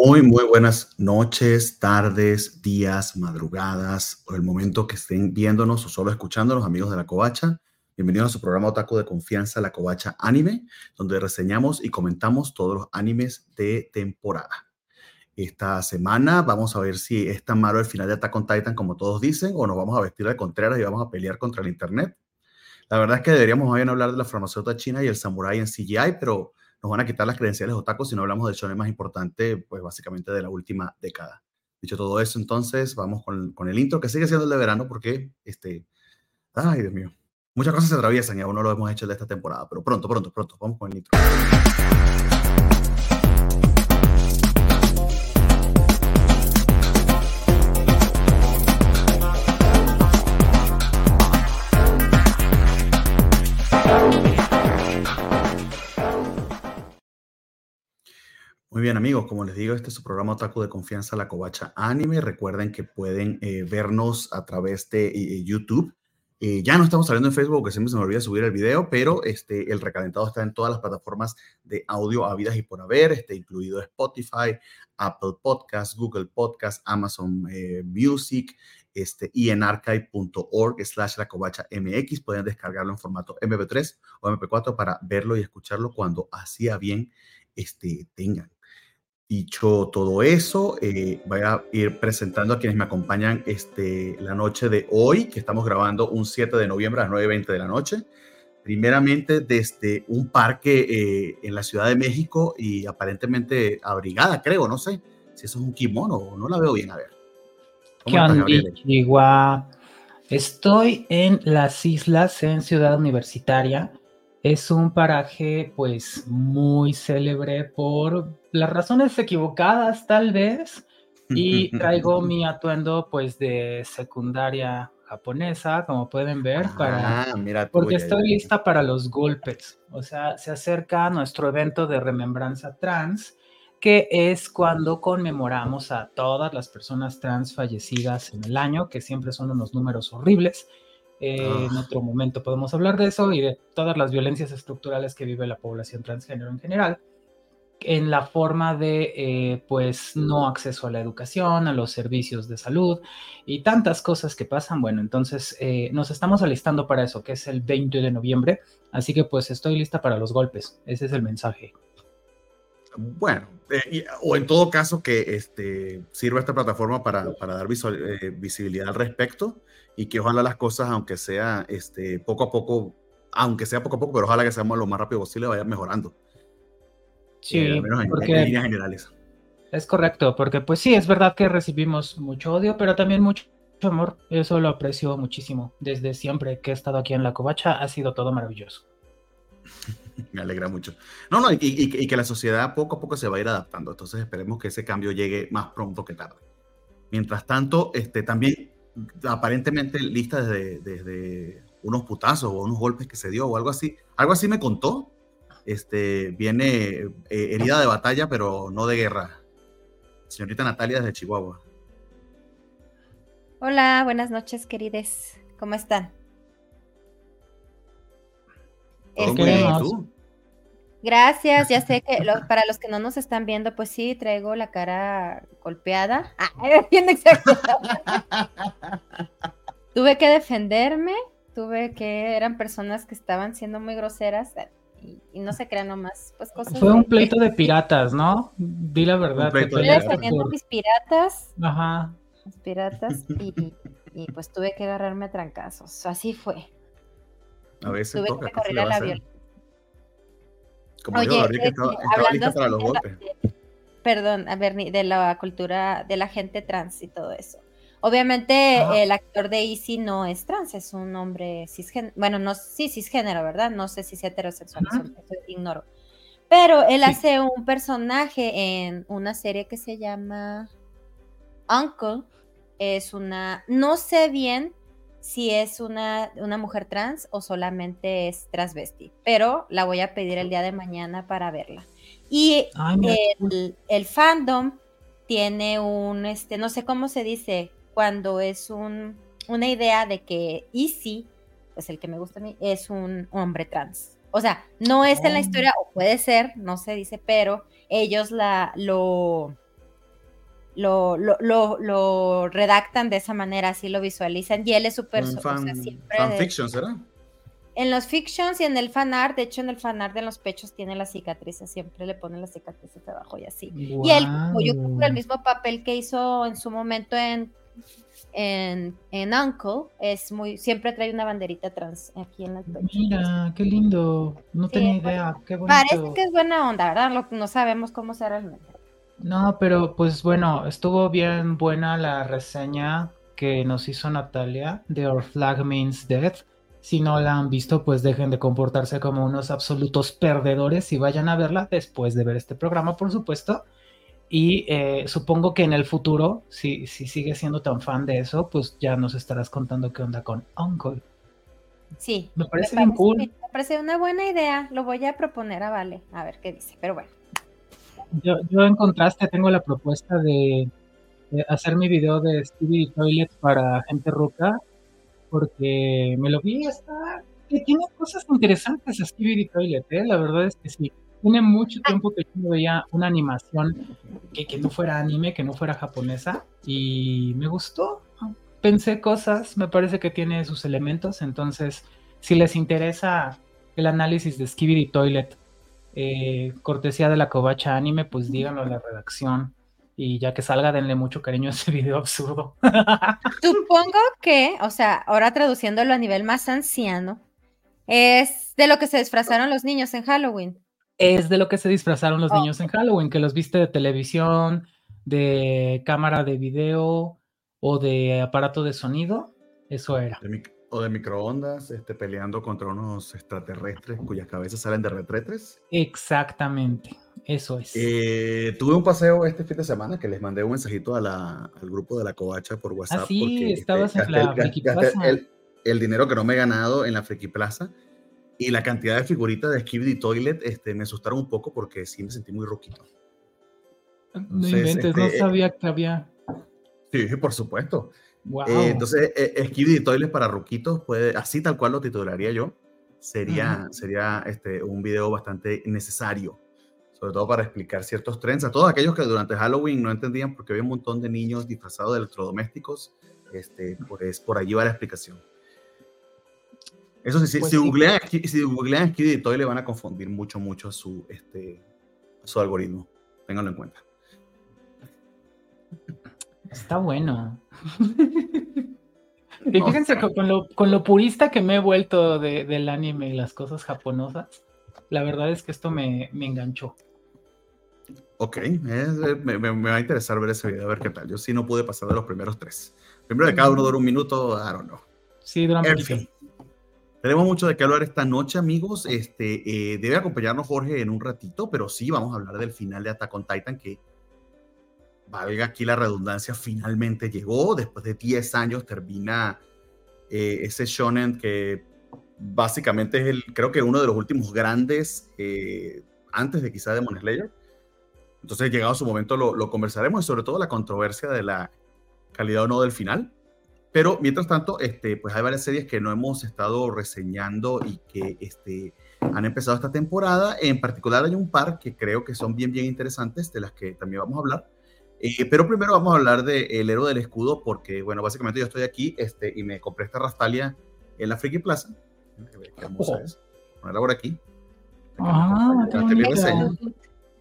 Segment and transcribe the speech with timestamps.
[0.00, 6.12] Muy, muy buenas noches, tardes, días, madrugadas, o el momento que estén viéndonos o solo
[6.12, 7.60] escuchándonos, amigos de la Covacha.
[7.96, 10.64] Bienvenidos a su programa Otaku de Confianza, la Covacha Anime,
[10.96, 14.68] donde reseñamos y comentamos todos los animes de temporada.
[15.34, 18.96] Esta semana vamos a ver si es tan malo el final de Attack Titan como
[18.96, 21.68] todos dicen, o nos vamos a vestir de Contreras y vamos a pelear contra el
[21.68, 22.16] Internet.
[22.88, 25.66] La verdad es que deberíamos bien hablar de la farmacéutica china y el samurái en
[25.66, 28.88] CGI, pero nos van a quitar las credenciales otaku si no hablamos del shonen más
[28.88, 31.42] importante, pues básicamente de la última década.
[31.80, 34.88] Dicho todo eso, entonces vamos con, con, el intro, que sigue siendo el de verano,
[34.88, 35.86] porque, este,
[36.54, 37.12] ay, Dios mío,
[37.54, 40.08] muchas cosas se atraviesan y aún no lo hemos hecho de esta temporada, pero pronto,
[40.08, 41.18] pronto, pronto, vamos con el intro.
[58.70, 61.72] Muy bien amigos, como les digo, este es su programa Otaku de Confianza, La Covacha
[61.74, 62.20] Anime.
[62.20, 65.94] Recuerden que pueden eh, vernos a través de eh, YouTube.
[66.38, 68.90] Eh, ya no estamos saliendo en Facebook, porque siempre se me olvida subir el video,
[68.90, 73.10] pero este, el recalentado está en todas las plataformas de audio habidas y por haber,
[73.12, 74.58] este, incluido Spotify,
[74.98, 77.48] Apple Podcasts, Google Podcasts, Amazon
[77.86, 78.54] Music,
[78.92, 84.76] este, y en archive.org slash la covacha mx pueden descargarlo en formato MP3 o MP4
[84.76, 87.10] para verlo y escucharlo cuando así a bien
[87.56, 88.52] este, tengan.
[89.28, 94.70] Dicho todo eso, eh, voy a ir presentando a quienes me acompañan este, la noche
[94.70, 97.96] de hoy, que estamos grabando un 7 de noviembre a las 9.20 de la noche.
[98.62, 104.78] Primeramente desde un parque eh, en la Ciudad de México y aparentemente abrigada, creo, no
[104.78, 105.00] sé
[105.34, 107.10] si eso es un kimono o no la veo bien, a ver.
[108.06, 108.16] ¿Qué
[110.30, 113.92] Estoy en las islas, en Ciudad Universitaria.
[114.50, 120.86] Es un paraje pues muy célebre por las razones equivocadas tal vez
[121.28, 127.34] y traigo mi atuendo pues de secundaria japonesa, como pueden ver, para ah,
[127.70, 129.82] porque estoy lista para los golpes.
[129.90, 133.36] O sea, se acerca nuestro evento de remembranza trans,
[133.78, 139.32] que es cuando conmemoramos a todas las personas trans fallecidas en el año, que siempre
[139.32, 140.68] son unos números horribles.
[141.20, 141.84] Eh, en ah.
[141.84, 145.56] otro momento podemos hablar de eso y de todas las violencias estructurales que vive la
[145.56, 146.98] población transgénero en general,
[147.80, 152.56] en la forma de, eh, pues, no acceso a la educación, a los servicios de
[152.56, 153.00] salud
[153.46, 154.80] y tantas cosas que pasan.
[154.80, 158.60] Bueno, entonces eh, nos estamos alistando para eso, que es el 20 de noviembre,
[158.92, 160.80] así que pues estoy lista para los golpes.
[160.86, 161.72] Ese es el mensaje.
[162.96, 163.48] Bueno,
[164.22, 169.56] o en todo caso que este, sirva esta plataforma para, para dar visibilidad al respecto
[169.98, 172.94] y que ojalá las cosas, aunque sea este, poco a poco,
[173.32, 176.14] aunque sea poco a poco, pero ojalá que seamos lo más rápido posible, vayan mejorando.
[177.40, 179.12] Sí, eh, menos en, líneas generales.
[179.72, 183.46] Es correcto, porque pues sí, es verdad que recibimos mucho odio, pero también mucho
[183.82, 184.18] amor.
[184.30, 185.74] Eso lo aprecio muchísimo.
[185.80, 188.86] Desde siempre que he estado aquí en la covacha ha sido todo maravilloso.
[190.32, 190.94] Me alegra mucho.
[191.28, 193.90] No, no, y, y, que la sociedad poco a poco se va a ir adaptando.
[193.90, 196.38] Entonces esperemos que ese cambio llegue más pronto que tarde.
[197.10, 198.77] Mientras tanto, este, también
[199.28, 203.96] aparentemente lista desde, desde unos putazos o unos golpes que se dio o algo así.
[204.16, 205.10] Algo así me contó.
[205.66, 209.40] Este, viene eh, herida de batalla, pero no de guerra.
[210.28, 211.60] Señorita Natalia desde Chihuahua.
[213.60, 215.38] Hola, buenas noches, querides.
[215.58, 216.12] ¿Cómo están?
[219.14, 220.08] Este, ¿tú?
[221.02, 224.70] Gracias, ya sé que para los que no nos están viendo, pues sí, traigo la
[224.70, 226.32] cara golpeada.
[226.38, 227.52] Ah, bien exacto.
[229.94, 231.14] tuve que defenderme,
[231.54, 234.54] tuve que, eran personas que estaban siendo muy groseras
[235.00, 236.78] y, no se crean nomás, pues cosas.
[236.78, 238.52] Fue un pleito de piratas, ¿no?
[238.56, 239.56] Di la verdad.
[239.56, 241.54] Estoy defendiendo mis piratas.
[241.62, 242.12] Ajá.
[242.44, 243.24] Mis piratas
[244.14, 246.04] y, pues tuve que agarrarme a trancazos.
[246.06, 246.72] Así fue.
[247.84, 249.37] A veces tuve que correr a la violencia
[251.04, 251.72] como Oye, yo, que
[252.16, 253.12] hablando para los golpes.
[254.02, 257.58] perdón, a ver, de la cultura de la gente trans y todo eso.
[258.00, 259.02] Obviamente ah.
[259.02, 263.42] el actor de Easy no es trans, es un hombre cisgénero, bueno, no, sí, cisgénero,
[263.42, 263.70] ¿verdad?
[263.70, 265.84] No sé si es heterosexual, eso, ignoro.
[266.48, 270.70] Pero él hace un personaje en una serie que se llama
[271.68, 272.22] Uncle.
[272.78, 274.72] Es una, no sé bien
[275.28, 280.38] si es una, una mujer trans o solamente es transvesti, pero la voy a pedir
[280.38, 281.86] el día de mañana para verla.
[282.30, 282.68] Y
[283.88, 284.78] el, fandom
[285.26, 290.64] tiene un, este, no sé cómo se dice, cuando es un, una idea de que
[290.72, 291.26] Easy,
[291.74, 294.16] pues el que me gusta a mí, es un hombre trans.
[294.30, 295.42] O sea, no es en la oh.
[295.42, 299.54] historia, o puede ser, no se dice, pero ellos la, lo,
[300.78, 304.62] lo, lo, redactan de esa manera, así lo visualizan.
[304.64, 305.24] Y él es súper...
[305.24, 305.66] Fan,
[306.16, 306.96] fanfiction, ¿será?
[307.74, 310.72] En los fictions y en el fanart, de hecho en el fanart de los pechos
[310.72, 313.72] tiene las cicatrices, siempre le ponen las cicatrices abajo y así.
[313.76, 314.26] Y él,
[314.64, 317.52] yo creo el mismo papel que hizo en su momento en,
[318.32, 322.98] en, en, Uncle, es muy, siempre trae una banderita trans aquí en el pecho.
[322.98, 325.76] Mira, qué lindo, no tenía idea, qué bonito.
[325.76, 327.26] Parece que es buena onda, ¿verdad?
[327.30, 328.77] no sabemos cómo será realmente.
[329.18, 335.22] No, pero pues bueno, estuvo bien buena la reseña que nos hizo Natalia de Our
[335.22, 336.44] Flag Means Death
[336.80, 341.28] si no la han visto, pues dejen de comportarse como unos absolutos perdedores y vayan
[341.28, 343.64] a verla después de ver este programa, por supuesto.
[344.30, 348.48] Y eh, supongo que en el futuro, si, si sigues siendo tan fan de eso,
[348.48, 351.02] pues ya nos estarás contando qué onda con Uncle.
[351.96, 352.30] Sí.
[352.34, 353.16] Me parece, bien cool.
[353.18, 354.68] Me parece una buena idea.
[354.70, 356.76] Lo voy a proponer a Vale, a ver qué dice.
[356.80, 357.17] Pero bueno.
[358.22, 360.68] Yo, yo en contraste tengo la propuesta de,
[361.48, 364.58] hacer mi video de Stevie Toilet para gente ruca
[365.30, 370.04] porque me lo vi hasta que tiene cosas interesantes Stevie Toilet, ¿eh?
[370.06, 370.92] la verdad es que sí.
[371.20, 373.96] Tiene mucho tiempo que yo no veía una animación
[374.32, 378.02] que, que no fuera anime, que no fuera japonesa, y me gustó.
[378.60, 381.84] Pensé cosas, me parece que tiene sus elementos, entonces,
[382.20, 383.38] si les interesa
[383.74, 385.36] el análisis de Skibidi Toilet,
[385.94, 389.54] eh, cortesía de la covacha anime, pues díganlo a la redacción
[390.00, 392.54] y ya que salga, denle mucho cariño a ese video absurdo.
[393.42, 397.20] Supongo que, o sea, ahora traduciéndolo a nivel más anciano,
[397.88, 400.58] es de lo que se disfrazaron los niños en Halloween.
[400.98, 404.68] Es de lo que se disfrazaron los niños en Halloween, que los viste de televisión,
[405.04, 407.18] de cámara de video
[407.60, 409.34] o de aparato de sonido.
[409.68, 410.20] Eso era.
[410.70, 415.62] O de microondas, este, peleando contra unos extraterrestres cuyas cabezas salen de retretres.
[415.70, 416.90] Exactamente.
[417.24, 417.72] Eso es.
[417.74, 421.50] Eh, tuve un paseo este fin de semana que les mandé un mensajito a la,
[421.60, 423.00] al grupo de la covacha por WhatsApp.
[423.02, 425.08] Ah, sí, porque, este, estabas en la Friki Plaza.
[425.64, 427.70] El, dinero que no me he ganado en la Friki Plaza
[428.38, 432.02] y la cantidad de figuritas de Skibidi Toilet este, me asustaron un poco porque sí
[432.02, 432.84] me sentí muy roquito.
[434.14, 436.10] no inventes, no este, sabía que había.
[436.92, 437.90] Sí, por supuesto.
[438.28, 438.46] Wow.
[438.46, 442.52] Eh, entonces, eh, Skibidi Toilet para ruquitos, puede, así tal cual lo titularía yo,
[442.98, 446.38] sería, sería este, un video bastante necesario
[446.98, 450.52] sobre todo para explicar ciertos trends a todos aquellos que durante Halloween no entendían porque
[450.52, 452.92] había un montón de niños disfrazados de electrodomésticos.
[453.32, 455.22] Este, pues por allí va la explicación.
[457.04, 460.72] Eso sí, pues si, googlean, si googlean Skiddy Toy le van a confundir mucho, mucho
[460.72, 461.62] su, este,
[462.24, 462.88] su algoritmo.
[463.26, 463.84] Ténganlo en cuenta.
[466.50, 467.40] Está bueno.
[469.44, 473.12] y fíjense con, lo, con, lo, purista que me he vuelto de, del anime y
[473.12, 474.42] las cosas japonesas,
[474.90, 476.74] la verdad es que esto me, me enganchó.
[478.20, 478.56] Ok, eh,
[479.22, 481.08] me, va a interesar ver ese video, a ver qué tal.
[481.08, 482.74] Yo sí no pude pasar de los primeros tres.
[483.06, 484.80] Primero de cada uno dura un minuto, I don't know.
[485.20, 486.08] Sí, dura un fin,
[487.00, 488.86] Tenemos mucho de qué hablar esta noche, amigos.
[488.86, 492.82] Este, eh, debe acompañarnos Jorge en un ratito, pero sí vamos a hablar del final
[492.82, 493.78] de Attack on Titan, que
[495.10, 497.54] valga aquí la redundancia, finalmente llegó.
[497.54, 499.40] Después de 10 años termina
[500.10, 501.64] eh, ese shonen que
[502.18, 505.10] básicamente es el, creo que uno de los últimos grandes,
[506.12, 507.30] antes de quizá Demon Slayer
[508.22, 511.50] entonces, llegado su momento, lo, conversaremos y sobre todo la controversia de la
[512.12, 513.12] calidad o no del final.
[513.70, 518.16] Pero mientras tanto, este, pues hay varias series que no hemos estado reseñando y que
[518.20, 520.36] este, han empezado esta temporada.
[520.40, 523.74] En particular hay un par que creo que son bien, bien interesantes, de las que
[523.74, 524.50] también vamos a hablar.
[525.00, 528.46] Eh, pero primero vamos a hablar de El Héroe del Escudo, porque, bueno, básicamente yo
[528.46, 530.56] estoy aquí este, y me compré esta Rastalia
[530.98, 531.68] en la Friki Plaza.
[532.60, 532.98] Vamos a
[533.60, 534.18] ponerla por aquí.
[534.98, 535.68] Ah,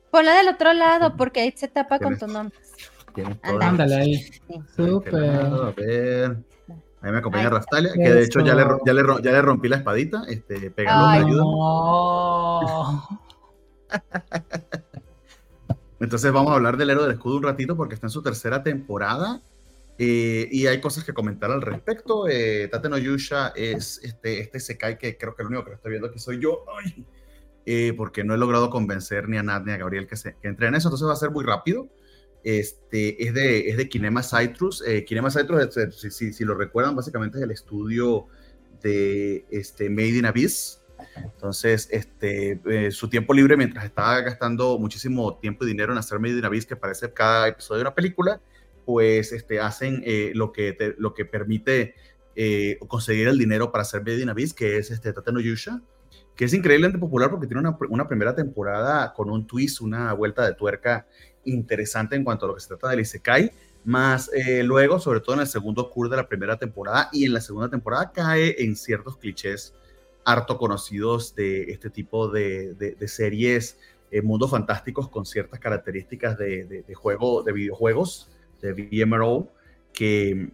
[0.09, 2.57] Ponla del otro lado porque ahí se tapa con tu nombre.
[3.61, 4.25] Ándale ahí.
[4.75, 5.15] Súper.
[5.15, 6.37] A ver.
[7.01, 9.77] Ahí me acompaña Rastalia, que de hecho ya le, ya, le, ya le, rompí la
[9.77, 10.23] espadita.
[10.27, 11.43] Este, pegando ayuda.
[15.99, 18.63] Entonces vamos a hablar del héroe del escudo un ratito porque está en su tercera
[18.63, 19.41] temporada
[19.97, 22.27] eh, y hay cosas que comentar al respecto.
[22.27, 25.75] Eh, Tate no Yusha es este, este Sekai que creo que el único que lo
[25.77, 26.65] estoy viendo aquí soy yo.
[26.77, 27.05] Ay.
[27.69, 30.47] Eh, porque no he logrado convencer ni a Nat ni a Gabriel que, se, que
[30.47, 31.89] entre en eso, entonces va a ser muy rápido.
[32.43, 34.81] Este, es, de, es de Kinema Citrus.
[34.87, 38.27] Eh, Kinema Citrus, si, si, si, lo recuerdan, básicamente es el estudio
[38.81, 40.76] de este, Made in Abyss.
[41.23, 46.19] Entonces, este, eh, su tiempo libre, mientras estaba gastando muchísimo tiempo y dinero en hacer
[46.19, 48.41] Made in Abyss, que parece cada episodio de una película,
[48.85, 51.95] pues este, hacen lo, que lo que permite
[52.87, 55.81] conseguir el dinero para hacer Made in Abyss, que es este, Tate Yusha
[56.37, 60.45] que es increíblemente popular porque tiene una, una, primera temporada con un twist, una vuelta
[60.45, 61.07] de tuerca
[61.43, 63.51] interesante en cuanto a lo que se trata del Isekai,
[63.83, 67.33] más eh, luego, sobre todo en el segundo curso de la primera temporada y en
[67.33, 69.73] la segunda temporada, cae en ciertos clichés
[70.27, 73.79] harto conocidos de este tipo de, series,
[74.11, 78.29] eh, mundos fantásticos con ciertas características de, de, juego, de videojuegos,
[78.61, 79.47] de VMRO,
[79.93, 80.49] que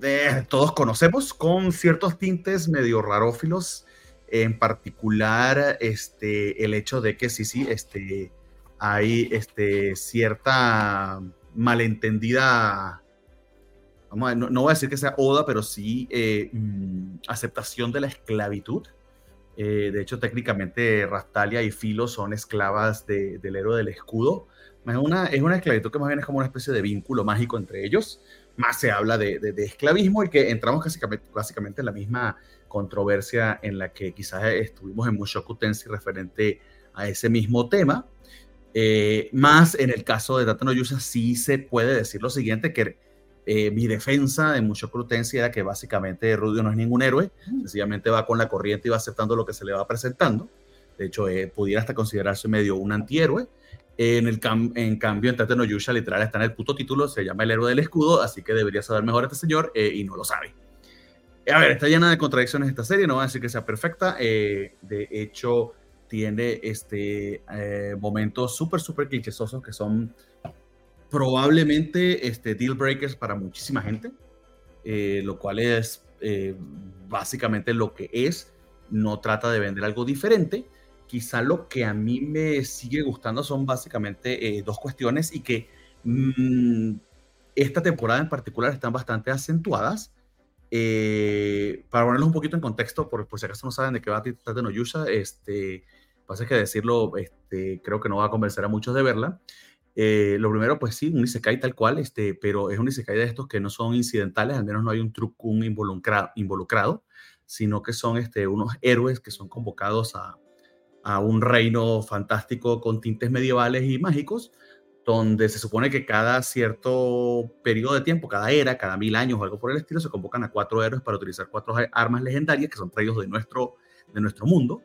[0.00, 3.84] eh, todos conocemos, con ciertos tintes medio rarófilos,
[4.28, 8.32] en particular este, el hecho de que sí, sí, este,
[8.78, 11.20] hay este, cierta
[11.54, 13.02] malentendida,
[14.10, 18.06] vamos no, voy a decir que sea oda, pero sí eh, mm, aceptación de la
[18.06, 18.86] esclavitud.
[19.56, 24.48] Eh, de hecho, técnicamente Rastalia y Filo son esclavas del héroe del escudo.
[24.86, 27.56] Es una, es una esclavitud que más bien es como una especie de vínculo mágico
[27.56, 28.20] entre ellos.
[28.56, 30.84] Más se habla de, de, esclavismo y que entramos
[31.32, 32.36] básicamente, en la misma
[32.68, 36.60] controversia en la que quizás estuvimos en Mushoku Tensei referente
[36.94, 38.06] a ese mismo tema.
[38.74, 42.72] Eh, más en el caso de Data no Yusha sí se puede decir lo siguiente,
[42.72, 42.98] que
[43.46, 47.60] eh, mi defensa de mucho crutencia era que básicamente Rudio no es ningún héroe, mm.
[47.60, 50.48] sencillamente va con la corriente y va aceptando lo que se le va presentando.
[50.98, 53.46] De hecho, eh, pudiera hasta considerarse medio un antihéroe.
[53.98, 54.40] En, el
[54.74, 57.50] en cambio, en Tate no Yusha, literal, está en el puto título, se llama el
[57.50, 60.54] héroe del escudo, así que debería saber mejor este señor y no lo sabe.
[61.52, 64.16] A ver, está llena de contradicciones esta serie, no voy a decir que sea perfecta.
[64.16, 65.74] de hecho,
[66.12, 70.14] tiene este, eh, momentos súper, súper clichésosos que son
[71.12, 74.10] probablemente este, deal breakers para muchísima gente,
[74.82, 76.56] eh, lo cual es eh,
[77.08, 78.52] básicamente lo que es.
[78.90, 80.66] No trata de vender algo diferente.
[81.06, 85.68] Quizá lo que a mí me sigue gustando son básicamente dos cuestiones y que
[86.04, 86.94] mm,
[87.54, 90.14] esta temporada en particular están bastante acentuadas.
[91.90, 94.18] para ponerlos un poquito en contexto, por, por, si acaso no saben de qué va
[94.18, 95.84] a tratar de Noyusha, este,
[96.26, 99.40] Pasa que decirlo, este, creo que no va a convencer a muchos de verla.
[99.94, 103.24] Eh, lo primero, pues sí, un Isekai tal cual, este, pero es un Isekai de
[103.24, 107.04] estos que no son incidentales, al menos no hay un trucún involucrado, involucrado
[107.52, 110.38] sino que son este, unos héroes que son convocados a,
[111.04, 114.52] a un reino fantástico con tintes medievales y mágicos,
[115.04, 119.44] donde se supone que cada cierto periodo de tiempo, cada era, cada mil años o
[119.44, 122.78] algo por el estilo, se convocan a cuatro héroes para utilizar cuatro armas legendarias que
[122.78, 123.74] son traídos de nuestro,
[124.14, 124.80] de nuestro mundo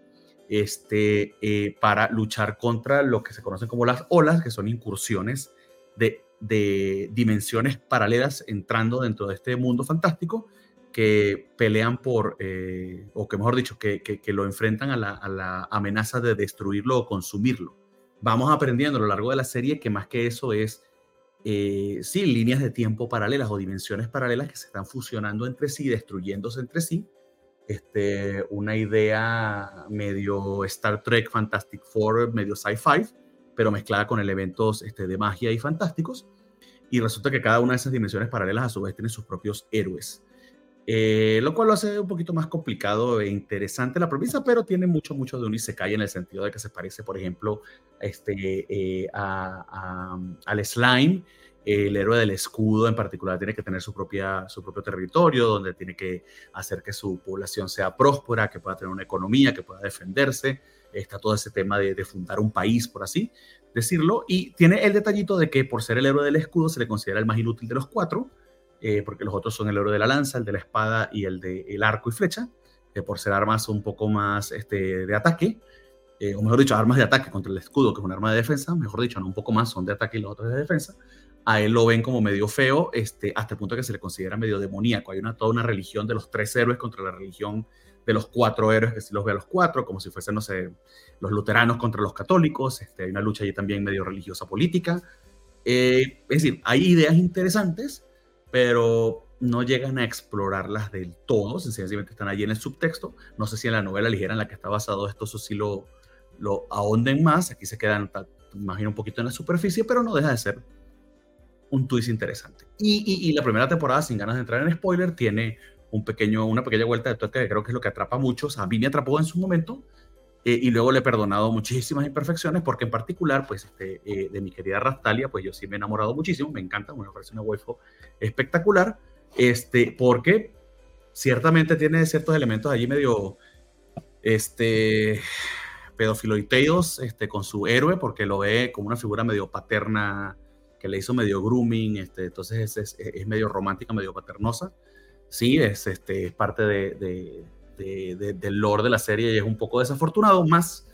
[0.49, 5.53] este, eh, para luchar contra lo que se conocen como las olas, que son incursiones
[5.95, 6.23] de,
[7.11, 10.47] dimensiones paralelas entrando dentro de este mundo fantástico
[10.91, 16.35] que pelean por, eh, o que mejor dicho, que, lo enfrentan a la, amenaza de
[16.35, 17.75] destruirlo o consumirlo.
[18.21, 20.83] Vamos aprendiendo a lo largo de la serie que más que eso es,
[21.43, 25.87] eh, sí, líneas de tiempo paralelas o dimensiones paralelas que se están fusionando entre sí,
[25.87, 27.07] destruyéndose entre sí,
[27.67, 33.05] este, una idea medio Star Trek, Fantastic Four, medio sci-fi,
[33.55, 36.27] pero mezclada con elementos este, de magia y fantásticos.
[36.89, 39.67] Y resulta que cada una de esas dimensiones paralelas a su vez tiene sus propios
[39.71, 40.23] héroes.
[40.89, 44.87] Eh, lo cual lo hace un poquito más complicado e interesante la premisa, pero tiene
[44.87, 47.61] mucho, mucho de un Isekai en el sentido de que se parece, por ejemplo,
[47.99, 51.25] este, eh, a, al slime
[51.67, 55.73] el héroe del escudo en particular tiene que tener su, propia, su propio territorio, donde
[55.73, 59.81] tiene que hacer que su población sea próspera, que pueda tener una economía, que pueda
[59.81, 60.61] defenderse.
[60.93, 63.33] Está todo ese tema de, fundar un país, por así
[63.75, 64.23] decirlo.
[64.29, 67.19] Y tiene el detallito de que por ser el héroe del escudo se le considera
[67.19, 68.29] el más inútil de los cuatro,
[68.79, 71.25] eh, porque los otros son el héroe de la lanza, el de la espada y
[71.25, 72.47] el del el arco y flecha,
[72.93, 75.59] que por ser armas un poco más este, de ataque.
[76.21, 78.37] Eh, o mejor dicho, armas de ataque contra el escudo, que es un arma de
[78.37, 80.95] defensa, mejor dicho, no un poco más, son de ataque y los otros de defensa
[81.49, 84.35] a él lo ven como medio feo, este, hasta el punto que se le considera
[84.35, 85.13] medio demoníaco.
[85.13, 87.65] Hay una, toda una religión de los tres héroes contra la religión
[88.05, 90.41] de los cuatro héroes, que si los ve a los cuatro, como si fuesen, no
[90.41, 90.73] sé,
[91.21, 92.81] los luteranos contra los católicos.
[92.81, 95.01] Este, hay una lucha allí también medio religiosa política.
[95.63, 98.05] Eh, es decir, hay ideas interesantes,
[98.51, 103.15] pero no llegan a explorarlas del todo, sencillamente están allí en el subtexto.
[103.37, 105.55] No sé si en la novela ligera en la que está basado esto, eso sí
[105.55, 105.85] lo,
[106.39, 107.51] lo ahonden más.
[107.51, 108.11] Aquí se quedan,
[108.53, 110.76] imagino, un poquito en la superficie, pero no deja de ser
[111.69, 112.65] un twist interesante.
[112.79, 115.57] Y, la primera temporada, sin ganas de entrar en spoiler, tiene
[115.91, 118.19] un pequeño, una pequeña vuelta de tuerca que creo que es lo que atrapa a
[118.19, 118.57] muchos.
[118.57, 119.83] A mí me atrapó en su momento
[120.45, 124.41] eh, y luego le he perdonado muchísimas imperfecciones porque en particular, pues, este, eh, de
[124.41, 127.41] mi querida Rastalia, pues yo sí me he enamorado muchísimo, me encanta, me parece una
[127.41, 127.77] waifu
[128.19, 128.97] espectacular,
[129.35, 130.53] este, porque
[131.11, 133.37] ciertamente tiene ciertos elementos allí medio,
[134.21, 135.21] este,
[135.97, 140.37] pedofiloiteos, este, con su héroe, porque lo ve como una figura medio paterna,
[140.87, 144.71] que le hizo medio grooming, este, entonces es, es, medio romántica, medio paternosa.
[145.27, 147.43] Sí, es, este, es parte de,
[147.77, 150.87] este, del lore de la serie y es un poco desafortunado, más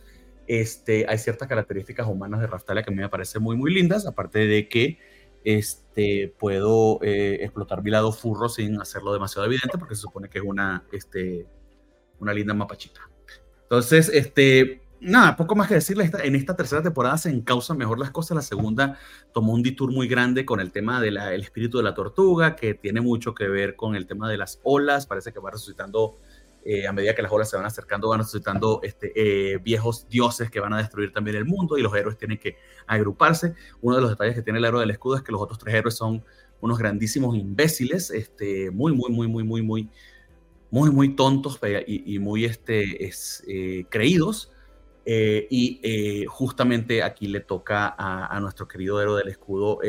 [0.48, 4.08] este, hay ciertas características humanas de Raftalia que a mí me parecen muy, muy lindas,
[4.08, 4.98] aparte de que
[5.44, 10.40] este, puedo eh, explotar mi lado furro sin hacerlo demasiado evidente, porque se supone que
[10.40, 11.46] es una, este,
[12.20, 13.02] una linda mapachita.
[13.62, 18.12] Entonces, este, nada, poco más que decirle, en esta tercera temporada se encausan mejor las
[18.12, 18.98] cosas, la segunda
[19.34, 23.02] tomó un detour muy grande con el tema del espíritu de la tortuga, que tiene
[23.02, 26.18] mucho que ver con el tema de las olas, parece que va resucitando
[26.66, 30.50] eh, a medida que las olas se van acercando, van resucitando este, eh, viejos dioses
[30.50, 32.56] que van a destruir también el mundo y los héroes tienen que
[32.88, 33.54] agruparse.
[33.82, 35.76] Uno de los detalles que tiene el héroe del escudo es que los otros tres
[35.76, 36.24] héroes son
[36.62, 39.90] unos grandísimos imbéciles, este, muy, muy, muy, muy, muy, muy,
[40.72, 44.53] muy, muy tontos y, muy este, es, eh, creídos.
[45.06, 49.80] Y justamente aquí le toca a, nuestro querido héroe del escudo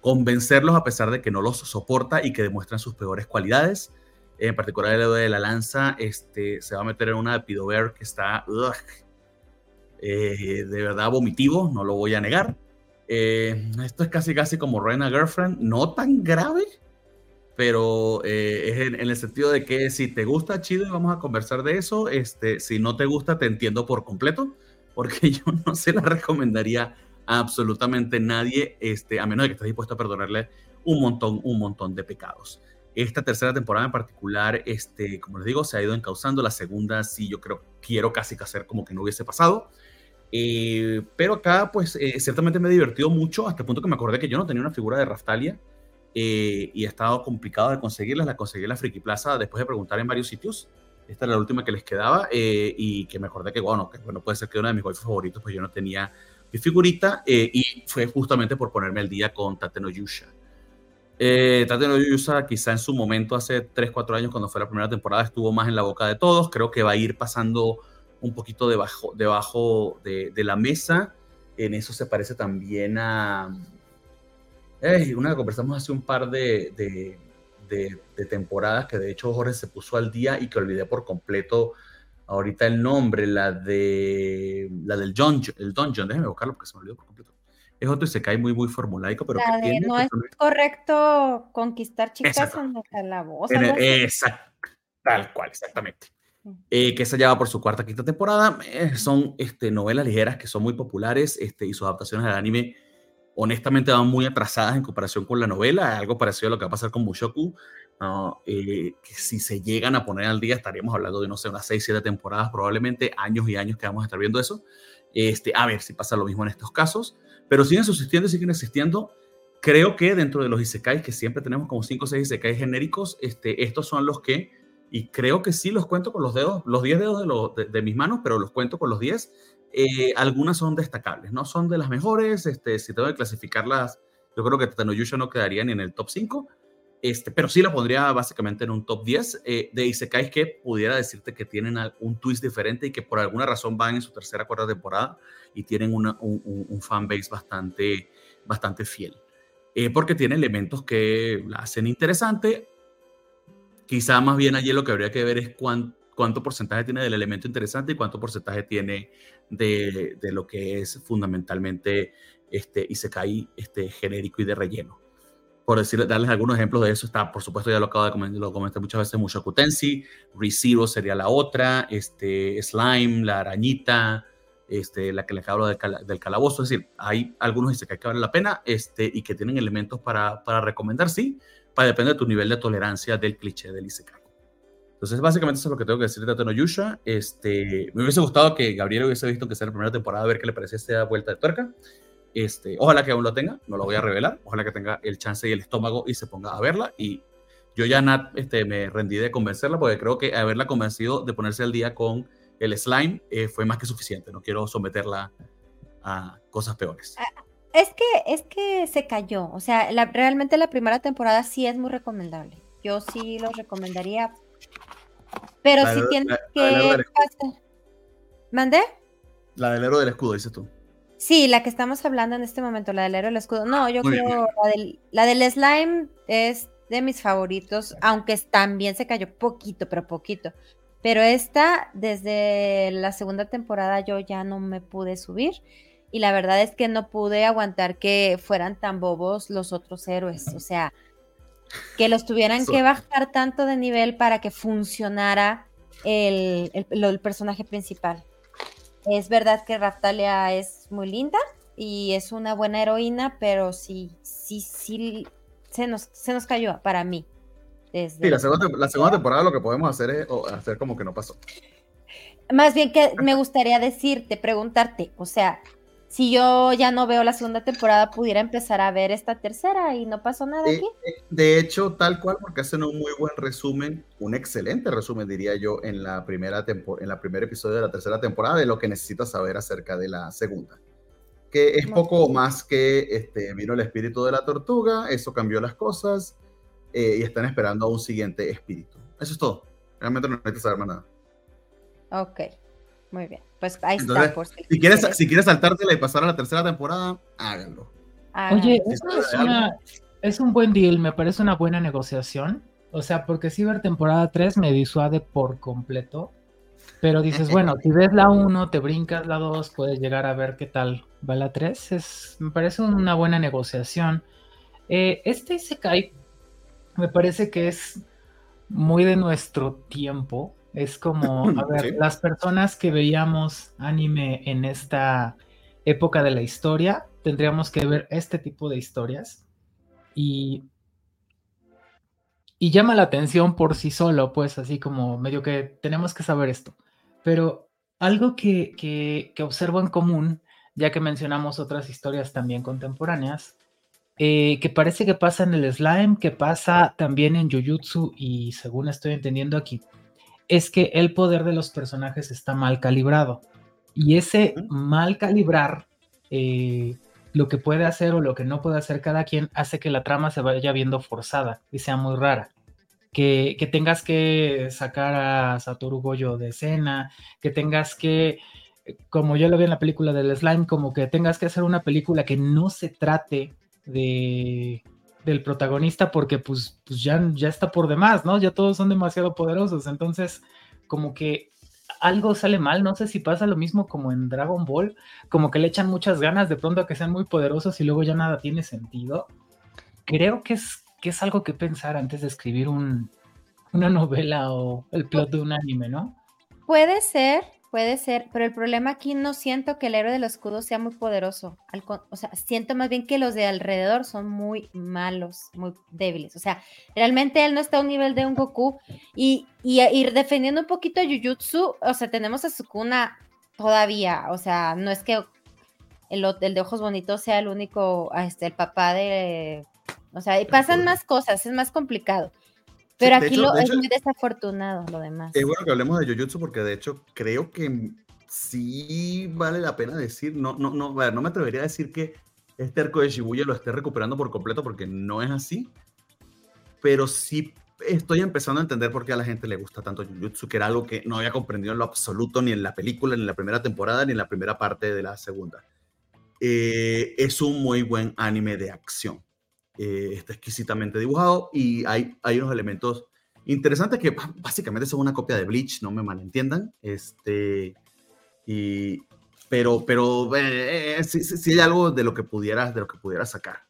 [0.00, 3.92] convencerlos a pesar de que no los soporta y que demuestran sus peores cualidades
[4.48, 7.92] en particular el de la lanza, este, se va a meter en una de Pidover
[7.92, 8.44] que está
[10.00, 12.56] eh, de verdad vomitivo, no lo voy a negar.
[13.06, 16.64] Eh, esto es casi casi como Reina Girlfriend, no tan grave,
[17.56, 21.18] pero eh, es en, el sentido de que si te gusta, chido, y vamos a
[21.18, 22.08] conversar de eso.
[22.08, 24.56] Este, si no te gusta, te entiendo por completo,
[24.94, 29.66] porque yo no se la recomendaría a absolutamente nadie, este, a menos de que estés
[29.66, 30.48] dispuesto a perdonarle
[30.84, 32.60] un montón, un montón de pecados.
[32.94, 36.42] Esta tercera temporada en particular, este, como les digo, se ha ido encauzando.
[36.42, 39.70] La segunda, sí, yo creo, quiero casi que hacer como que no hubiese pasado.
[40.30, 43.94] Eh, pero acá, pues, eh, ciertamente me he divertido mucho, hasta el punto que me
[43.94, 45.58] acordé que yo no tenía una figura de Raftalia
[46.14, 48.24] eh, y ha estado complicado de conseguirla.
[48.24, 50.68] La conseguí en la Friki Plaza después de preguntar en varios sitios.
[51.08, 54.22] Esta era la última que les quedaba y que me acordé que, bueno, que bueno,
[54.22, 56.12] puede ser que uno de mis golfes favoritos, pues yo no tenía
[56.50, 60.26] mi figurita y fue justamente por ponerme al día con Tateno Yusha.
[61.24, 64.88] Eh, Tateno Yusa quizá en su momento, hace 3, 4 años, cuando fue la primera
[64.88, 66.50] temporada, estuvo más en la boca de todos.
[66.50, 67.78] Creo que va a ir pasando
[68.20, 71.14] un poquito debajo, debajo de, la mesa.
[71.56, 73.54] En eso se parece también a
[75.16, 76.72] una que conversamos hace un par de,
[77.68, 81.72] de, temporadas, que de hecho Jorge se puso al día y que olvidé por completo
[82.26, 86.80] ahorita el nombre, la de la del John, el Dungeon, déjeme buscarlo porque se me
[86.80, 87.32] olvidó por completo
[87.82, 92.74] es otro cae muy, muy formulaico, pero que tiene, no es correcto conquistar chicas en
[92.74, 93.54] la calaboza.
[93.76, 94.70] exacto,
[95.02, 96.06] tal cual, exactamente.
[96.70, 98.58] Eh, que se lleva por su cuarta, quinta temporada.
[98.66, 102.76] Eh, son este, novelas ligeras que son muy populares este, y sus adaptaciones al anime
[103.34, 106.68] honestamente van muy atrasadas en comparación con la novela, algo parecido a lo que va
[106.68, 107.54] a pasar con Mushoku,
[108.46, 111.66] eh, que si se llegan a poner al día estaríamos hablando de, no sé, unas
[111.66, 114.64] 6, 7 temporadas, probablemente años y años que vamos a estar viendo eso.
[115.14, 117.16] Este, a ver si pasa lo mismo en estos casos
[117.52, 119.10] pero siguen subsistiendo siguen existiendo.
[119.60, 123.18] Creo que dentro de los isekais, que siempre tenemos como 5 o 6 isekais genéricos,
[123.20, 124.50] este, estos son los que,
[124.90, 127.94] y creo que sí los cuento con los dedos, los 10 dedos de, de, mis
[127.94, 129.32] manos, pero los cuento con los 10.
[129.72, 133.98] Eh, algunas son destacables, no son de las mejores, este, si tengo que clasificarlas,
[134.36, 136.48] yo creo que Tatanoyusha no quedaría ni en el top 5,
[137.02, 140.94] este, pero sí la pondría básicamente en un top 10 eh, de Isekais que pudiera
[140.94, 144.46] decirte que tienen un twist diferente y que por alguna razón van en su tercera
[144.46, 145.18] cuarta temporada
[145.52, 148.08] y tienen una, un, un, fanbase bastante,
[148.46, 149.16] bastante fiel.
[149.74, 152.68] Eh, porque tiene elementos que la hacen interesante.
[153.86, 157.48] Quizá más bien allí lo que habría que ver es cuánto porcentaje tiene del elemento
[157.48, 159.10] interesante y cuánto porcentaje tiene
[159.52, 162.14] de, de lo que es fundamentalmente
[162.50, 165.02] este Isekai este, genérico y de relleno
[165.64, 168.40] por decir, darles algunos ejemplos de eso, está, por supuesto, ya lo acabo de comentar,
[168.40, 174.26] lo comenté muchas veces, Mushoku Tensei, ReZero sería la otra, este, Slime, la arañita,
[174.68, 178.32] este, la que les hablo del, del calabozo, es decir, hay algunos que valen la
[178.32, 181.38] pena este, y que tienen elementos para, para recomendar, sí,
[181.74, 184.21] para depender de tu nivel de tolerancia del cliché del Isekai.
[185.02, 187.00] Entonces, básicamente eso es lo que tengo que decir de Tateno Yusha.
[187.04, 190.38] Este, me hubiese gustado que Gabriel hubiese visto que sea la primera temporada, a ver
[190.38, 191.72] qué le parecía esta vuelta de tuerca.
[192.32, 194.38] Este, ojalá que aún lo tenga, no lo voy a revelar.
[194.44, 196.94] Ojalá que tenga el chance y el estómago y se ponga a verla.
[196.96, 197.20] Y
[197.74, 201.64] yo ya Nat, este, me rendí de convencerla porque creo que haberla convencido de ponerse
[201.64, 202.28] al día con
[202.60, 204.30] el slime eh, fue más que suficiente.
[204.30, 205.32] No quiero someterla
[206.04, 207.16] a cosas peores.
[207.18, 207.42] Ah,
[207.74, 209.50] es que, es que se cayó.
[209.52, 212.62] O sea, realmente la primera temporada sí es muy recomendable.
[212.84, 214.32] Yo sí lo recomendaría.
[215.62, 217.04] Pero si tienes que.
[218.50, 218.80] ¿Mandé?
[219.56, 220.66] La del héroe del escudo, dices tú.
[221.16, 223.64] Sí, la que estamos hablando en este momento, la del héroe del escudo.
[223.64, 224.48] No, yo creo
[225.12, 230.52] la del, slime es de mis favoritos, aunque también se cayó poquito, pero poquito.
[231.00, 235.62] Pero esta, desde la segunda temporada, yo ya no me pude subir.
[236.10, 240.48] Y la verdad es que no pude aguantar que fueran tan bobos los otros héroes.
[240.54, 240.92] O sea,
[241.96, 245.66] que los tuvieran que bajar tanto de nivel para que funcionara
[246.04, 248.22] el, el, personaje principal.
[249.06, 251.38] Es verdad que Raftalia es muy linda
[251.76, 255.26] y es una buena heroína, pero sí, sí, sí,
[255.70, 257.26] se nos, se nos cayó para mí.
[257.92, 261.04] Desde sí, la segunda, la segunda temporada lo que podemos hacer es hacer como que
[261.04, 261.36] no pasó.
[262.52, 265.60] Más bien que me gustaría decirte, preguntarte, o sea,
[266.12, 270.04] si yo ya no veo la segunda temporada, pudiera empezar a ver esta tercera y
[270.04, 270.86] no pasó nada aquí.
[271.30, 275.78] De hecho, tal cual, porque hacen un muy buen resumen, un excelente resumen, diría yo,
[275.82, 279.30] en la primera en la primer episodio de la tercera temporada de lo que necesitas
[279.30, 280.78] saber acerca de la segunda.
[281.50, 285.76] Que es poco más que este, vino el espíritu de la tortuga, eso cambió las
[285.76, 286.36] cosas
[286.92, 288.98] eh, y están esperando a un siguiente espíritu.
[289.18, 289.64] Eso es todo.
[289.98, 291.06] Realmente no necesitas saber más nada.
[292.10, 292.40] Ok.
[293.12, 294.34] Muy bien, pues ahí está.
[294.68, 297.92] si, quieres, si quieres saltártela y pasar a la tercera temporada, háganlo.
[298.50, 299.06] Oye, eso
[300.20, 302.64] es, un buen deal, me parece una buena negociación.
[302.90, 306.32] O sea, porque si ver temporada 3 me disuade por completo.
[307.00, 310.56] Pero dices, bueno, si ves la 1, te brincas la 2, puedes llegar a ver
[310.56, 311.92] qué tal va la 3.
[311.92, 314.24] Es, me parece una buena negociación.
[314.88, 316.12] Eh, este Isekai
[316.96, 318.00] me parece que es
[318.68, 320.52] muy de nuestro tiempo.
[320.74, 325.36] Es como, a ver, las personas que veíamos anime en esta
[325.84, 329.46] época de la historia, tendríamos que ver este tipo de historias
[330.14, 330.64] y,
[332.58, 336.48] y llama la atención por sí solo, pues así como medio que tenemos que saber
[336.48, 336.76] esto.
[337.22, 340.42] Pero algo que, que, observo en común,
[340.74, 343.56] ya que mencionamos otras historias también contemporáneas,
[344.18, 348.88] eh, que parece que pasa en el slime, que pasa también en Jujutsu y según
[348.88, 349.80] estoy entendiendo aquí,
[350.52, 353.40] es que el poder de los personajes está mal calibrado.
[353.94, 355.86] Y ese mal calibrar
[356.30, 356.98] eh,
[357.32, 360.04] lo que puede hacer o lo que no puede hacer cada quien hace que la
[360.04, 362.50] trama se vaya viendo forzada y sea muy rara.
[363.14, 367.10] Que, tengas que sacar a Satoru Goyo de escena,
[367.40, 368.38] que tengas que,
[369.08, 371.82] como yo lo vi en la película del slime, como que tengas que hacer una
[371.82, 373.54] película que no se trate
[373.86, 374.82] de,
[375.24, 378.38] del protagonista porque pues, pues ya, ya está por demás, ¿no?
[378.38, 380.42] Ya todos son demasiado poderosos, entonces
[380.86, 381.52] como que
[382.00, 384.96] algo sale mal, no sé si pasa lo mismo como en Dragon Ball,
[385.28, 388.02] como que le echan muchas ganas de pronto a que sean muy poderosos y luego
[388.02, 389.26] ya nada tiene sentido.
[390.04, 393.10] Creo que es, que es algo que pensar antes de escribir un,
[393.72, 396.16] una novela o el plot de un anime, ¿no?
[396.66, 400.60] Puede ser, Puede ser, pero el problema aquí no siento que el héroe del escudo
[400.60, 401.56] sea muy poderoso.
[402.10, 406.36] o sea, siento más bien que los de alrededor son muy malos, muy débiles.
[406.36, 406.62] O sea,
[406.94, 408.78] realmente él no está a un nivel de un Goku.
[409.16, 413.16] Y, ir defendiendo un poquito a Jujutsu, o sea, tenemos a Sukuna
[413.56, 414.26] todavía.
[414.28, 415.24] O sea, no es que
[416.10, 419.64] el, el de ojos bonitos sea el único, este, el papá de.
[420.12, 422.32] O sea, y pasan más cosas, es más complicado.
[423.02, 425.32] Pero aquí lo, es muy desafortunado lo demás.
[425.34, 427.90] Es bueno que hablemos de Jujutsu porque de hecho creo que
[428.28, 431.92] sí vale la pena decir, no, no, no, a ver, no me atrevería a decir
[431.92, 432.14] que
[432.56, 435.68] este arco de Shibuya lo esté recuperando por completo porque no es así,
[436.80, 437.52] pero sí
[437.86, 440.66] estoy empezando a entender por qué a la gente le gusta tanto Jujutsu, que era
[440.66, 443.34] algo que no había comprendido en lo absoluto ni en la película, ni en la
[443.34, 445.64] primera temporada, ni en la primera parte de la segunda.
[446.40, 449.22] Eh, es un muy buen anime de acción.
[449.78, 453.06] Eh, está exquisitamente dibujado y hay, hay unos elementos
[453.46, 456.74] interesantes que básicamente son una copia de Bleach, no me malentiendan.
[456.82, 457.74] Este,
[458.46, 459.02] y,
[459.48, 463.30] pero pero eh, eh sí, hay algo de lo que pudieras, de lo que pudieras
[463.30, 463.60] sacar.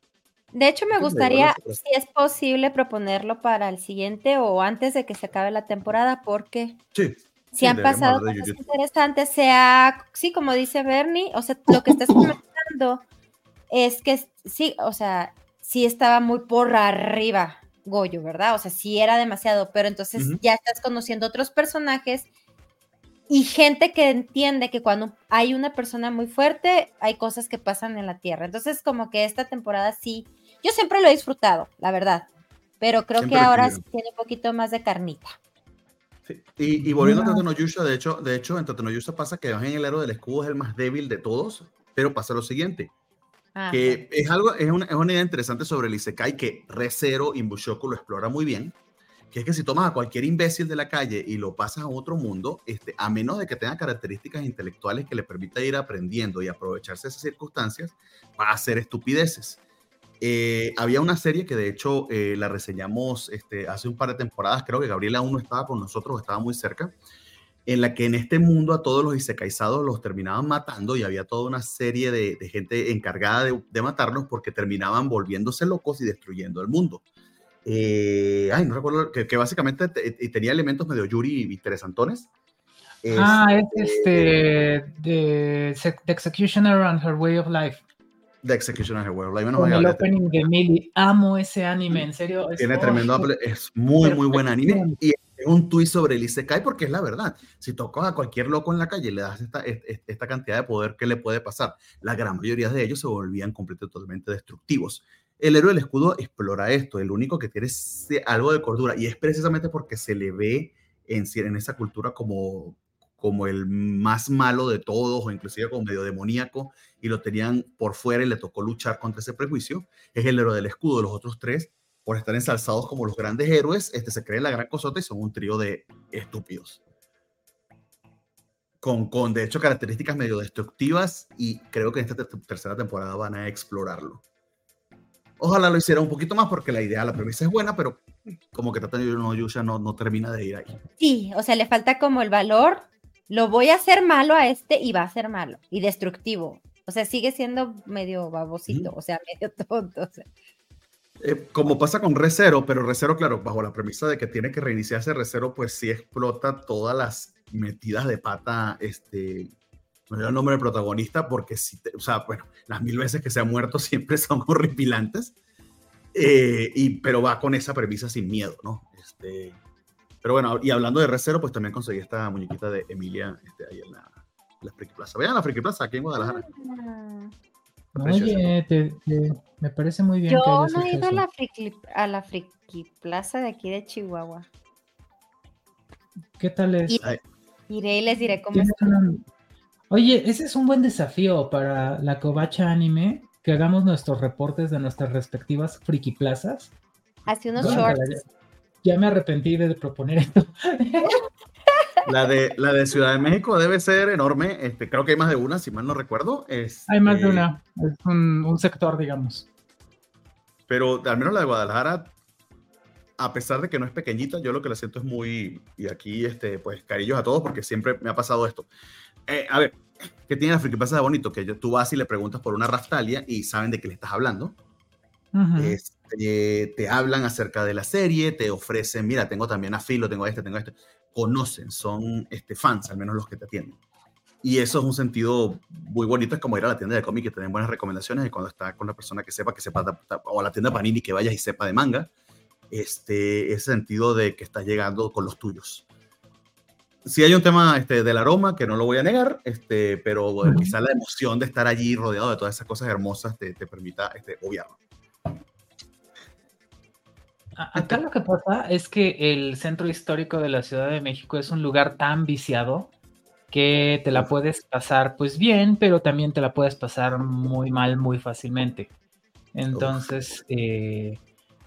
[0.53, 5.15] De hecho, me gustaría, si es posible, proponerlo para el siguiente o antes de que
[5.15, 6.77] se acabe la temporada, porque
[7.53, 12.09] si han pasado cosas interesantes, sea, sí, como dice Bernie, o sea, lo que estás
[12.09, 13.01] comentando
[13.71, 15.33] es que sí, o sea,
[15.73, 17.57] sí estaba muy por arriba
[17.87, 18.55] Goyo, ¿verdad?
[18.55, 22.25] O sea, sí era demasiado, pero entonces ya estás conociendo otros personajes
[23.27, 27.97] y gente que entiende que cuando hay una persona muy fuerte, hay cosas que pasan
[27.97, 28.45] en la Tierra.
[28.45, 30.27] Entonces, como que esta temporada sí,
[30.63, 32.25] yo siempre lo he disfrutado, la verdad,
[32.79, 35.41] pero creo que ahora sí tiene un poquito más de carnita.
[36.29, 36.43] Sí.
[36.59, 40.03] Y, volviendo a Tatenoyusha, de hecho, de hecho, en Tatenoyusha pasa que en el héroe
[40.03, 42.91] del escudo es el más débil de todos, pero pasa lo siguiente
[43.71, 47.43] que es algo, es una, es una, idea interesante sobre el Isekai que Recero y
[47.43, 48.73] Mushoku lo explora muy bien,
[49.31, 51.89] que es que si tomas a cualquier imbécil de la calle y lo pasas a
[51.89, 56.43] otro mundo, este, a menos de que tenga características intelectuales que le permita ir aprendiendo
[56.43, 57.95] y aprovecharse de esas circunstancias,
[58.39, 59.59] va a hacer estupideces.
[60.21, 64.15] Eh, había una serie que de hecho eh, la reseñamos este, hace un par de
[64.15, 66.95] temporadas, creo que Gabriela aún no estaba con nosotros, estaba muy cerca,
[67.65, 71.25] en la que en este mundo a todos los isekaizados los terminaban matando y había
[71.25, 76.69] toda una serie de, gente encargada de, matarlos porque terminaban volviéndose locos y destruyendo el
[76.69, 77.03] mundo.
[77.65, 82.29] Eh, ay, no recuerdo, que, básicamente tenía elementos medio Yuri interesantones.
[83.17, 87.79] ah, es este, este The, Executioner and Her Way of Life.
[88.45, 89.57] The Executioner and Her Way of Life.
[89.57, 90.91] Con el opening de Millie.
[90.97, 92.49] Amo ese anime, en serio.
[92.57, 94.97] Tiene tremendo, es muy, muy buen anime.
[94.99, 95.15] Y es
[95.47, 97.37] un twist sobre el Isekai porque es la verdad.
[97.59, 100.97] Si tocas a cualquier loco en la calle le das esta, esta, cantidad de poder,
[100.99, 101.77] ¿qué le puede pasar?
[102.01, 105.05] La gran mayoría de ellos se volvían completamente destructivos.
[105.39, 107.69] El héroe del escudo explora esto, el único que tiene
[108.27, 110.73] algo de cordura, y es precisamente porque se le ve
[111.07, 112.77] en, en esa cultura como,
[113.17, 117.95] como el más malo de todos, o inclusive como medio demoníaco, y lo tenían por
[117.95, 121.03] fuera y le tocó luchar contra ese prejuicio, es el héroe del escudo.
[121.03, 121.73] Los otros tres,
[122.05, 125.21] por estar ensalzados como los grandes héroes, este, se creen la gran cosota y son
[125.21, 126.83] un trío de estúpidos.
[128.81, 133.37] Con, con, de hecho, características medio destructivas, y creo que en esta tercera temporada van
[133.37, 134.21] a explorarlo.
[135.45, 138.01] Ojalá lo hiciera un poquito más porque la idea, la premisa es buena, pero
[138.53, 140.79] como que Tatani no Yusha no, no termina de ir ahí.
[140.99, 142.83] Sí, o sea, le falta como el valor.
[143.29, 146.61] Lo voy a hacer malo a este y va a ser malo y destructivo.
[146.87, 150.09] O sea, sigue siendo medio babosito, o sea, medio tonto.
[151.25, 154.61] Eh, como pasa con Recero, pero Recero, claro, bajo la premisa de que tiene que
[154.61, 159.49] reiniciarse Recero, pues sí explota todas las metidas de pata este,
[160.11, 163.39] no el nombre del protagonista porque, si o sea, bueno, las mil veces que se
[163.39, 165.35] ha muerto siempre son horripilantes,
[166.15, 168.83] eh, y, pero va con esa premisa sin miedo, ¿no?
[169.01, 169.55] Este,
[170.21, 173.81] pero bueno, y hablando de Recero, pues también conseguí esta muñequita de Emilia este, ahí
[173.81, 174.11] en la,
[174.61, 175.19] la Friki Plaza.
[175.19, 176.47] Vean la Friki Plaza aquí en Guadalajara.
[177.95, 178.05] Ah.
[178.05, 178.67] Oye,
[179.61, 180.33] me parece muy bien.
[180.33, 184.47] Yo no he ido a la, friki, a la Friki Plaza de aquí de Chihuahua.
[186.39, 186.99] ¿Qué tal es?
[187.69, 188.69] Iré y les diré cómo es.
[189.89, 194.79] Oye, ese es un buen desafío para la Covacha Anime, que hagamos nuestros reportes de
[194.79, 196.73] nuestras respectivas friki plazas.
[197.27, 198.25] Hace unos shorts.
[198.85, 200.47] Ya, me arrepentí de proponer esto.
[202.09, 204.59] La de, la de Ciudad de México debe ser enorme.
[204.61, 206.47] Este, creo que hay más de una, si mal no recuerdo.
[206.49, 207.63] hay más de una.
[207.77, 209.49] Es un, sector, digamos.
[210.67, 212.05] Pero al menos la de Guadalajara,
[213.19, 215.61] a pesar de que no es pequeñita, yo lo que la siento es muy.
[215.77, 218.67] Y aquí, este, pues, cariños a todos, porque siempre me ha pasado esto.
[219.27, 219.75] Eh, a ver,
[220.29, 221.31] ¿qué tiene la Friki Plaza de bonito?
[221.31, 224.13] Que tú vas y le preguntas por una Raftalia y saben de qué le estás
[224.13, 224.55] hablando.
[225.63, 230.27] Este, te hablan acerca de la serie, te ofrecen, mira, tengo también a Filo, tengo
[230.27, 230.75] este, tengo este.
[231.15, 233.79] Conocen, son este, fans, al menos los que te atienden.
[234.43, 237.25] Y eso es un sentido muy bonito, es como ir a la tienda de cómic
[237.25, 239.85] que tienen buenas recomendaciones y cuando está con la persona que sepa, que sepa,
[240.25, 242.11] o a la tienda Panini que vayas y sepa de manga,
[242.71, 245.87] este, ese sentido de que estás llegando con los tuyos
[247.05, 250.35] sí hay un tema este, del aroma que no lo voy a negar, este, pero
[250.57, 254.09] quizá la emoción de estar allí rodeado de todas esas cosas hermosas te, te permita
[254.15, 254.79] este, obviarlo.
[257.57, 261.51] Acá lo que pasa es que el centro histórico de la Ciudad de México es
[261.51, 262.89] un lugar tan viciado
[263.51, 267.99] que te la puedes pasar pues bien, pero también te la puedes pasar muy mal
[267.99, 268.89] muy fácilmente.
[269.55, 271.19] Entonces, eh,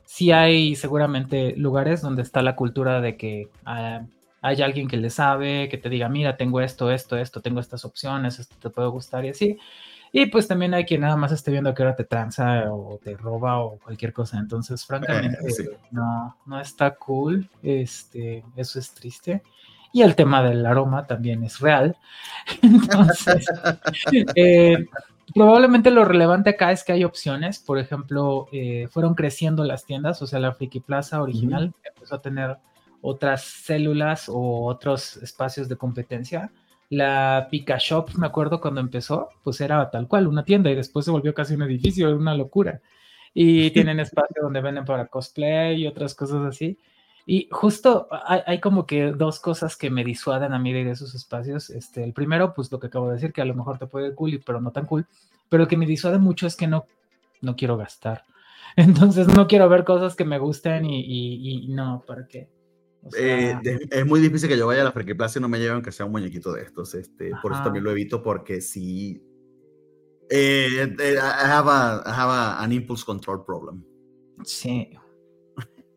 [0.06, 4.02] sí hay seguramente lugares donde está la cultura de que ah,
[4.42, 7.86] hay alguien que le sabe, que te diga, mira, tengo esto, esto, esto, tengo estas
[7.86, 9.60] opciones, esto te puede gustar y así.
[10.18, 13.18] Y pues también hay quien nada más esté viendo que ahora te tranza o te
[13.18, 14.40] roba o cualquier cosa.
[14.40, 17.50] Entonces, francamente, eh, no, no está cool.
[17.62, 19.44] Este, eso es triste.
[19.92, 21.98] Y el tema del aroma también es real.
[22.62, 23.46] Entonces,
[24.36, 24.86] eh,
[25.34, 27.60] probablemente lo relevante acá es que hay opciones.
[27.60, 32.22] Por ejemplo, eh, fueron creciendo las tiendas, o sea, la Friki Plaza original empezó a
[32.22, 32.56] tener
[33.02, 36.54] otras células o otros espacios de competencia.
[36.90, 41.06] La Pika Shop, me acuerdo cuando empezó, pues era tal cual, una tienda y después
[41.06, 42.82] se volvió casi un edificio, era una locura.
[43.34, 46.78] Y tienen espacio donde venden para cosplay y otras cosas así.
[47.26, 51.70] Y justo hay, como que dos cosas que me disuaden a mí de esos espacios.
[51.70, 54.14] Este, el primero, pues lo que acabo de decir, que a lo mejor te puede
[54.14, 55.08] cool, pero no tan cool.
[55.50, 56.86] Pero lo que me disuade mucho es que no,
[57.42, 58.24] no quiero gastar.
[58.76, 62.55] Entonces no quiero ver cosas que me gusten y, y no, ¿para qué?
[63.18, 63.56] Eh,
[63.92, 65.92] es muy difícil que yo vaya a la Friki Plaza y no me lleven que
[65.92, 66.96] sea un muñequito de estos.
[66.96, 69.22] Este, por eso también lo evito, porque sí.
[70.30, 73.84] Eh, eh, I, have a, I have a, an impulse control problem.
[74.44, 74.90] Sí.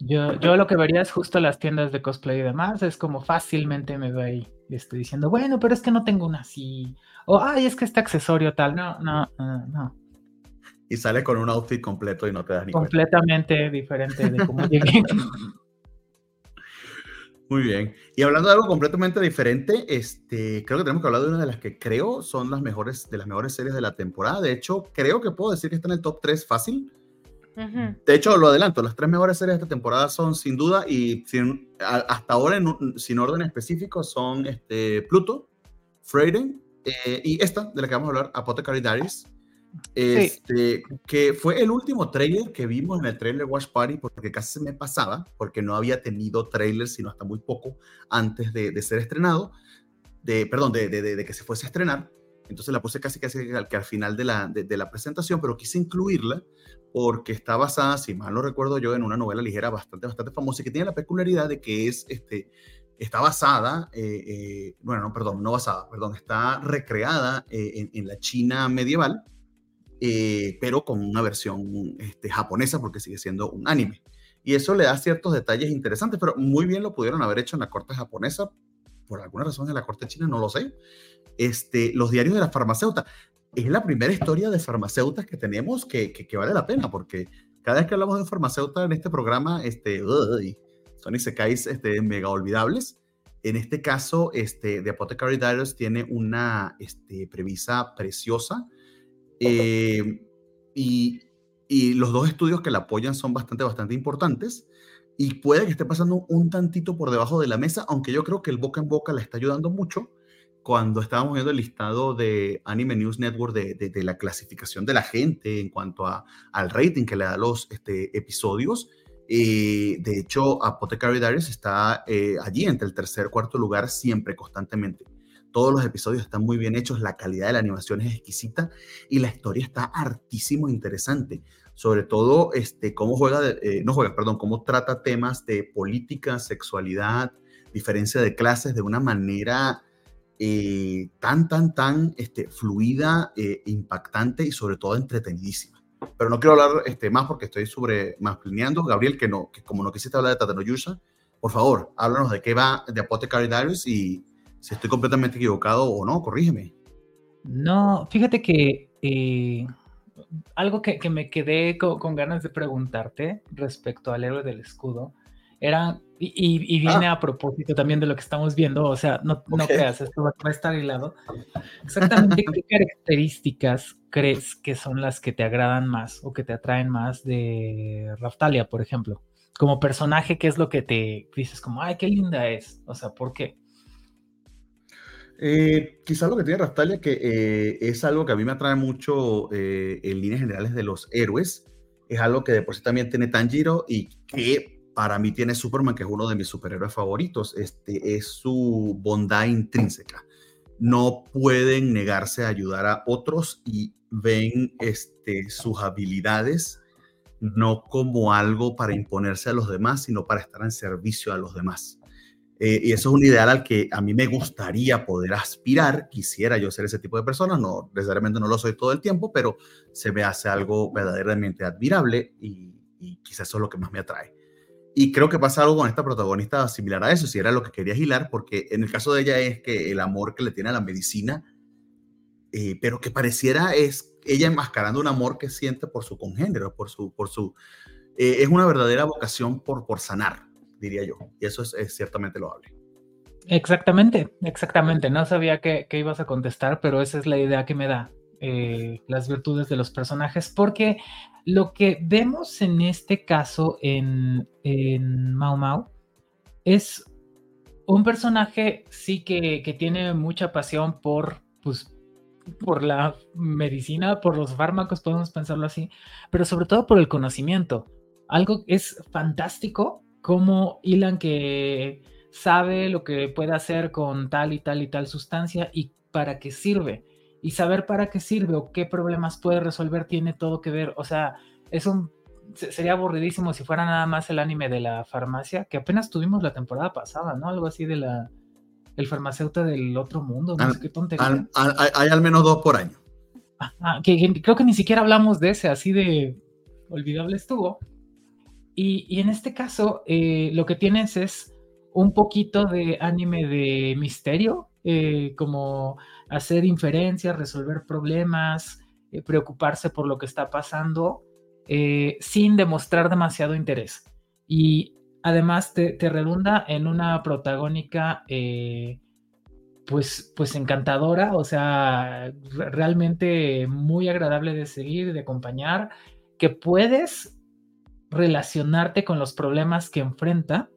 [0.01, 2.83] Yo, yo lo que vería es justo las tiendas de cosplay y demás.
[2.83, 6.41] Es como fácilmente me veo ahí estoy diciendo, bueno, pero es que no tengo una
[6.41, 6.95] así.
[7.27, 8.75] O, ay, es que este accesorio tal.
[8.75, 9.95] No, no, no, no.
[10.89, 14.67] Y sale con un outfit completo y no te das ni Completamente diferente de cómo
[14.67, 15.03] llegué.
[17.49, 17.95] Muy bien.
[18.15, 21.47] Y hablando de algo completamente diferente, este, creo que tenemos que hablar de una de
[21.47, 24.41] las que creo son las mejores, de las mejores series de la temporada.
[24.41, 26.93] De hecho, creo que puedo decir que está en el top 3 fácil.
[28.07, 31.25] De hecho, lo adelanto, las tres mejores series de esta temporada son sin duda y
[31.27, 32.61] sin, hasta ahora
[32.95, 35.51] sin orden específico son este, Pluto,
[36.03, 39.27] Freyden eh, y esta de la que vamos a hablar, Apothecary Diaries.
[39.95, 44.55] Este, que fue el último trailer que vimos en el trailer Watch Party, porque casi
[44.55, 47.77] se me pasaba, porque no había tenido trailer sino hasta muy poco
[48.11, 49.53] antes de, ser estrenado,
[50.23, 52.11] de, perdón, de, de, que se fuese a estrenar.
[52.49, 55.57] Entonces la puse casi casi al, que al final de la, de, la presentación, pero
[55.57, 56.43] quise incluirla
[56.93, 60.63] porque está basada, si mal no recuerdo yo, en una novela ligera bastante, bastante famosa
[60.63, 62.51] y que tiene la peculiaridad de que es, este,
[62.99, 68.07] está basada, eh, eh, bueno, no, perdón, no basada, perdón, está recreada eh, en, en,
[68.07, 69.23] la China medieval,
[70.61, 74.03] pero con una versión este, japonesa porque sigue siendo un anime.
[74.43, 77.61] Y eso le da ciertos detalles interesantes, pero muy bien lo pudieron haber hecho en
[77.61, 78.51] la corte japonesa,
[79.07, 80.73] por alguna razón en la corte china, no lo sé.
[81.37, 83.07] Este, los diarios de la farmacéutica
[83.55, 87.29] es la primera historia de farmacéuticas que tenemos que, que, vale la pena, porque
[87.63, 92.99] cada vez que hablamos de farmacéutica en este programa, este, son isekais este, mega olvidables.
[93.43, 98.67] En este caso, este, The Apothecary Diaries tiene una este, premisa preciosa
[99.41, 100.27] eh,
[100.75, 101.21] y,
[101.69, 104.67] y, los dos estudios que la apoyan son bastante, bastante importantes
[105.17, 108.41] y puede que esté pasando un tantito por debajo de la mesa, aunque yo creo
[108.41, 110.11] que el boca en boca la está ayudando mucho
[110.63, 115.61] cuando estábamos viendo el listado de Anime News Network de, la clasificación de la gente
[115.61, 118.91] en cuanto al rating que le da los este, episodios.
[119.29, 125.07] Eh, de hecho, Apothecary Diaries está eh, allí entre el tercer cuarto lugar siempre, constantemente.
[125.59, 128.71] Todos los episodios están muy bien hechos, la calidad de la animación es exquisita
[129.11, 131.43] y la historia está hartísimo interesante.
[131.75, 137.33] Sobre todo, este, cómo juega, eh, no juega, perdón, cómo trata temas de política, sexualidad,
[137.75, 139.83] diferencia de clases de una manera
[140.39, 145.83] eh, tan, tan, tan este, fluida, eh, impactante y sobre todo entretenidísima.
[146.17, 148.85] Pero no quiero hablar este, más porque estoy sobre más planeando.
[148.85, 151.01] Gabriel, que, no, que como no quisiste hablar de Tatenoyusha,
[151.41, 154.25] por favor, háblanos de qué va de Apothecary Diaries y
[154.61, 156.75] si estoy completamente equivocado o no, corrígeme.
[157.45, 159.67] No, fíjate que eh,
[160.55, 165.15] algo que, que, me quedé con, con, ganas de preguntarte respecto al héroe del escudo
[165.61, 167.13] era y, viene ah.
[167.13, 170.33] a propósito también de lo que estamos viendo, o sea, no, no creas, esto va,
[170.43, 171.15] a estar hilado.
[171.85, 176.89] Exactamente, ¿qué características crees que son las que te agradan más o que te atraen
[176.89, 179.23] más de Raftalia, por ejemplo?
[179.59, 182.83] Como personaje, ¿qué es lo que te dices como, ay, qué linda es?
[182.87, 183.57] O sea, ¿por qué?
[185.41, 188.75] Eh, quizás lo que tiene Raftalia que eh, es algo que a mí me atrae
[188.75, 191.65] mucho eh, en líneas generales de los héroes,
[192.09, 195.95] es algo que de por sí también tiene Tanjiro y que para mí tiene Superman,
[195.95, 200.25] que es uno de mis superhéroes favoritos, este, es su bondad intrínseca.
[200.81, 206.81] No pueden negarse a ayudar a otros y ven este, sus habilidades
[207.41, 211.55] no como algo para imponerse a los demás, sino para estar en servicio a los
[211.55, 211.98] demás.
[212.61, 216.09] Eh, y eso es un ideal al que a mí me gustaría poder aspirar.
[216.09, 219.33] Quisiera yo ser ese tipo de persona, no necesariamente no lo soy todo el tiempo,
[219.33, 219.59] pero
[219.93, 224.01] se me hace algo verdaderamente admirable y, y quizás eso es lo que más me
[224.01, 224.35] atrae.
[224.95, 227.71] Y creo que pasa algo con esta protagonista similar a eso, si era lo que
[227.71, 230.71] quería hilar, porque en el caso de ella es que el amor que le tiene
[230.71, 231.45] a la medicina,
[232.51, 236.91] eh, pero que pareciera es ella enmascarando un amor que siente por su congénero, por
[236.91, 237.55] su, por su,
[238.17, 240.48] eh, es una verdadera vocación por, por sanar,
[240.79, 242.73] diría yo, y eso es, ciertamente loable.
[243.47, 245.11] Exactamente, exactamente.
[245.11, 248.11] No sabía qué ibas a contestar, pero esa es la idea que me da.
[248.41, 250.99] Eh, las virtudes de los personajes, porque
[251.45, 255.89] lo que vemos en este caso en, en Mau Mau
[256.65, 257.05] es
[257.89, 261.93] un personaje sí que, que, tiene mucha pasión por, pues,
[262.61, 265.91] por la medicina, por los fármacos, podemos pensarlo así,
[266.31, 267.87] pero sobre todo por el conocimiento.
[268.29, 274.83] Algo es fantástico como Ilan que sabe lo que puede hacer con tal y tal
[274.83, 277.03] y tal sustancia y para qué sirve
[277.41, 280.93] y saber para qué sirve o qué problemas puede resolver tiene todo que ver.
[280.99, 281.37] O sea,
[281.71, 282.13] es un
[282.53, 286.53] sería aburridísimo si fuera nada más el anime de la farmacia, que apenas tuvimos la
[286.53, 287.49] temporada pasada, ¿no?
[287.49, 288.29] Algo así de la
[288.97, 291.49] el farmacéutico del otro mundo, no sé qué tontería.
[291.55, 292.99] hay al menos dos por año.
[293.59, 296.37] Ah, ah, que, creo que ni siquiera hablamos de ese, así de
[296.91, 297.79] olvidable estuvo.
[298.81, 301.53] Y, en este caso, eh, lo que tienes es
[301.93, 305.99] un poquito de anime de misterio, eh, como
[306.29, 308.79] hacer inferencias, resolver problemas,
[309.11, 311.25] eh, preocuparse por lo que está pasando,
[311.67, 314.05] eh, sin demostrar demasiado interés.
[314.47, 318.23] Y además te, redunda en una protagónica
[319.89, 325.89] pues, pues encantadora, o sea, realmente muy agradable de seguir, de acompañar,
[326.39, 327.38] que puedes
[328.11, 330.71] relacionarte con los problemas que enfrenta,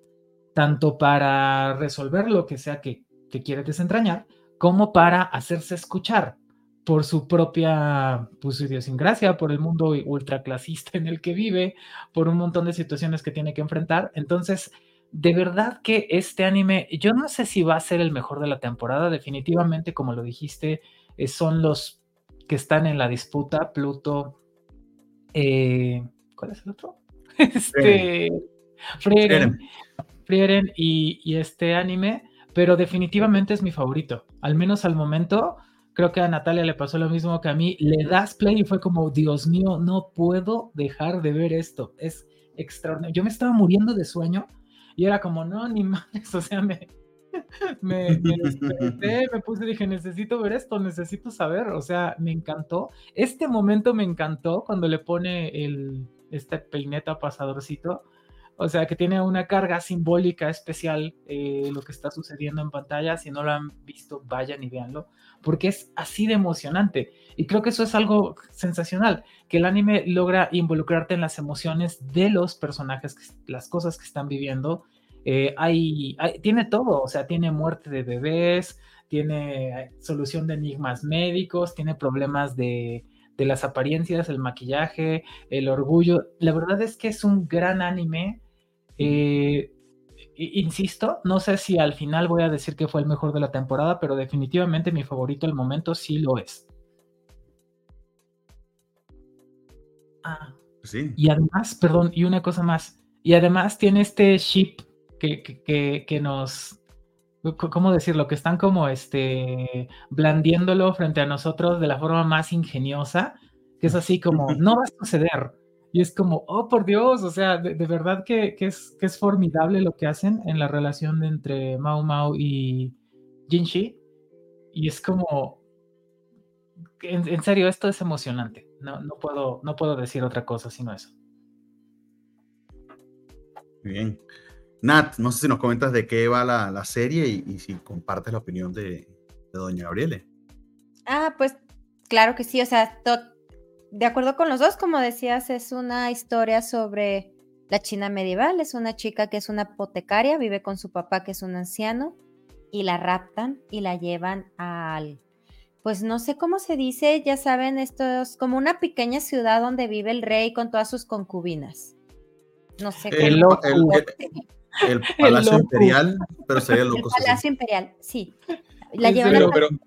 [0.54, 4.26] tanto para resolver lo que sea que, que quiere desentrañar,
[4.58, 6.38] como para hacerse escuchar
[6.86, 11.76] por su propia pues, idiosincrasia, por el mundo ultraclasista en el que vive,
[12.12, 14.12] por un montón de situaciones que tiene que enfrentar.
[14.16, 14.72] Entonces,
[15.12, 18.48] de verdad que este anime, yo no sé si va a ser el mejor de
[18.48, 20.82] la temporada, definitivamente, como lo dijiste,
[21.18, 22.02] eh, son los
[22.48, 24.42] que están en la disputa, Pluto,
[25.34, 26.04] eh,
[26.36, 27.01] ¿cuál es el otro?
[27.54, 28.30] Este,
[29.00, 29.60] Frieren,
[30.26, 32.24] Frieren y, y este anime,
[32.54, 35.58] pero definitivamente es mi favorito, al menos al momento
[35.94, 37.78] creo que a Natalia le pasó lo mismo que a mí.
[37.80, 41.94] Le das play y fue como, Dios mío, no puedo dejar de ver esto.
[41.98, 42.28] Es
[42.58, 43.14] extraordinario.
[43.14, 44.48] Yo me estaba muriendo de sueño
[44.96, 46.08] y era como, no, ni más.
[46.36, 46.88] O sea, me,
[47.82, 51.70] me, me desperté, me puse y dije, necesito ver esto, necesito saber.
[51.70, 52.90] O sea, me encantó.
[53.16, 58.04] Este momento me encantó cuando le pone el, este peineta pasadorcito.
[58.58, 63.18] O sea, que tiene una carga simbólica especial eh, lo que está sucediendo en pantalla.
[63.18, 65.08] Si no lo han visto, vayan y véanlo
[65.42, 67.12] porque es así de emocionante.
[67.36, 72.00] Y creo que eso es algo sensacional, que el anime logra involucrarte en las emociones
[72.14, 74.84] de los personajes, las cosas que están viviendo.
[75.26, 81.76] Eh, hay, tiene todo, o sea, tiene muerte de bebés, tiene solución de enigmas médicos,
[81.76, 83.06] tiene problemas de,
[83.42, 86.28] de las apariencias, el maquillaje, el orgullo.
[86.40, 88.40] La verdad es que es un gran anime.
[89.00, 89.72] Eh,
[90.36, 93.52] insisto, no sé si al final voy a decir que fue el mejor de la
[93.52, 96.68] temporada, pero definitivamente mi favorito al momento sí lo es.
[100.24, 100.54] Ah.
[100.84, 101.14] Sí.
[101.16, 103.04] Y además, perdón, y una cosa más.
[103.24, 104.82] Y además tiene este ship
[105.20, 106.80] que, que, que, nos.
[107.58, 108.28] ¿Cómo decirlo?
[108.28, 109.90] Que están como este.
[110.10, 113.36] blandiéndolo frente a nosotros de la forma más ingeniosa.
[113.80, 115.62] Que es así como, no va a suceder
[115.94, 119.82] y es como, oh, por Dios, o sea, de, verdad que, es, que es formidable
[119.82, 122.94] lo que hacen en la relación entre Mao Mao y
[123.50, 123.98] Jinshi.
[124.74, 125.62] Y es como,
[127.02, 128.70] en, serio, esto es emocionante.
[128.80, 131.10] No, no, puedo, no puedo decir otra cosa sino eso.
[133.84, 134.18] Bien.
[134.82, 138.40] Nat, no sé si nos comentas de qué va la, serie y, si compartes la
[138.40, 139.08] opinión de, de
[139.54, 140.26] doña Gabriele.
[141.06, 141.56] Ah, pues
[142.10, 143.00] claro que sí, o sea,
[143.92, 147.34] de acuerdo con los dos, como decías, es una historia sobre
[147.70, 148.60] la China medieval.
[148.60, 152.16] Es una chica que es una apotecaria, vive con su papá que es un anciano
[152.72, 155.20] y la raptan y la llevan al,
[155.84, 159.88] pues no sé cómo se dice, ya saben, esto es como una pequeña ciudad donde
[159.88, 161.96] vive el rey con todas sus concubinas.
[162.82, 163.22] No sé cómo.
[163.22, 164.48] El, el,
[165.20, 166.18] Palacio Imperial,
[166.48, 167.10] pero sería loco.
[167.18, 168.34] El Palacio Imperial, sí.
[168.94, 169.80] La llevan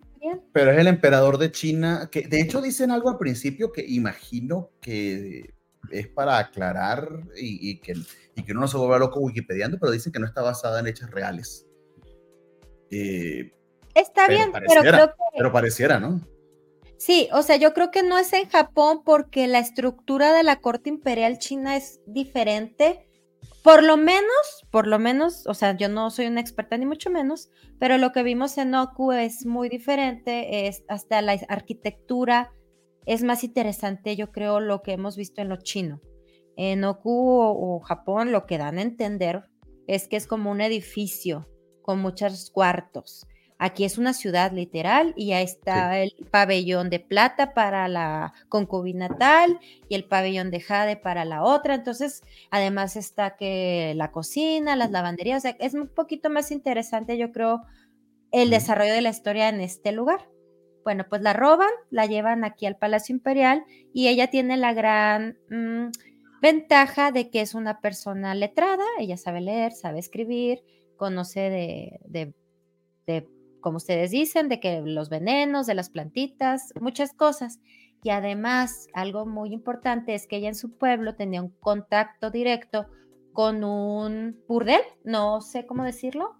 [0.52, 4.70] pero es el emperador de China, que de hecho dicen algo al principio que imagino
[4.80, 5.54] que
[5.90, 7.06] es para aclarar
[7.36, 7.94] y, que,
[8.34, 10.86] y que uno no se vuelva loco wikipediando, pero dicen que no está basada en
[10.86, 11.66] hechos reales.
[12.90, 13.52] Eh,
[13.94, 15.14] está bien, pero creo que...
[15.36, 16.20] Pero pareciera, ¿no?
[16.96, 20.60] Sí, o sea, yo creo que no es en Japón porque la estructura de la
[20.60, 23.06] corte imperial china es diferente
[23.64, 27.08] por lo menos, por lo menos, o sea, yo no soy una experta ni mucho
[27.08, 27.50] menos,
[27.80, 32.52] pero lo que vimos en Oku es muy diferente, es hasta la arquitectura
[33.06, 36.02] es más interesante, yo creo, lo que hemos visto en lo chino.
[36.56, 39.44] En Oku o Japón lo que dan a entender
[39.86, 41.48] es que es como un edificio
[41.80, 43.26] con muchos cuartos
[43.58, 49.16] Aquí es una ciudad literal y ahí está el pabellón de plata para la concubina
[49.16, 51.74] tal y el pabellón de jade para la otra.
[51.74, 57.16] Entonces, además está que la cocina, las lavanderías, o sea, es un poquito más interesante,
[57.16, 57.62] yo creo,
[58.32, 60.28] el desarrollo de la historia en este lugar.
[60.82, 65.38] Bueno, pues la roban, la llevan aquí al Palacio Imperial y ella tiene la gran
[65.48, 65.90] mm,
[66.42, 70.62] ventaja de que es una persona letrada, ella sabe leer, sabe escribir,
[70.96, 72.34] conoce de, de,
[73.06, 73.33] de
[73.64, 77.60] como ustedes dicen, de que los venenos, de las plantitas, muchas cosas.
[78.02, 82.86] Y además, algo muy importante es que ella en su pueblo tenía un contacto directo
[83.32, 86.38] con un burdel, no sé cómo decirlo.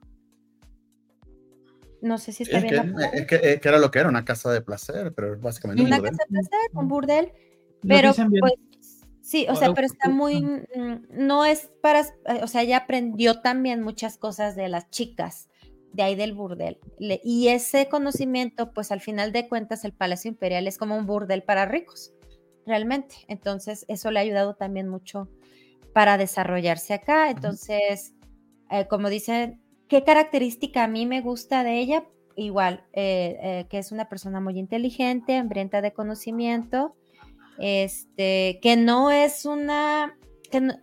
[2.02, 2.94] No sé si está bien.
[3.14, 6.40] es, que, era lo que era, una casa de placer, pero básicamente una casa de
[6.40, 7.32] placer, un burdel.
[7.88, 8.52] Pero pues
[9.22, 12.04] sí, o sea, pero está muy, mm, no es para,
[12.42, 15.48] o sea, ella aprendió también muchas cosas de las chicas
[15.94, 16.78] de ahí del burdel.
[16.98, 21.42] y ese conocimiento, pues al final de cuentas, el Palacio Imperial es como un burdel
[21.42, 22.12] para ricos,
[22.66, 23.14] realmente.
[23.28, 25.28] Entonces, eso le ha ayudado también mucho
[25.92, 27.30] para desarrollarse acá.
[27.30, 28.14] Entonces,
[28.70, 32.04] eh, como dicen, ¿qué característica a mí me gusta de ella?
[32.36, 36.96] Igual, eh, eh, que es una persona muy inteligente, hambrienta de conocimiento,
[37.60, 40.18] este, que no es una,
[40.50, 40.74] que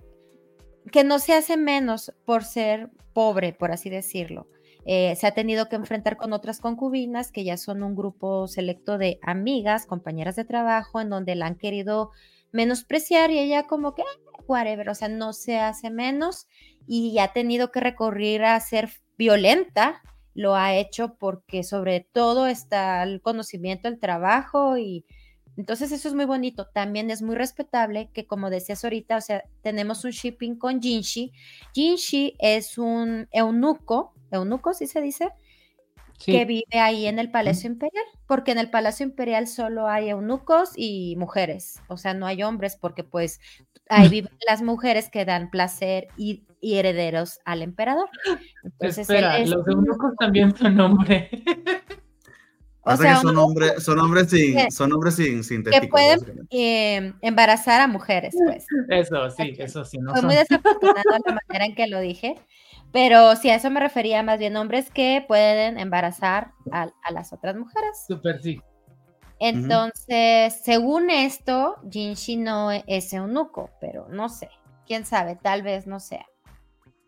[0.92, 4.48] que no se hace menos por ser pobre, por así decirlo.
[4.86, 8.98] Eh, se ha tenido que enfrentar con otras concubinas que ya son un grupo selecto
[8.98, 12.12] de amigas, compañeras de trabajo, en donde la han querido
[12.52, 16.48] menospreciar y ella como que, ah, whatever, o sea, no se hace menos
[16.88, 20.02] y ha tenido que recurrir a ser violenta,
[20.34, 25.06] lo ha hecho porque sobre todo está el conocimiento, el trabajo y
[25.58, 26.68] entonces eso es muy bonito.
[26.74, 31.34] También es muy respetable que como decías ahorita, o sea, tenemos un shipping con Jinshi.
[31.74, 35.30] Jinshi es un eunuco eunucos, ¿sí se dice?
[36.24, 40.72] Que vive ahí en el Palacio Imperial, porque en el Palacio Imperial solo hay eunucos
[40.76, 43.40] y mujeres, o sea, no hay hombres, porque pues
[43.90, 48.08] ahí viven las mujeres que dan placer y, herederos al emperador.
[48.64, 51.28] Entonces, Espera, los eunucos también son hombres.
[52.84, 57.80] O sea, son, hombres, son hombres sin, son hombres sin, sin Que pueden eh, embarazar
[57.80, 58.66] a mujeres, pues.
[58.90, 60.00] Eso, sí, eso sí.
[60.00, 62.36] No Fue muy desafortunado la manera en que lo dije,
[62.92, 67.56] pero sí, a eso me refería más bien hombres que pueden embarazar a, las otras
[67.56, 68.04] mujeres.
[68.08, 68.62] Súper, sí.
[69.40, 74.50] Entonces, según esto, Jinshi no es eunuco, pero no sé.
[74.86, 76.26] Quién sabe, tal vez no sea.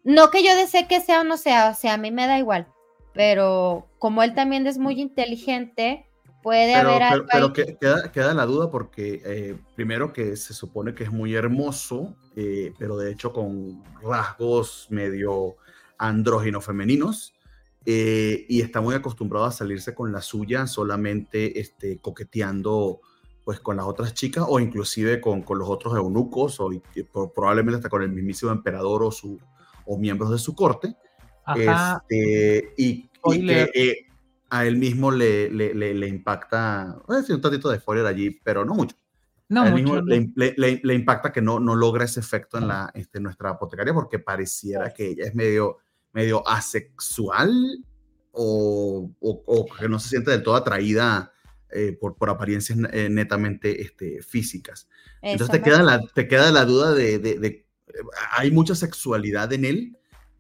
[0.04, 2.40] No que yo desee que sea o no sea, o sea, a mí me da
[2.40, 2.68] igual.
[3.14, 6.08] Pero como él también es muy inteligente,
[6.42, 7.28] puede haber algo.
[7.32, 12.16] Pero, queda, queda, la duda porque, eh, primero, que se supone que es muy hermoso,
[12.36, 15.58] eh, pero de hecho con rasgos medio
[15.98, 17.34] andróginos femeninos
[17.86, 23.02] eh, y está muy acostumbrado a salirse con la suya solamente este, coqueteando
[23.44, 26.72] pues con las otras chicas o inclusive con, con los otros eunucos o
[27.34, 29.38] probablemente hasta con el mismísimo emperador o, su,
[29.86, 30.96] o miembros de su corte.
[31.56, 34.08] Este, y, que eh,
[34.50, 38.30] a él mismo le, le, le, impacta, voy a decir un tantito de spoiler allí,
[38.44, 38.96] pero no mucho.
[39.50, 43.52] No, mucho, le, le, impacta que no, no logra ese efecto en la, este, nuestra
[43.52, 45.80] apotecaria porque pareciera que ella es medio
[46.14, 47.52] medio asexual
[48.32, 51.32] o, o, que no se siente del todo atraída
[51.72, 54.88] eh, por, por, apariencias eh, netamente este, físicas.
[55.22, 57.66] Entonces te queda, la, te queda la duda de, de,
[58.32, 59.98] hay mucha sexualidad en él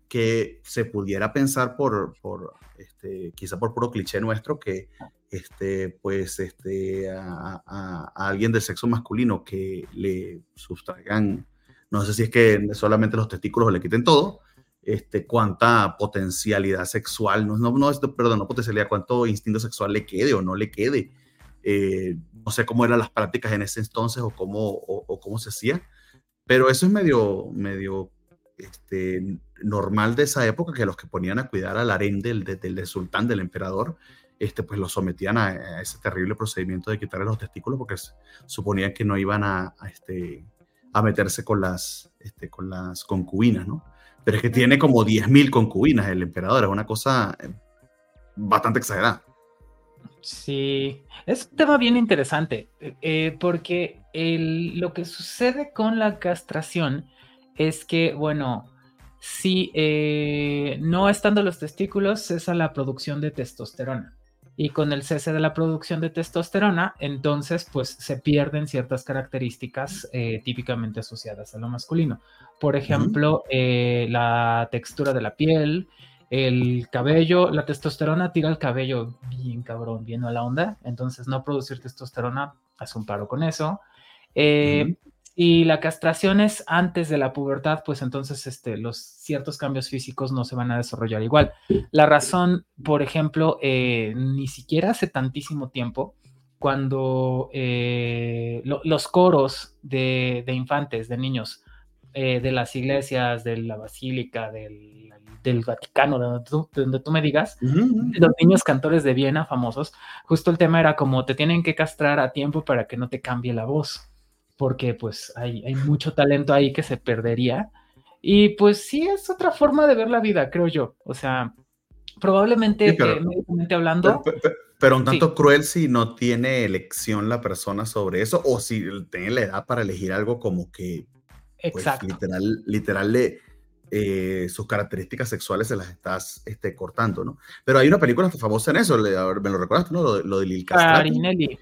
[0.07, 4.89] que se pudiera pensar por, por este, quizá por puro cliché nuestro, que
[5.31, 11.47] este, pues este, a, alguien del sexo masculino que le sustraigan,
[11.89, 14.41] no sé si es que solamente los testículos le quiten todo,
[14.85, 20.33] este, cuánta potencialidad sexual, no, no, no, perdón, no potencialidad, cuánto instinto sexual le quede
[20.33, 21.11] o no le quede.
[21.63, 25.49] Eh, no sé cómo eran las prácticas en ese entonces o cómo, o, cómo se
[25.49, 25.81] hacía,
[26.45, 28.11] pero eso es medio, medio
[28.57, 32.85] este, normal de esa época, que los que ponían a cuidar al harén del, del,
[32.85, 33.95] sultán, del emperador,
[34.37, 37.95] este, pues lo sometían a, ese terrible procedimiento de quitarle los testículos porque
[38.45, 40.45] suponían que no iban a, a este,
[40.91, 43.92] a meterse con las, este, con las concubinas, ¿no?
[44.23, 47.49] Pero es que tiene como 10.000 concubinas el emperador, es una cosa eh,
[48.35, 49.21] bastante exagerada.
[50.21, 57.07] Sí, es un tema bien interesante, eh, porque lo que sucede con la castración
[57.55, 58.65] es que, bueno,
[59.19, 64.15] si eh, no estando los testículos, cesa la producción de testosterona
[64.55, 70.09] y con el cese de la producción de testosterona, entonces pues se pierden ciertas características
[70.13, 72.19] eh, típicamente asociadas a lo masculino.
[72.59, 75.87] Por ejemplo, eh, la textura de la piel,
[76.29, 81.43] el cabello, la testosterona tira el cabello bien cabrón, bien a la onda, entonces no
[81.43, 83.81] producir testosterona hace un paro con eso.
[84.35, 84.95] Eh,
[85.35, 90.31] y la castración es antes de la pubertad, pues entonces este, los ciertos cambios físicos
[90.31, 91.53] no se van a desarrollar igual.
[91.91, 96.15] La razón, por ejemplo, eh, ni siquiera hace tantísimo tiempo,
[96.59, 101.63] cuando eh, los coros de, infantes, de niños,
[102.13, 105.09] eh, de las iglesias, de la basílica, del,
[105.65, 110.95] Vaticano, donde tú, me digas, los niños cantores de Viena famosos, justo el tema era
[110.95, 114.12] como te tienen que castrar a tiempo para que no te cambie la voz
[114.63, 117.69] porque pues hay, hay mucho talento ahí que se perdería.
[118.21, 120.95] Y pues sí, es otra forma de ver la vida, creo yo.
[121.03, 121.53] O sea,
[122.21, 124.23] probablemente pero, eh, hablando.
[124.79, 129.31] Pero, un tanto cruel si no tiene elección la persona sobre eso, o si tiene
[129.31, 131.07] la edad para elegir algo como que
[131.73, 133.39] pues, literal, literal le,
[133.91, 137.37] eh, sus características sexuales se las estás este, cortando, ¿no?
[137.65, 139.09] Pero hay una película famosa en eso, me
[139.49, 140.19] lo recordaste, ¿no?
[140.21, 141.09] Lo, de Lil Castrati.
[141.09, 141.59] Farinelli,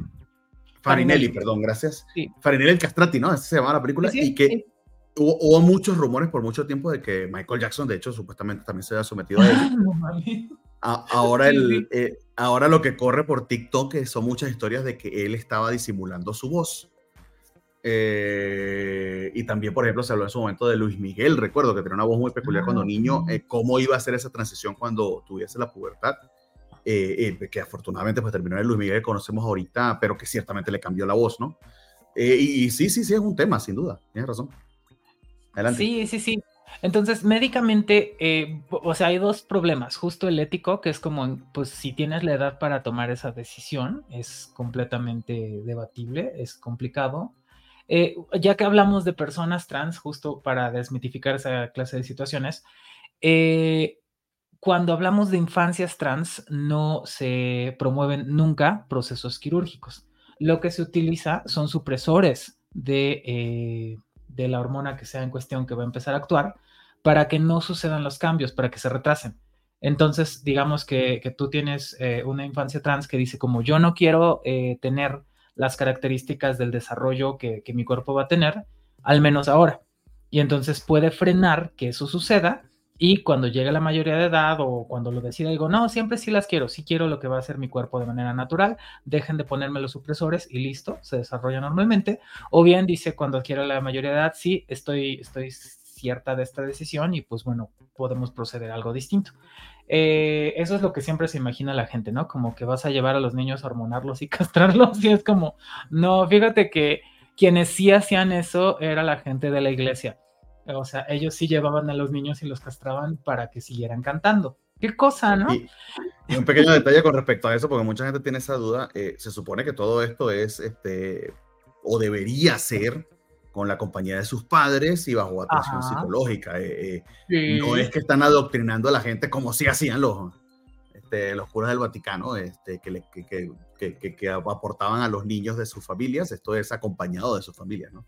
[0.82, 2.06] perdón, gracias.
[2.40, 3.30] Farinelli el Castrati, ¿no?
[3.30, 4.10] Así se llama la película.
[4.14, 4.66] y que
[5.18, 8.96] hubo, muchos rumores por mucho tiempo de que Michael Jackson, de hecho, supuestamente también se
[8.96, 9.56] había sometido a él.
[10.82, 15.36] ahora, el, eh, ahora lo que corre por TikTok son muchas historias de que él
[15.36, 16.92] estaba disimulando su voz.
[17.84, 21.82] Eh, y también, por ejemplo, se habló en su momento de Luis Miguel, recuerdo que
[21.82, 24.76] tenía una voz muy peculiar cuando ah, niño, eh, cómo iba a ser esa transición
[24.76, 26.14] cuando tuviese la pubertad,
[26.86, 30.80] eh, que afortunadamente pues terminó en Luis Miguel que conocemos ahorita, pero que ciertamente le
[30.80, 31.58] cambió la voz, ¿no?
[32.16, 34.50] Y, y, sí, sí, sí, es un tema, sin duda, tienes razón.
[35.54, 35.78] Adelante.
[35.78, 36.44] Sí, sí, sí.
[36.82, 39.98] Entonces, médicamente, eh, o sea, hay dos problemas.
[39.98, 44.04] Justo el ético, que es como, pues si tienes la edad para tomar esa decisión,
[44.10, 47.34] es completamente debatible, es complicado.
[47.88, 52.64] Eh, ya que hablamos de personas trans, justo para desmitificar esa clase de situaciones,
[53.20, 54.00] eh,
[54.62, 60.08] cuando hablamos de infancias trans, no se promueven nunca procesos quirúrgicos.
[60.40, 64.00] Lo que se utiliza son supresores de
[64.36, 66.56] de la hormona que sea en cuestión que va a empezar a actuar
[67.02, 69.40] para que no sucedan los cambios, para que se retrasen.
[69.82, 74.42] Entonces, digamos que, tú tienes eh, una infancia trans que dice como yo no quiero
[74.46, 75.24] eh, tener
[75.56, 78.66] las características del desarrollo que mi cuerpo va a tener,
[79.04, 79.82] al menos ahora.
[80.30, 82.71] Y entonces puede frenar que eso suceda
[83.04, 86.30] y cuando llegue la mayoría de edad o cuando lo decida, digo, no, siempre sí
[86.30, 89.38] las quiero, sí quiero lo que va a hacer mi cuerpo de manera natural, dejen
[89.38, 92.20] de ponerme los supresores y listo, se desarrolla normalmente.
[92.52, 96.62] O bien dice, cuando adquiera la mayoría de edad, sí, estoy, estoy cierta de esta
[96.62, 99.32] decisión y pues bueno, podemos proceder a algo distinto.
[99.88, 102.28] Eh, eso es lo que siempre se imagina la gente, ¿no?
[102.28, 105.56] Como que vas a llevar a los niños a hormonarlos y castrarlos y es como,
[105.90, 107.02] no, fíjate que
[107.36, 110.20] quienes sí hacían eso era la gente de la iglesia
[110.68, 114.58] o sea, ellos sí llevaban a los niños y los castraban para que siguieran cantando.
[114.80, 115.54] Qué cosa, ¿no?
[115.54, 115.68] Y,
[116.36, 118.90] un pequeño detalle con respecto a eso, porque mucha gente tiene esa duda.
[118.94, 121.34] Eh, se supone que todo esto es, este,
[121.84, 123.08] o debería ser,
[123.52, 126.60] con la compañía de sus padres y bajo atención psicológica.
[126.60, 130.34] Eh, eh, no es que están adoctrinando a la gente como si hacían los,
[130.94, 135.66] este, los curas del Vaticano, este, que, que, que, que, aportaban a los niños de
[135.66, 136.32] sus familias.
[136.32, 138.06] Esto es acompañado de sus familias, ¿no?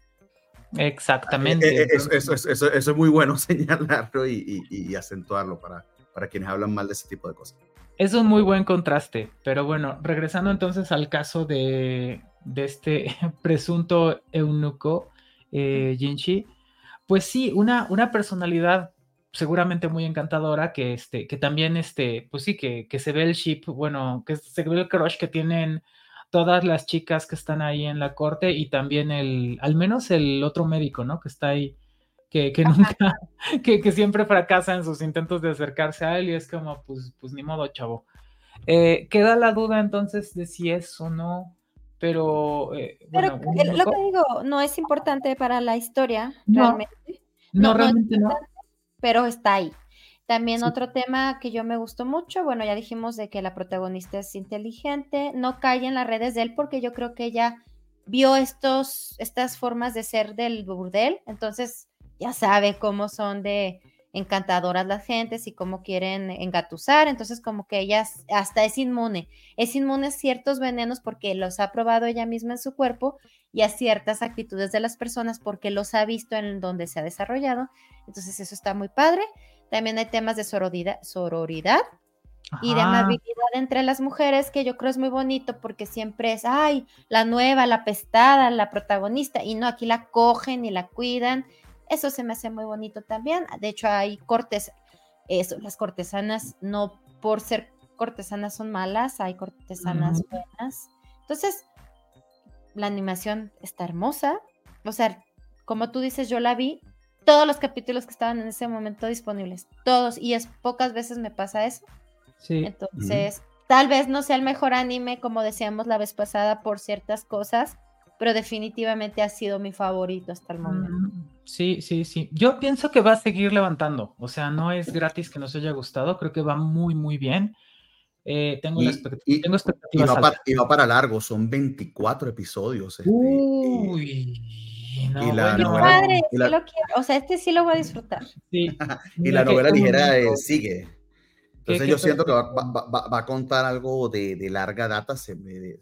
[0.77, 1.83] Exactamente.
[1.83, 2.33] Eh, eh, eso,
[2.71, 7.35] es muy bueno señalarlo y, acentuarlo para, para quienes hablan mal de ese tipo de
[7.35, 7.57] cosas.
[7.97, 12.21] Es un muy buen contraste, pero bueno, regresando entonces al caso de,
[12.55, 15.11] este presunto eunuco,
[15.51, 16.47] eh, Jinchi,
[17.05, 18.91] pues sí, una, una personalidad
[19.31, 23.33] seguramente muy encantadora que, este, que también, este, pues sí, que, que se ve el
[23.33, 25.83] ship, bueno, que se ve el crush que tienen
[26.33, 30.43] todas las chicas que están ahí en la corte y también el, al menos el
[30.43, 31.19] otro médico, ¿no?
[31.19, 31.77] Que está ahí,
[32.27, 33.19] que, que nunca,
[33.63, 37.13] que, que, siempre fracasa en sus intentos de acercarse a él y es como, pues,
[37.19, 38.07] pues ni modo, chavo.
[38.65, 41.55] Eh, queda la duda entonces de si es o no,
[41.99, 42.73] pero...
[42.73, 47.21] Eh, pero lo que digo, no es importante para la historia, realmente.
[47.51, 48.31] No, realmente no.
[48.99, 49.71] Pero está ahí.
[50.25, 54.19] También otro tema que yo me gustó mucho, bueno, ya dijimos de que la protagonista
[54.19, 57.63] es inteligente, no cae en las redes de él porque yo creo que ella
[58.05, 63.81] vio estos, estas formas de ser del burdel, entonces ya sabe cómo son de
[64.13, 69.75] encantadoras las gentes y cómo quieren engatusar, entonces como que ella hasta es inmune, es
[69.75, 73.17] inmune a ciertos venenos porque los ha probado ella misma en su cuerpo
[73.51, 77.03] y a ciertas actitudes de las personas porque los ha visto en donde se ha
[77.03, 77.69] desarrollado,
[78.07, 79.21] entonces eso está muy padre.
[79.73, 81.79] También hay temas de sororidad, sororidad
[82.61, 86.45] y de amabilidad entre las mujeres, que yo creo es muy bonito porque siempre es,
[86.45, 91.47] ay, la nueva, la pestada, la protagonista, y no, aquí la cogen y la cuidan.
[91.89, 93.47] Eso se me hace muy bonito también.
[93.61, 94.71] De hecho, hay cortes,
[95.27, 100.87] eso, las cortesanas no por ser cortesanas son malas, hay cortesanas buenas.
[101.21, 101.65] Entonces,
[102.75, 104.39] la animación está hermosa.
[104.85, 105.23] O sea,
[105.65, 106.79] como tú dices, yo la vi
[107.25, 111.31] todos los capítulos que estaban en ese momento disponibles, todos, y es pocas veces me
[111.31, 111.85] pasa eso.
[112.37, 112.65] Sí.
[112.65, 117.23] Entonces, tal vez no sea el mejor anime, como decíamos la vez pasada, por ciertas
[117.23, 117.77] cosas,
[118.19, 120.91] pero definitivamente ha sido mi favorito hasta el momento.
[120.91, 122.29] Mm, sí, sí, sí.
[122.31, 125.71] Yo pienso que va a seguir levantando, o sea, no es gratis que nos haya
[125.71, 127.55] gustado, creo que va muy, muy bien.
[128.25, 130.09] Eh, tengo, y, tengo expectativas.
[130.45, 132.99] Y va, para, largo, son 24 episodios.
[132.99, 134.52] Este, Uy
[134.95, 136.65] y la novela,
[136.95, 138.25] O sea, este sí lo voy a disfrutar.
[138.51, 140.87] y la novela ligera eh, sigue.
[141.59, 145.77] Entonces yo siento que va, a contar algo de, larga data, se, me,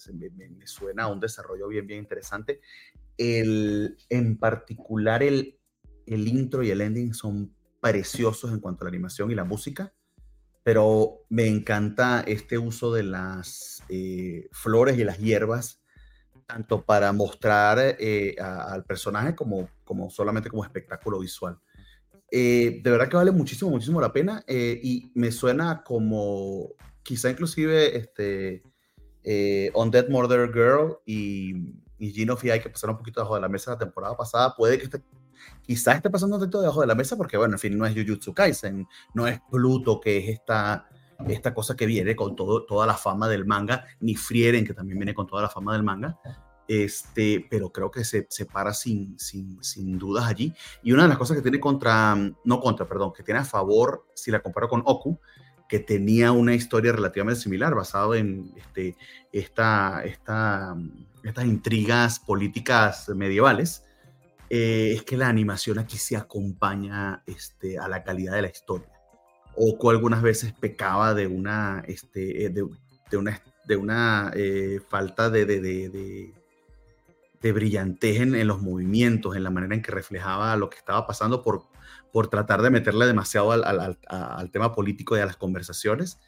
[0.66, 2.62] suena a un desarrollo bien, bien interesante.
[3.18, 5.57] El, en particular el,
[6.05, 9.91] el intro y el ending son preciosos en cuanto a la animación y la música,
[10.64, 15.81] pero me encanta este uso de las eh, flores y las hierbas
[16.52, 21.58] tanto para mostrar eh, al personaje como, como solamente como espectáculo visual.
[22.30, 26.70] Eh, de verdad que vale muchísimo, muchísimo la pena eh, y me suena como
[27.04, 28.64] quizá inclusive este,
[29.74, 33.47] On Dead Murder Girl y y Gino hay que pasar un poquito debajo de la
[33.47, 35.04] mesa la temporada pasada, puede que esté,
[35.62, 37.93] quizás esté pasando un poquito debajo de la mesa porque, bueno, en fin, no es
[37.93, 40.89] Jujutsu Kaisen, no es Pluto, que es esta,
[41.28, 44.99] esta cosa que viene con todo, toda la fama del manga, ni Frieren, que también
[44.99, 46.19] viene con toda la fama del manga.
[46.67, 50.53] Este, pero creo que se, se para sin, sin, sin dudas allí.
[50.82, 52.15] Y una de las cosas que tiene contra,
[52.45, 55.19] no contra, perdón, que tiene a favor, si la comparo con Oku,
[55.67, 58.97] que tenía una historia relativamente similar, basado en este,
[59.32, 60.76] esta, esta,
[61.24, 63.86] estas intrigas políticas medievales,
[64.49, 69.01] eh, es que la animación aquí se acompaña este, a la calidad de la historia.
[69.56, 72.66] Oco algunas veces pecaba de una, este, eh, de,
[73.10, 76.34] de una, de una eh, falta de, de, de,
[77.41, 81.06] de brillantez en, en, los movimientos, en la manera en que reflejaba lo que estaba
[81.06, 81.72] pasando por
[82.12, 86.20] por tratar de meterle demasiado al, al, al, tema político y a las conversaciones,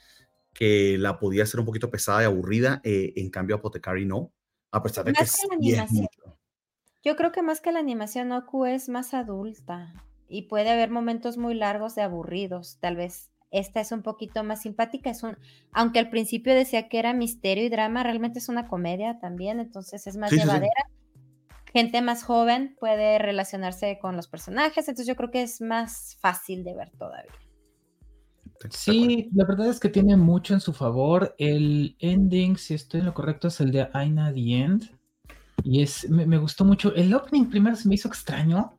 [0.53, 4.32] que la podía ser un poquito pesada y aburrida, eh, en cambio Apotecari no,
[4.71, 6.07] a pesar de más que, que la animación.
[7.03, 9.93] Yo creo que más que la animación, Oku es más adulta
[10.28, 13.32] y puede haber momentos muy largos de aburridos, tal vez.
[13.51, 15.38] Esta es un poquito más simpática, es un,
[15.71, 20.07] aunque al principio decía que era misterio y drama, realmente es una comedia también, entonces
[20.07, 20.74] es más sí, llevadera.
[20.88, 21.03] Sí, sí
[21.74, 26.63] gente más joven puede relacionarse con los personajes, entonces yo creo que es más fácil
[26.63, 27.34] de ver todavía.
[28.69, 31.36] Sí, la verdad es que tiene mucho en su favor.
[31.38, 34.91] El ending, si estoy en lo correcto, es el de Aina the End.
[35.63, 36.93] Y es, me, me gustó mucho.
[36.95, 38.78] El opening primero se me hizo extraño,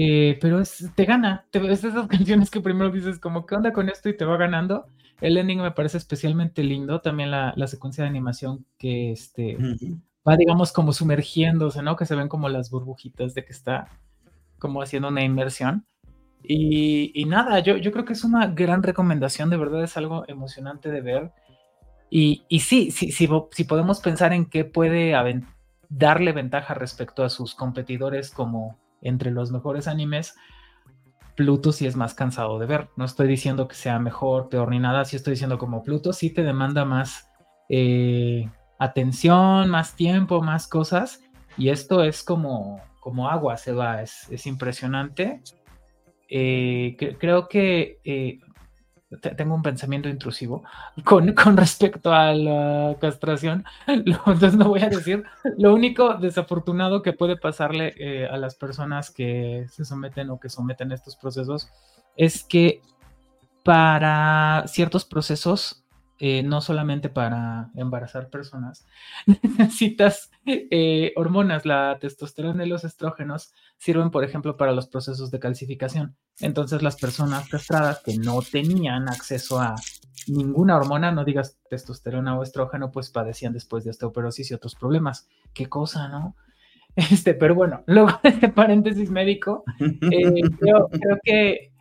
[0.00, 1.46] eh, pero es, te gana.
[1.50, 4.08] Te, es de esas canciones que primero dices como, ¿qué onda con esto?
[4.08, 4.86] Y te va ganando.
[5.20, 7.00] El ending me parece especialmente lindo.
[7.00, 11.96] También la, la secuencia de animación que este, uh -huh va, digamos, como sumergiéndose, ¿no?
[11.96, 13.88] Que se ven como las burbujitas de que está
[14.58, 15.86] como haciendo una inmersión.
[16.42, 20.24] Y, y nada, yo, yo, creo que es una gran recomendación, de verdad es algo
[20.28, 21.32] emocionante de ver.
[22.10, 25.14] Y, y sí, sí, sí, si podemos pensar en qué puede
[25.88, 30.34] darle ventaja respecto a sus competidores como entre los mejores animes,
[31.38, 32.88] Pluto sí es más cansado de ver.
[32.96, 36.30] No estoy diciendo que sea mejor, peor ni nada, sí estoy diciendo como Pluto sí
[36.30, 37.30] te demanda más
[37.68, 41.22] eh, atención, más tiempo, más cosas.
[41.56, 45.40] Y esto es como, como agua, se va, es, es impresionante.
[46.28, 48.40] Eh, creo que eh,
[49.36, 50.64] tengo un pensamiento intrusivo
[51.04, 53.64] con, con, respecto a la castración.
[53.86, 55.24] Entonces no voy a decir.
[55.56, 60.50] Lo único desafortunado que puede pasarle eh, a las personas que se someten o que
[60.50, 61.70] someten estos procesos
[62.16, 62.82] es que
[63.64, 65.84] para ciertos procesos
[66.20, 68.84] eh, no solamente para embarazar personas,
[69.56, 75.38] necesitas eh, hormonas, la testosterona y los estrógenos sirven, por ejemplo, para los procesos de
[75.38, 76.16] calcificación.
[76.40, 79.76] Entonces, las personas castradas que no tenían acceso a
[80.26, 85.28] ninguna hormona, no digas testosterona o estrógeno, pues padecían después de osteoporosis y otros problemas.
[85.54, 86.36] Qué cosa, ¿no?
[86.96, 91.72] Este, pero bueno, luego de este paréntesis médico, eh, creo, creo, que,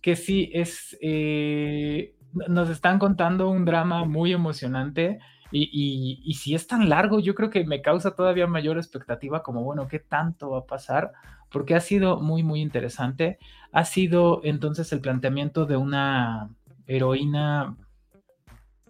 [0.00, 2.14] que sí es eh,
[2.48, 5.18] nos están contando un drama muy emocionante
[5.50, 9.42] y, y, y, si es tan largo, yo creo que me causa todavía mayor expectativa
[9.42, 11.12] como, bueno, ¿qué tanto va a pasar?
[11.50, 13.38] Porque ha sido muy, muy interesante.
[13.72, 16.50] Ha sido entonces el planteamiento de una
[16.86, 17.76] heroína,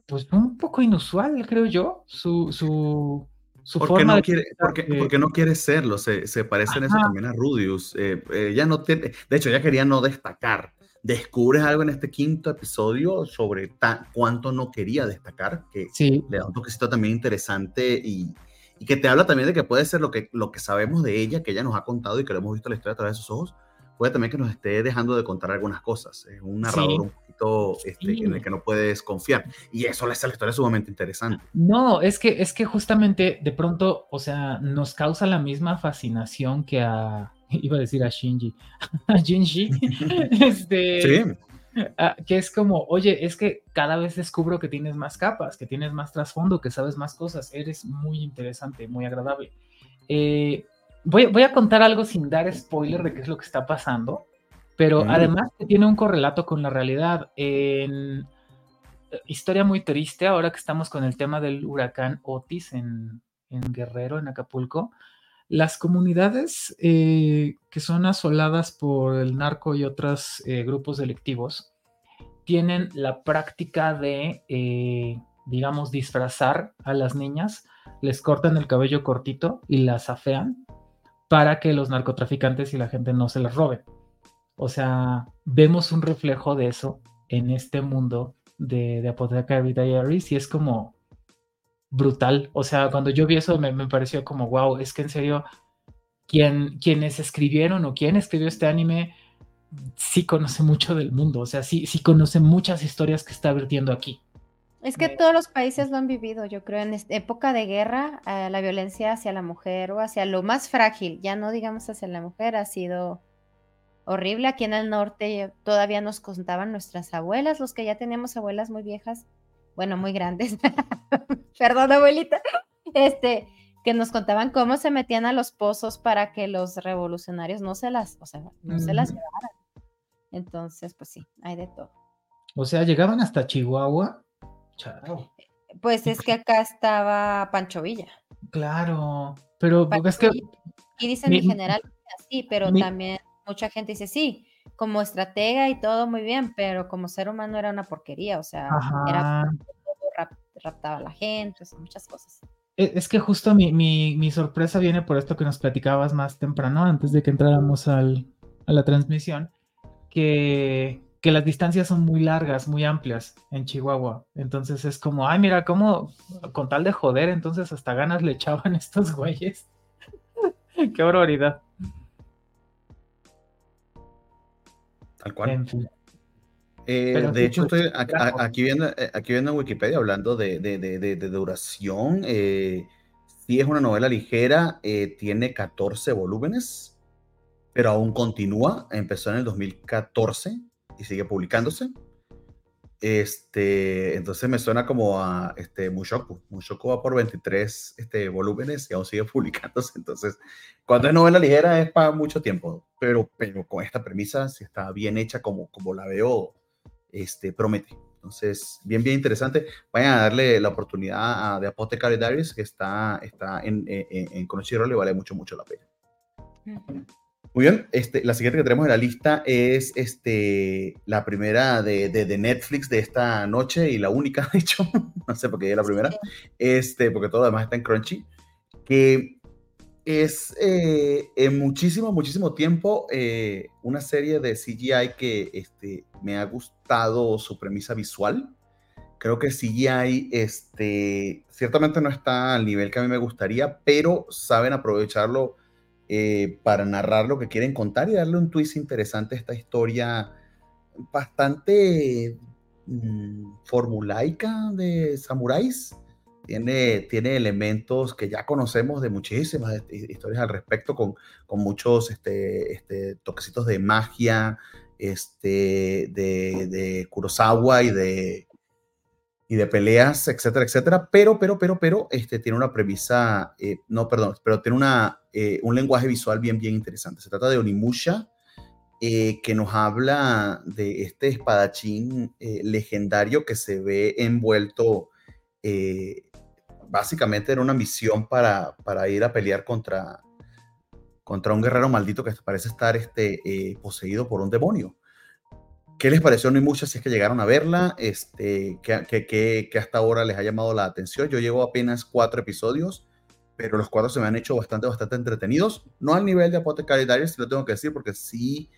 [0.06, 2.52] pues un poco inusual, creo yo, su...
[2.52, 3.26] su
[3.62, 4.94] su porque, forma no quiere, porque, que...
[4.94, 7.94] porque, no quiere serlo, se, se parece en eso también a Rudius.
[7.94, 10.72] Eh, eh, ya no tiene, de hecho, ya quería no destacar
[11.02, 13.70] descubres algo en este quinto episodio sobre
[14.12, 16.24] cuánto no quería destacar, que sí.
[16.28, 18.34] le da un toquecito también interesante y,
[18.78, 21.18] y, que te habla también de que puede ser lo que, lo que sabemos de
[21.18, 23.16] ella, que ella nos ha contado y que lo hemos visto la historia a través
[23.16, 23.54] de sus ojos,
[23.96, 26.26] puede también que nos esté dejando de contar algunas cosas.
[26.26, 26.98] Es un narrador sí.
[26.98, 28.24] un poquito este, sí.
[28.24, 29.44] en el que no puedes confiar.
[29.72, 31.44] Y eso le hace a la historia sumamente interesante.
[31.52, 36.64] No, es que, es que justamente de pronto, o sea, nos causa la misma fascinación
[36.64, 37.32] que a
[37.62, 38.54] iba a decir a Shinji,
[39.06, 39.70] a Shinji,
[40.40, 41.24] este, sí.
[42.26, 45.92] que es como, oye, es que cada vez descubro que tienes más capas, que tienes
[45.92, 49.50] más trasfondo, que sabes más cosas, eres muy interesante, muy agradable.
[50.08, 50.64] Eh,
[51.04, 54.26] voy, voy, a contar algo sin dar spoiler de qué es lo que está pasando,
[54.76, 57.30] pero además que tiene un correlato con la realidad.
[57.36, 58.26] En
[59.26, 63.20] historia muy triste, ahora que estamos con el tema del huracán Otis en,
[63.50, 64.92] en Guerrero, en Acapulco,
[65.50, 71.72] las comunidades eh, que son asoladas por el narco y otros eh, grupos delictivos
[72.44, 77.64] tienen la práctica de, eh, digamos, disfrazar a las niñas,
[78.00, 80.64] les cortan el cabello cortito y las afean
[81.28, 83.82] para que los narcotraficantes y la gente no se las roben.
[84.54, 90.36] O sea, vemos un reflejo de eso en este mundo de, de Apothecary Diaries y
[90.36, 90.94] es como,
[91.90, 92.50] brutal.
[92.52, 95.44] O sea, cuando yo vi eso me, me pareció como, wow, es que en serio,
[96.26, 99.14] quien, quienes escribieron o quien escribió este anime
[99.96, 103.92] sí conoce mucho del mundo, o sea, sí, sí conoce muchas historias que está vertiendo
[103.92, 104.20] aquí.
[104.82, 108.22] Es que todos los países lo han vivido, yo creo, en esta época de guerra,
[108.26, 112.08] eh, la violencia hacia la mujer o hacia lo más frágil, ya no digamos hacia
[112.08, 113.20] la mujer, ha sido
[114.06, 114.48] horrible.
[114.48, 118.82] Aquí en el norte todavía nos contaban nuestras abuelas, los que ya teníamos abuelas muy
[118.82, 119.26] viejas,
[119.76, 120.58] bueno, muy grandes,
[121.58, 122.40] perdón abuelita,
[122.94, 123.46] este,
[123.84, 127.90] que nos contaban cómo se metían a los pozos para que los revolucionarios no se
[127.90, 129.50] las, o sea, no se las llevaran.
[130.32, 131.90] Entonces, pues sí, hay de todo.
[132.54, 134.24] O sea, llegaban hasta Chihuahua
[135.80, 138.08] pues es que acá estaba Pancho Villa.
[138.50, 140.30] Claro, pero es que...
[140.98, 141.80] Y dicen en general
[142.18, 144.46] así, pero también mucha gente dice sí,
[144.80, 148.70] como estratega y todo muy bien, pero como ser humano era una porquería, o sea,
[149.06, 149.44] era
[150.64, 152.40] raptaba a la gente, muchas cosas.
[152.78, 156.82] E, es que justo mi, mi, sorpresa viene por esto que nos platicabas más temprano,
[156.82, 158.26] antes de que entráramos al,
[158.66, 159.50] a la transmisión,
[160.08, 164.24] que que las distancias son muy largas, muy amplias en Chihuahua.
[164.34, 166.14] Entonces es como, ay, mira, cómo
[166.52, 169.68] con tal de joder, entonces hasta ganas le echaban estos güeyes.
[170.94, 171.60] Qué barbaridad.
[175.22, 175.66] Tal cual.
[176.86, 182.22] Eh, de hecho, estoy aquí, viendo, eh, aquí viendo en Wikipedia hablando de, duración.
[182.24, 182.86] Eh,
[183.46, 184.80] sí es una novela ligera,
[185.18, 186.98] tiene 14 volúmenes,
[187.72, 188.88] pero aún continúa.
[188.90, 190.58] Empezó en el 2014
[190.98, 191.90] y sigue publicándose.
[193.00, 196.42] Este, entonces me suena como a este, Mushoku.
[196.50, 199.92] Mushoku va por 23 este, volúmenes y aún sigue publicándose.
[199.96, 200.38] Entonces,
[200.84, 204.92] cuando es novela ligera es para mucho tiempo, pero, pero con esta premisa, si está
[204.92, 206.54] bien hecha como, como la veo,
[207.10, 207.96] este, promete.
[208.16, 209.66] Entonces, bien, bien interesante.
[209.90, 214.46] Vayan a darle la oportunidad a, de Apothecary Diaries, que está, está en, en, en
[214.46, 215.86] y vale mucho, mucho la pena.
[217.52, 222.08] Muy bien, este, la siguiente que tenemos en la lista es este, la primera de,
[222.08, 224.88] de, Netflix de esta noche y la única, de hecho,
[225.26, 226.10] no sé por qué es la primera,
[226.58, 228.24] este, porque todo lo demás está en Crunchy,
[228.84, 229.40] que
[230.04, 236.44] es eh, en muchísimo, muchísimo tiempo eh, una serie de CGI que este, me ha
[236.44, 238.54] gustado su premisa visual.
[239.18, 244.26] Creo que CGI este, ciertamente no está al nivel que a mí me gustaría, pero
[244.30, 245.56] saben aprovecharlo
[246.12, 250.32] eh, para narrar lo que quieren contar y darle un twist interesante a esta historia
[251.12, 252.36] bastante
[252.84, 255.94] mm, formulaica de samuráis.
[256.46, 261.14] Tiene, tiene elementos que ya conocemos de muchísimas historias al respecto, con,
[261.46, 264.58] con muchos este, este, toquecitos de magia,
[264.98, 268.48] este, de, de Kurosawa y de,
[269.46, 274.08] y de peleas, etcétera, etcétera, pero, pero, pero, pero, este, tiene una premisa, eh, no,
[274.08, 277.20] perdón, pero tiene una, eh, un lenguaje visual bien, bien interesante.
[277.20, 278.28] Se trata de Onimusha,
[279.00, 285.08] eh, que nos habla de este espadachín legendario que se ve envuelto
[286.88, 290.20] básicamente en una misión para, para ir a pelear contra,
[291.24, 293.40] contra un guerrero maldito que parece estar este,
[293.80, 294.96] poseído por un demonio.
[296.00, 296.50] ¿Qué les pareció?
[296.50, 300.38] No muchas, si es que llegaron a verla, este, que, que, que, hasta ahora les
[300.38, 301.28] ha llamado la atención.
[301.28, 303.06] Yo llevo apenas cuatro episodios,
[303.60, 305.84] pero los cuatro se me han hecho bastante, bastante entretenidos.
[305.98, 308.70] No al nivel de Apothecary Diaries, lo tengo que decir, porque sí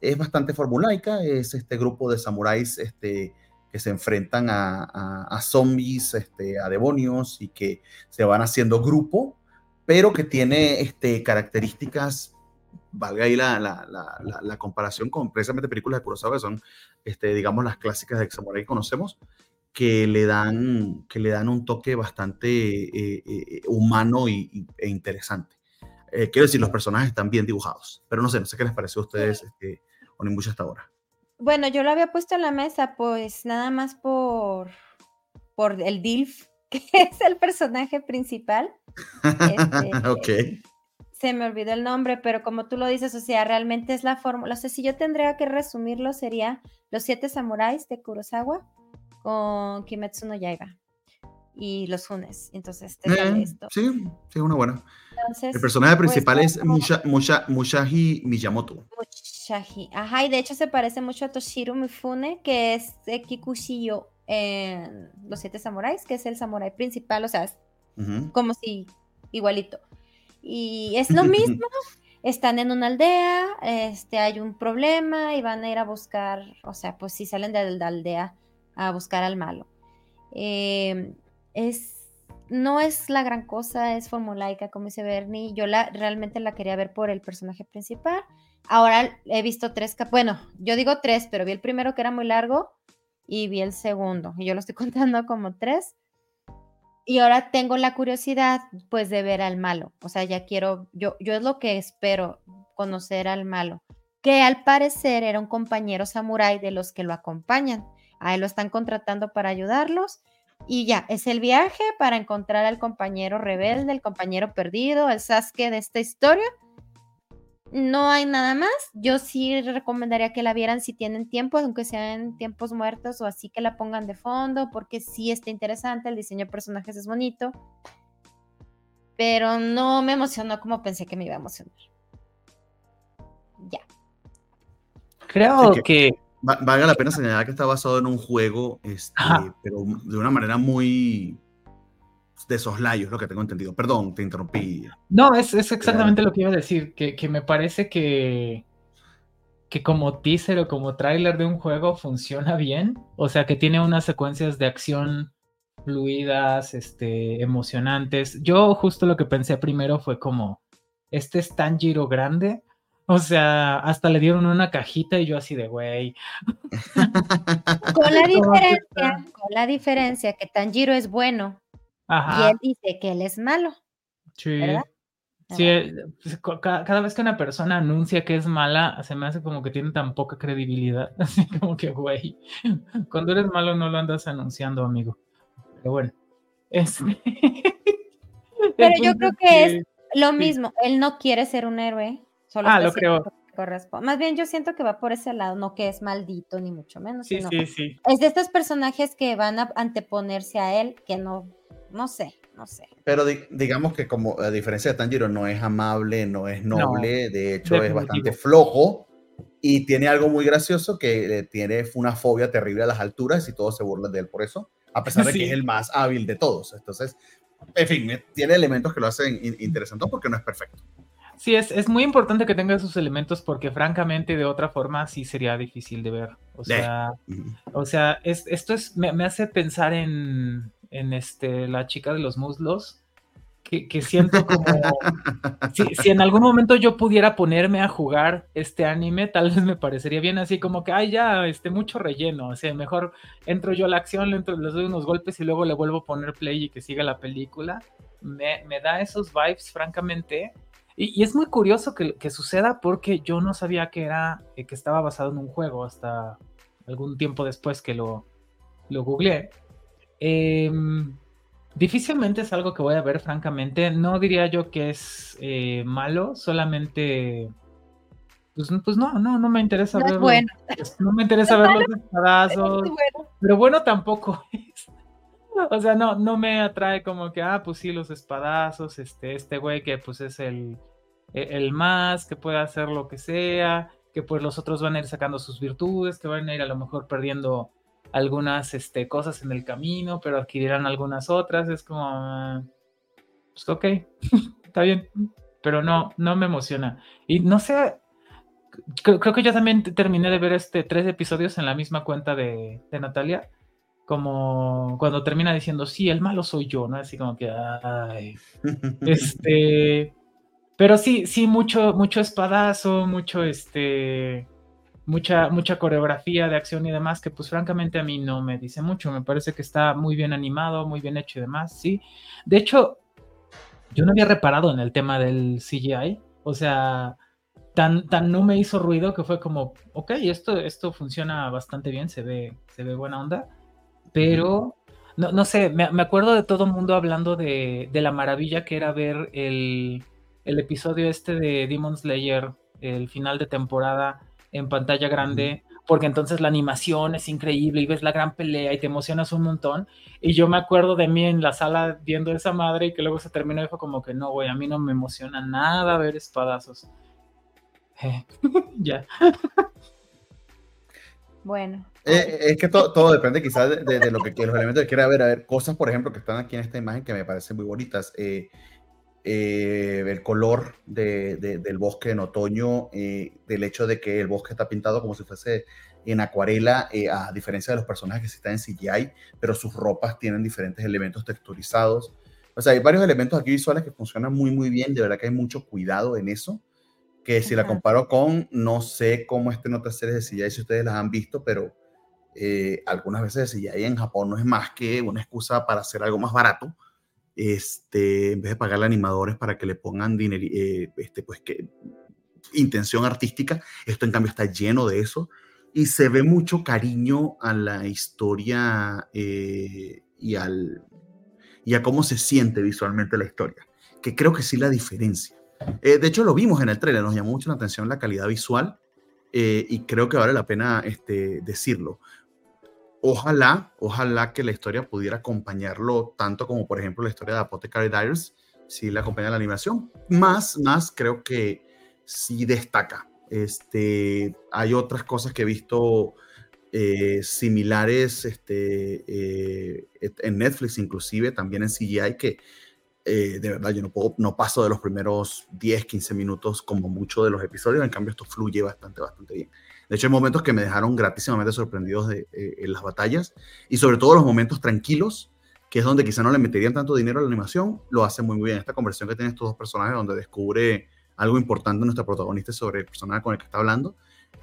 [0.00, 1.24] es bastante formulaica.
[1.24, 3.34] Es este grupo de samuráis este,
[3.72, 9.36] que se enfrentan a, zombies, este, a demonios y que se van haciendo grupo,
[9.84, 12.32] pero que tiene este, características
[12.92, 16.60] valga ahí la, la, la, la, comparación con precisamente películas de Kurosawa, que son,
[17.04, 19.18] este, digamos, las clásicas de samurai que conocemos,
[19.72, 25.56] que le dan, que le dan un toque bastante eh, eh, humano y, e interesante.
[26.12, 28.72] Eh, quiero decir, los personajes están bien dibujados, pero no sé, no sé qué les
[28.72, 29.82] pareció a ustedes, este,
[30.48, 30.90] hasta ahora.
[31.38, 34.70] Bueno, yo lo había puesto en la mesa, pues nada más por,
[35.54, 38.70] por el DILF, que es el personaje principal.
[39.22, 40.28] Este, ok
[41.20, 44.16] se me olvidó el nombre, pero como tú lo dices, o sea, realmente es la
[44.16, 44.54] fórmula.
[44.54, 48.66] O sea, si yo tendría que resumirlo, sería Los Siete Samuráis de Kurosawa
[49.22, 50.76] con Kimetsu no Yaiba
[51.54, 52.50] y los Funes.
[52.52, 53.68] Entonces, te eh, esto.
[53.70, 54.82] Sí, sí, una buena.
[55.42, 58.86] el personaje pues, principal es Mushahi Miyamoto.
[58.96, 62.94] Mushahi, ajá, y de hecho se parece mucho a Toshiro Mifune, que es
[63.26, 67.56] Kikushiyo en Los Siete Samuráis, que es el samurái principal, o sea, es
[68.32, 68.86] como si
[69.32, 69.80] igualito.
[70.40, 71.66] Y es lo mismo,
[72.22, 76.72] están en una aldea, este, hay un problema y van a ir a buscar, o
[76.72, 78.34] sea, pues si salen de la aldea
[78.86, 79.66] a buscar al malo.
[80.32, 81.14] Em,
[81.52, 82.08] es,
[82.48, 85.52] no es la gran cosa, es formulaica, como dice Bernie.
[85.54, 88.22] Yo la, realmente la quería ver por el personaje principal.
[88.68, 92.24] Ahora he visto tres, bueno, yo digo tres, pero vi el primero que era muy
[92.24, 92.70] largo
[93.26, 94.34] y vi el segundo.
[94.38, 95.94] Y yo lo estoy contando como tres.
[97.04, 99.92] Y ahora tengo la curiosidad, pues, de ver al malo.
[100.02, 102.40] O sea, ya quiero, yo, yo es lo que espero,
[102.74, 103.82] conocer al malo.
[104.22, 107.84] Que al parecer era un compañero samurái de los que lo acompañan.
[108.20, 110.20] A él lo están contratando para ayudarlos
[110.66, 115.70] y ya, es el viaje para encontrar al compañero rebelde, el compañero perdido, el Sasuke
[115.70, 116.44] de esta historia.
[117.72, 118.70] No hay nada más.
[118.92, 123.48] Yo sí recomendaría que la vieran si tienen tiempo, aunque sean tiempos muertos o así
[123.48, 127.52] que la pongan de fondo, porque sí está interesante, el diseño de personajes es bonito.
[129.16, 131.76] Pero no me emocionó como pensé que me iba a emocionar.
[133.70, 133.80] Ya.
[135.28, 139.22] Creo que valga la pena señalar que está basado en un juego, este,
[139.62, 141.38] pero de una manera muy
[142.48, 143.74] de soslayo, lo que tengo entendido.
[143.74, 144.88] Perdón, te interrumpí.
[145.08, 148.64] No, es, es exactamente lo que iba a decir, que, que, me parece que,
[149.68, 153.80] que como teaser o como tráiler de un juego funciona bien, o sea, que tiene
[153.80, 155.32] unas secuencias de acción
[155.84, 158.42] fluidas, este, emocionantes.
[158.42, 160.60] Yo justo lo que pensé primero fue como,
[161.10, 162.62] este es tan giro grande,
[163.12, 166.14] o sea, hasta le dieron una cajita y yo así de güey.
[167.94, 171.60] Con la diferencia, con la diferencia que Tanjiro es bueno
[172.08, 173.74] y él dice que él es malo.
[174.34, 174.60] Sí.
[175.56, 175.92] Sí, eh,
[176.22, 179.72] pues, cada vez que una persona anuncia que es mala, se me hace como que
[179.72, 181.10] tiene tan poca credibilidad.
[181.18, 182.38] Así como que, güey,
[183.10, 185.18] cuando eres malo no lo andas anunciando, amigo.
[185.78, 186.12] Pero bueno.
[186.70, 187.20] Este,
[188.76, 189.84] Pero yo creo que es
[190.14, 190.72] lo mismo.
[190.84, 193.24] Él no quiere ser un héroe ah, lo creo.
[194.02, 197.00] Más bien yo siento que va por ese lado, no que es maldito ni mucho
[197.00, 197.26] menos.
[197.26, 197.96] Sí, sí, sí.
[198.08, 201.46] Es de estos personajes que van a anteponerse a él, que no,
[201.90, 202.84] no sé, no sé.
[203.04, 207.56] Pero digamos que como a diferencia de Tanjiro no es amable, no es noble, de
[207.56, 209.06] hecho es bastante flojo
[209.60, 213.76] y tiene algo muy gracioso que tiene una fobia terrible a las alturas y todos
[213.76, 216.36] se burlan de él por eso, a pesar de que es el más hábil de
[216.36, 216.72] todos.
[216.72, 217.16] Entonces,
[217.74, 220.82] en fin, tiene elementos que lo hacen interesante porque no es perfecto.
[221.40, 225.24] Sí, es, es muy importante que tenga esos elementos porque francamente de otra forma sí
[225.24, 226.28] sería difícil de ver.
[226.54, 227.14] O sea,
[227.72, 232.36] o sea es, esto es, me, hace pensar en, en este, la chica de los
[232.36, 233.00] muslos,
[233.62, 234.66] que, que siento como,
[235.72, 239.76] si, si, en algún momento yo pudiera ponerme a jugar este anime, tal vez me
[239.76, 243.14] parecería bien así como que, ay, ya, este, mucho relleno, o sea, mejor
[243.46, 245.96] entro yo a la acción, le entro, les doy unos golpes y luego le vuelvo
[245.96, 247.82] a poner play y que siga la película.
[248.20, 250.52] Me, me da esos vibes, francamente,
[251.02, 255.00] y, es muy curioso que, suceda porque yo no sabía que era, eh, que estaba
[255.00, 256.36] basado en un juego hasta
[256.86, 258.26] algún tiempo después que lo,
[258.90, 259.48] lo googleé.
[260.18, 261.16] Em,
[261.74, 263.90] difícilmente es algo que voy a ver, francamente.
[263.90, 267.50] No diría yo que es eh, malo, solamente.
[268.54, 270.48] Pues, pues, no, no, no me interesa no Bueno.
[270.98, 272.90] No me interesa ver los espadazos.
[273.40, 274.86] Pero bueno tampoco es.
[275.70, 279.58] O sea, no, no me atrae como que, ah, pues sí, los espadazos, este, este
[279.58, 280.78] güey que pues es el,
[281.32, 285.06] el más, que puede hacer lo que sea, que pues los otros van a ir
[285.06, 287.70] sacando sus virtudes, que van a ir a lo mejor perdiendo
[288.12, 291.68] algunas este, cosas en el camino, pero adquirirán algunas otras.
[291.68, 292.64] Es como,
[293.52, 293.84] pues ok,
[294.64, 295.08] está bien,
[295.62, 297.02] pero no, no me emociona.
[297.26, 297.96] Y no sé,
[299.02, 302.82] creo, que yo también terminé de ver este tres episodios en la misma cuenta de,
[302.90, 303.48] de Natalia
[304.10, 306.96] como cuando termina diciendo, sí, el malo soy yo, ¿no?
[306.96, 308.34] Así como que, ay,
[309.02, 310.12] este,
[310.80, 314.48] pero sí, sí, mucho, mucho espadazo, mucho este.
[315.04, 318.80] Mucha, mucha coreografía de acción y demás, que pues francamente a mí no me dice
[318.80, 319.12] mucho.
[319.12, 322.00] Me parece que está muy bien animado, muy bien hecho y demás, sí.
[322.46, 322.96] De hecho,
[323.92, 326.18] yo no había reparado en el tema del CGI.
[326.44, 327.18] O sea,
[327.74, 332.08] tan, tan no me hizo ruido que fue como, ok, esto, esto funciona bastante bien,
[332.08, 333.50] se ve, se ve buena onda.
[334.14, 334.76] Pero
[335.18, 338.64] no, no sé, me, me, acuerdo de todo el mundo hablando de, de, la maravilla
[338.64, 340.04] que era ver el,
[340.50, 344.20] el episodio este de Demon Slayer, el final de temporada
[344.52, 348.78] en pantalla grande, porque entonces la animación es increíble y ves la gran pelea y
[348.78, 349.88] te emocionas un montón.
[350.20, 353.18] Y yo me acuerdo de mí en la sala viendo esa madre y que luego
[353.18, 356.16] se terminó y fue como que no, güey, a mí no me emociona nada ver
[356.16, 356.88] espadazos.
[358.78, 359.06] ya.
[361.44, 361.86] Bueno.
[362.04, 365.22] Eh, es que todo depende quizás de, lo que los elementos que quiera ver.
[365.22, 367.66] A ver, cosas, por ejemplo, que están aquí en esta imagen que me parecen muy
[367.66, 368.12] bonitas.
[368.16, 368.50] Eh,
[369.22, 374.68] eh, el color del bosque en otoño, eh, del hecho de que el bosque está
[374.68, 375.64] pintado como si fuese
[376.06, 380.18] en acuarela, eh, a diferencia de los personajes que están en CGI, pero sus ropas
[380.18, 382.14] tienen diferentes elementos texturizados.
[382.54, 384.94] O sea, hay varios elementos aquí visuales que funcionan muy, muy bien.
[384.94, 386.60] De verdad que hay mucho cuidado en eso.
[387.24, 390.84] Que si la comparo con, no sé cómo estén otras series de CGI, si ustedes
[390.84, 391.74] las han visto, pero
[392.34, 396.18] eh, algunas veces CGI en Japón no es más que una excusa para hacer algo
[396.18, 396.74] más barato.
[397.42, 401.68] Este, en vez de pagarle animadores para que le pongan dinero, eh, este, pues que
[402.52, 405.30] intención artística, esto en cambio está lleno de eso
[405.72, 410.82] y se ve mucho cariño a la historia eh, y, al,
[411.64, 413.66] y a cómo se siente visualmente la historia,
[414.02, 415.34] que creo que sí la diferencia.
[415.80, 418.28] Eh, de hecho, lo vimos en el trailer, nos llamó mucho la atención la calidad
[418.28, 418.78] visual
[419.32, 422.00] eh, y creo que vale la pena este, decirlo.
[423.02, 427.88] Ojalá, ojalá que la historia pudiera acompañarlo tanto como, por ejemplo, la historia de Apothecary
[427.88, 428.34] Diaries,
[428.68, 429.90] si la acompaña la animación.
[430.08, 431.62] Más, más creo que
[432.04, 433.08] sí destaca.
[433.30, 436.14] Este, hay otras cosas que he visto
[436.72, 442.38] eh, similares este, eh, en Netflix, inclusive también en CGI, que
[443.04, 446.88] eh, de verdad yo no, puedo, no paso de los primeros 10, 15 minutos como
[446.88, 449.50] mucho de los episodios, en cambio esto fluye bastante, bastante bien.
[449.90, 453.34] De hecho, hay momentos que me dejaron gratísimamente sorprendidos de, en las batallas
[453.68, 455.32] y sobre todo los momentos tranquilos,
[455.68, 458.38] que es donde quizá no le meterían tanto dinero a la animación, lo hace muy,
[458.38, 458.58] muy bien.
[458.58, 462.86] Esta conversión que tienen estos dos personajes donde descubre algo importante nuestra protagonista sobre el
[462.86, 463.96] personaje con el que está hablando,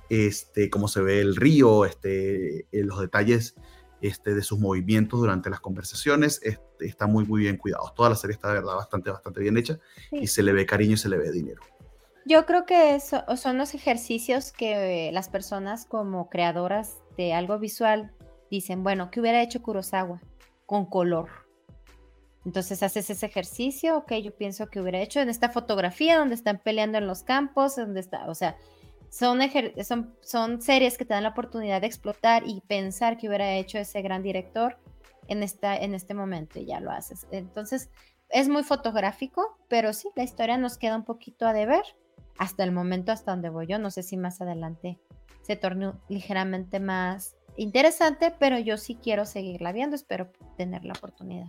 [0.10, 3.56] este, cómo se ve el río, este, eh, los detalles
[4.02, 7.94] este, de sus movimientos durante las conversaciones, este, está muy, muy bien cuidado.
[7.96, 9.80] Toda la serie está de verdad bastante, bastante bien hecha
[10.12, 11.62] y se le ve cariño y se le ve dinero.
[12.28, 18.12] Yo creo que eso son los ejercicios que las personas como creadoras de algo visual
[18.52, 20.22] dicen, bueno, ¿qué hubiera hecho Kurosawa
[20.66, 21.30] con color?
[22.46, 26.60] Entonces haces ese ejercicio, ok, yo pienso que hubiera hecho en esta fotografía donde están
[26.62, 28.58] peleando en los campos, donde está, o sea,
[29.10, 29.40] son,
[29.82, 33.78] son, son series que te dan la oportunidad de explotar y pensar que hubiera hecho
[33.78, 34.78] ese gran director
[35.30, 37.26] en, esta, en este momento y ya lo haces.
[37.32, 37.90] Entonces,
[38.28, 41.84] es muy fotográfico, pero sí, la historia nos queda un poquito a deber
[42.38, 43.80] hasta el momento hasta donde voy yo.
[43.80, 45.00] No sé si más adelante
[45.42, 51.48] se torne ligeramente más interesante, pero yo sí quiero seguirla viendo, espero tener la oportunidad.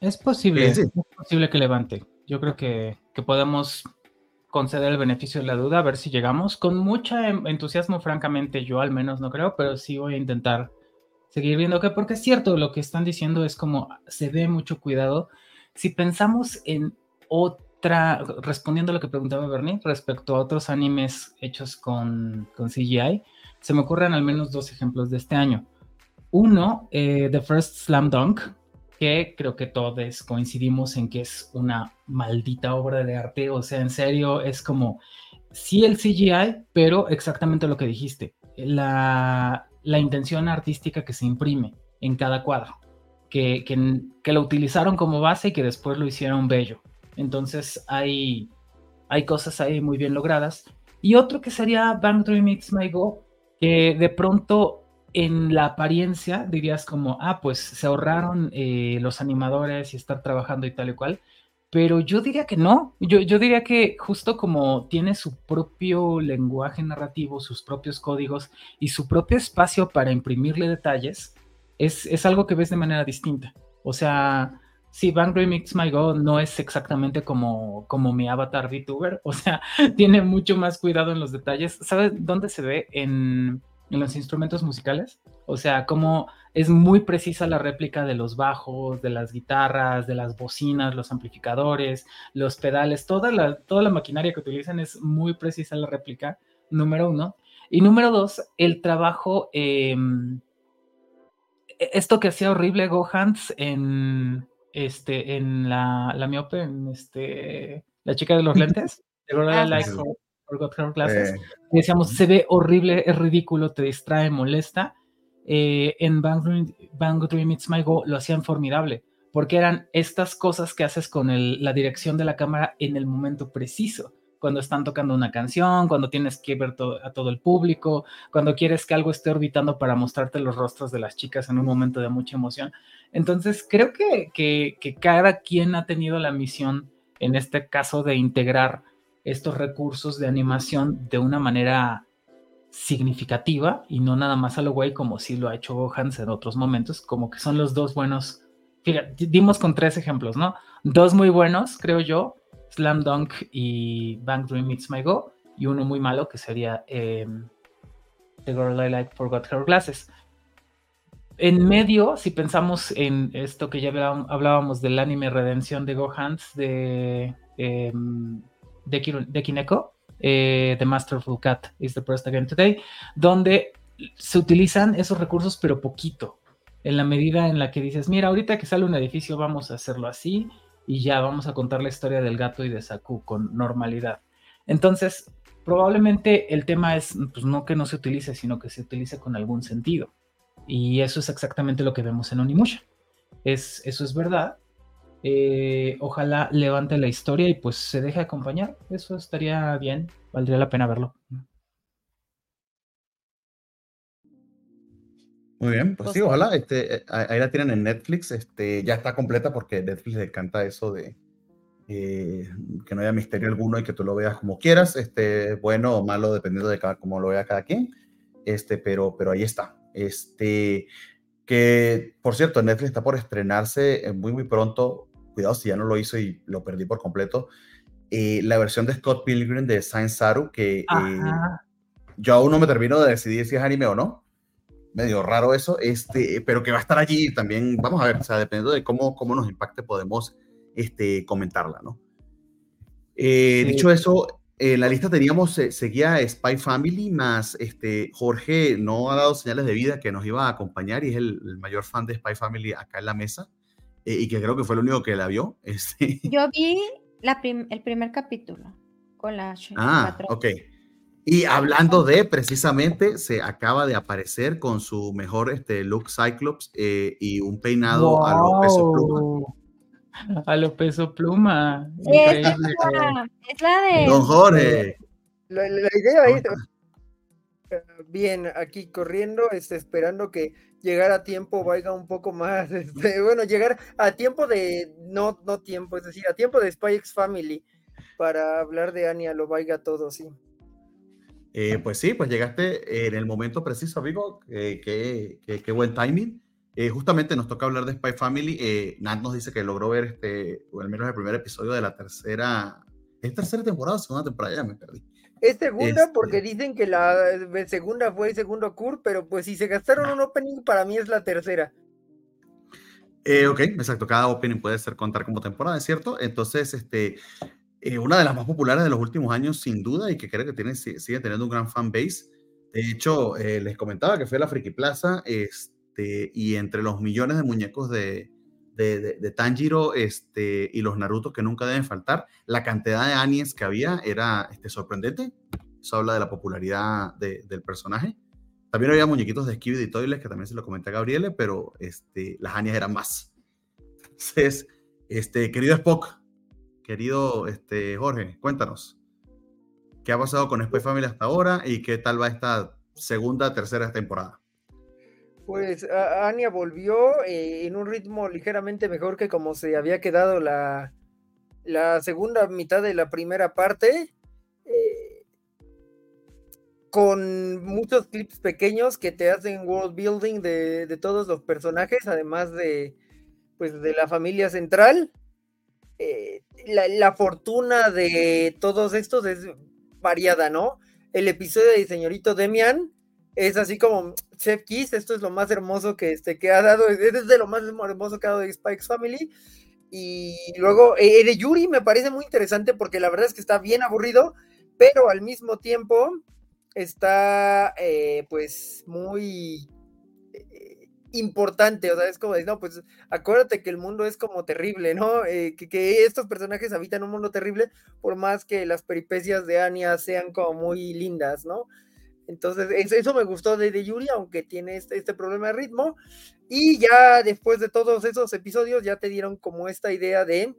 [0.00, 2.04] Es posible, es posible que levante.
[2.26, 3.84] Yo creo que, podemos
[4.48, 6.56] conceder el beneficio de la duda, a ver si llegamos.
[6.56, 10.70] Con mucho entusiasmo, francamente, yo al menos no creo, pero sí voy a intentar
[11.28, 14.80] seguir viendo que, porque es cierto, lo que están diciendo es como se ve mucho
[14.80, 15.28] cuidado.
[15.74, 16.94] Si pensamos en
[17.82, 23.22] respondiendo a lo que preguntaba Bernie, respecto a otros animes hechos con, con CGI,
[23.60, 25.66] se me ocurren al menos dos ejemplos de este año.
[26.30, 28.40] Uno, eh, The First Slam Dunk,
[28.98, 33.80] que creo que todos coincidimos en que es una maldita obra de arte, o sea,
[33.80, 35.00] en serio, es como,
[35.50, 41.74] sí el CGI, pero exactamente lo que dijiste, la, la intención artística que se imprime
[42.00, 42.76] en cada cuadro,
[43.28, 46.80] que, que, que, lo utilizaron como base y que después lo hicieron bello.
[47.16, 48.48] Entonces hay,
[49.08, 50.64] hay cosas ahí muy bien logradas.
[51.00, 53.24] Y otro que sería Bang Dream It's My Go,
[53.60, 54.82] que de pronto
[55.12, 60.66] en la apariencia dirías como, ah, pues se ahorraron eh, los animadores y estar trabajando
[60.66, 61.20] y tal y cual,
[61.70, 66.82] pero yo diría que no, yo, yo diría que justo como tiene su propio lenguaje
[66.82, 71.34] narrativo, sus propios códigos y su propio espacio para imprimirle detalles,
[71.78, 73.54] es, es algo que ves de manera distinta.
[73.84, 74.60] O sea,
[74.92, 79.60] si Bang Remix My God no es exactamente como, como mi avatar VTuber, o sea,
[79.96, 81.78] tiene mucho más cuidado en los detalles.
[81.82, 82.86] ¿Sabes dónde se ve?
[82.92, 83.60] En
[83.92, 85.20] en los instrumentos musicales.
[85.46, 90.14] O sea, como es muy precisa la réplica de los bajos, de las guitarras, de
[90.14, 95.34] las bocinas, los amplificadores, los pedales, toda la, toda la maquinaria que utilizan es muy
[95.34, 96.38] precisa la réplica,
[96.70, 97.36] número uno.
[97.68, 100.40] Y número dos, el trabajo, em,
[101.78, 108.14] e, esto que hacía horrible Gohans en, este, en la, la miope, en este, la
[108.14, 109.80] chica de los lentes, de ah,
[111.08, 111.34] eh.
[111.70, 114.94] Decíamos, se ve horrible, es ridículo, te distrae, molesta.
[115.44, 120.74] Eh, en Bang Bang Dream It's My Go lo hacían formidable, porque eran estas cosas
[120.74, 121.28] que haces con
[121.62, 124.12] la dirección de la cámara en el momento preciso.
[124.42, 126.74] Cuando están tocando una canción, cuando tienes que ver
[127.04, 130.98] a todo el público, cuando quieres que algo esté orbitando para mostrarte los rostros de
[130.98, 132.72] las chicas en un momento de mucha emoción.
[133.12, 136.90] Entonces, creo que, que, que cada quien ha tenido la misión,
[137.20, 138.82] en este caso, de integrar
[139.22, 142.08] estos recursos de animación de una manera
[142.70, 146.30] significativa y no nada más a lo güey como si lo ha hecho Gohans en
[146.30, 148.42] otros momentos, como que son los dos buenos.
[148.82, 150.56] Fíjate, dimos con tres ejemplos, ¿no?
[150.82, 152.41] Dos muy buenos, creo yo,
[152.74, 157.48] Slam Dunk y Bang Dream Meets My Go, y uno muy malo que sería em,
[158.44, 160.10] The Girl I Like Forgot Her Glasses.
[161.38, 163.90] en medio, si pensamos en esto que ya
[164.28, 167.92] hablábamos del anime Redención de Gohans de, eh,
[168.84, 172.80] de, Kineko, eh, The Masterful Cat is the First Again Today,
[173.16, 173.72] donde
[174.14, 176.38] se utilizan esos recursos, pero poquito,
[176.84, 179.74] en la medida en la que dices, mira, ahorita que sale un edificio vamos a
[179.74, 180.48] hacerlo así
[180.86, 184.20] y ya vamos a contar la historia del gato y de Saku con normalidad.
[184.66, 185.30] Entonces,
[185.64, 189.36] probablemente el tema es, pues no que no se utilice, sino que se utilice con
[189.36, 190.12] algún sentido.
[190.66, 192.82] Y eso es exactamente lo que vemos en Onimusha.
[193.44, 194.56] Es, eso es verdad.
[195.24, 198.76] Eh, ojalá levante la historia y pues se deje acompañar.
[198.90, 200.10] Eso estaría bien.
[200.32, 201.14] Valdría la pena verlo.
[205.62, 206.56] Muy bien, pues sí, ojalá.
[206.56, 208.32] Este, eh, ahí la tienen en Netflix.
[208.32, 211.14] Este, ya está completa porque Netflix le encanta eso de
[211.86, 212.50] eh,
[212.84, 216.04] que no haya misterio alguno y que tú lo veas como quieras, este, bueno o
[216.04, 217.94] malo, dependiendo de cada, cómo lo vea cada quien.
[218.44, 219.76] Este, pero, pero ahí está.
[219.94, 220.88] Este,
[221.46, 225.06] que por cierto, Netflix está por estrenarse eh, muy, muy pronto.
[225.34, 227.50] Cuidado si ya no lo hizo y lo perdí por completo.
[228.10, 230.84] la versión de Scott Pilgrim de Saint Saru, que
[232.16, 234.22] yo aún no me termino de decidir si es anime o no
[234.94, 238.24] medio raro eso, este, pero que va a estar allí también, vamos a ver, o
[238.24, 240.36] sea, dependiendo de cómo, cómo nos impacte, podemos
[240.74, 241.98] este, comentarla, ¿no?
[243.14, 249.10] Eh, dicho eso, en la lista teníamos, eh, seguía Spy Family, más este, Jorge no
[249.10, 252.06] ha dado señales de vida que nos iba a acompañar y es el, mayor fan
[252.06, 253.48] de Spy Family acá en la mesa
[254.04, 255.58] eh, y que creo que fue el único que la vio.
[255.64, 256.20] Este.
[256.22, 256.80] Yo vi
[257.22, 258.72] la el primer capítulo
[259.16, 259.54] con la...
[259.76, 260.46] Ah, ok.
[261.24, 267.16] Y hablando de, precisamente, se acaba de aparecer con su mejor este, look Cyclops eh,
[267.20, 270.42] y un peinado a lo peso pluma.
[270.46, 271.88] A lo peso pluma.
[272.12, 273.28] Es, la,
[273.60, 274.06] de...
[274.06, 274.96] Don Jorge.
[275.48, 276.42] La, idea es...
[277.70, 283.22] Eh, bien, aquí corriendo, este, esperando que llegar a tiempo vaya un poco más, este,
[283.22, 287.12] bueno, llegar a tiempo de, no, no tiempo, es decir, a tiempo de Spy X
[287.12, 287.64] Family,
[288.18, 290.28] para hablar de Anya, lo vaya todo, sí.
[291.54, 294.40] Eh, pues sí, pues llegaste en el momento preciso, amigo.
[294.48, 296.42] qué, buen timing.
[296.74, 298.56] Eh, justamente nos toca hablar de Spy Family.
[298.58, 301.82] Eh, Nat nos dice que logró ver este, o al menos el primer episodio de
[301.82, 302.84] la tercera.
[303.20, 304.56] ¿Es tercera temporada o segunda temporada?
[304.56, 305.02] Ya me perdí.
[305.40, 307.14] Es segunda este porque dicen que la
[307.66, 311.08] segunda fue el segundo cur, pero pues si se gastaron un opening, para mí es
[311.08, 311.72] la tercera.
[313.50, 314.06] ok, exacto.
[314.06, 316.18] Cada opening puede ser contar como temporada, ¿es cierto?
[316.20, 317.16] Entonces, este,
[317.84, 320.46] eh, una de las más populares de los últimos años, sin duda, y que creo
[320.46, 322.26] que tiene, sigue teniendo un gran fan base.
[322.72, 327.38] De hecho, eh, les comentaba que fue la Friki Plaza este, y entre los millones
[327.38, 328.30] de muñecos de,
[328.76, 333.52] de, de, Tanjiro este, y los Naruto que nunca deben faltar, la cantidad de Anies
[333.52, 335.32] que había era este, sorprendente.
[335.80, 338.16] Eso habla de la popularidad del personaje.
[338.70, 341.72] También había muñequitos de Skibidi y Toiles, que también se lo comenté a Gabriele, pero
[341.80, 343.34] este, las Anies eran más.
[344.04, 344.68] Entonces,
[345.08, 346.21] este, querido Spock,
[346.82, 348.98] Querido este, Jorge, cuéntanos.
[350.04, 353.92] ¿Qué ha pasado con Spy Family hasta ahora y qué tal va esta segunda, tercera
[353.92, 354.40] temporada?
[355.46, 360.92] Pues Anya volvió eh, en un ritmo ligeramente mejor que como se había quedado la,
[361.64, 364.14] la segunda mitad de la primera parte.
[364.64, 365.24] Eh,
[366.90, 372.52] con muchos clips pequeños que te hacen world building de, de, todos los personajes, además
[372.52, 372.96] de,
[373.56, 375.10] pues, de la familia central.
[375.98, 379.46] Eh, la, fortuna de todos estos es
[380.00, 380.78] variada, ¿no?
[381.12, 382.92] El episodio de Señorito Demian
[383.34, 386.88] es así como Chef Kiss, esto es lo más hermoso que, este, que ha dado,
[386.88, 389.30] es de lo más hermoso que ha dado Spikes Family.
[389.90, 393.58] Y luego eh, de Yuri me parece muy interesante porque la verdad es que está
[393.58, 394.34] bien aburrido,
[394.78, 396.10] pero al mismo tiempo
[396.74, 399.68] está eh, pues muy
[401.12, 405.24] importante, o sea, es como, no, pues acuérdate que el mundo es como terrible, ¿no?
[405.24, 407.70] Eh, que, estos personajes habitan un mundo terrible,
[408.00, 411.68] por más que las peripecias de Anya sean como muy lindas, ¿no?
[412.26, 415.96] Entonces, eso, me gustó de, de, Yuri, aunque tiene este, este, problema de ritmo.
[416.48, 420.54] Y ya después de todos esos episodios, ya te dieron como esta idea de,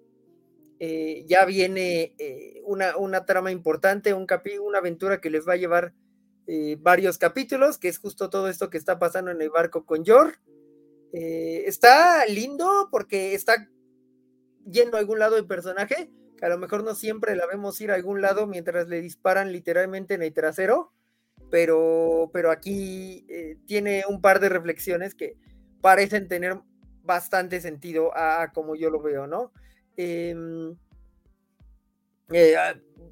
[0.80, 5.54] eh, ya viene eh, una, una, trama importante, un capi, una aventura que les va
[5.54, 5.94] a llevar
[6.48, 10.04] eh, varios capítulos, que es justo todo esto que está pasando en el barco con
[10.04, 10.40] Yor.
[11.14, 13.70] Eh, está lindo porque está
[14.66, 17.92] yendo a algún lado el personaje, que a lo mejor no siempre la vemos ir
[17.92, 20.92] a algún lado mientras le disparan literalmente en el trasero,
[21.52, 25.38] pero, pero aquí eh, tiene un par de reflexiones que
[25.82, 26.60] parecen tener
[27.04, 29.52] bastante sentido a, como yo lo veo, ¿no?
[29.98, 30.36] Eh,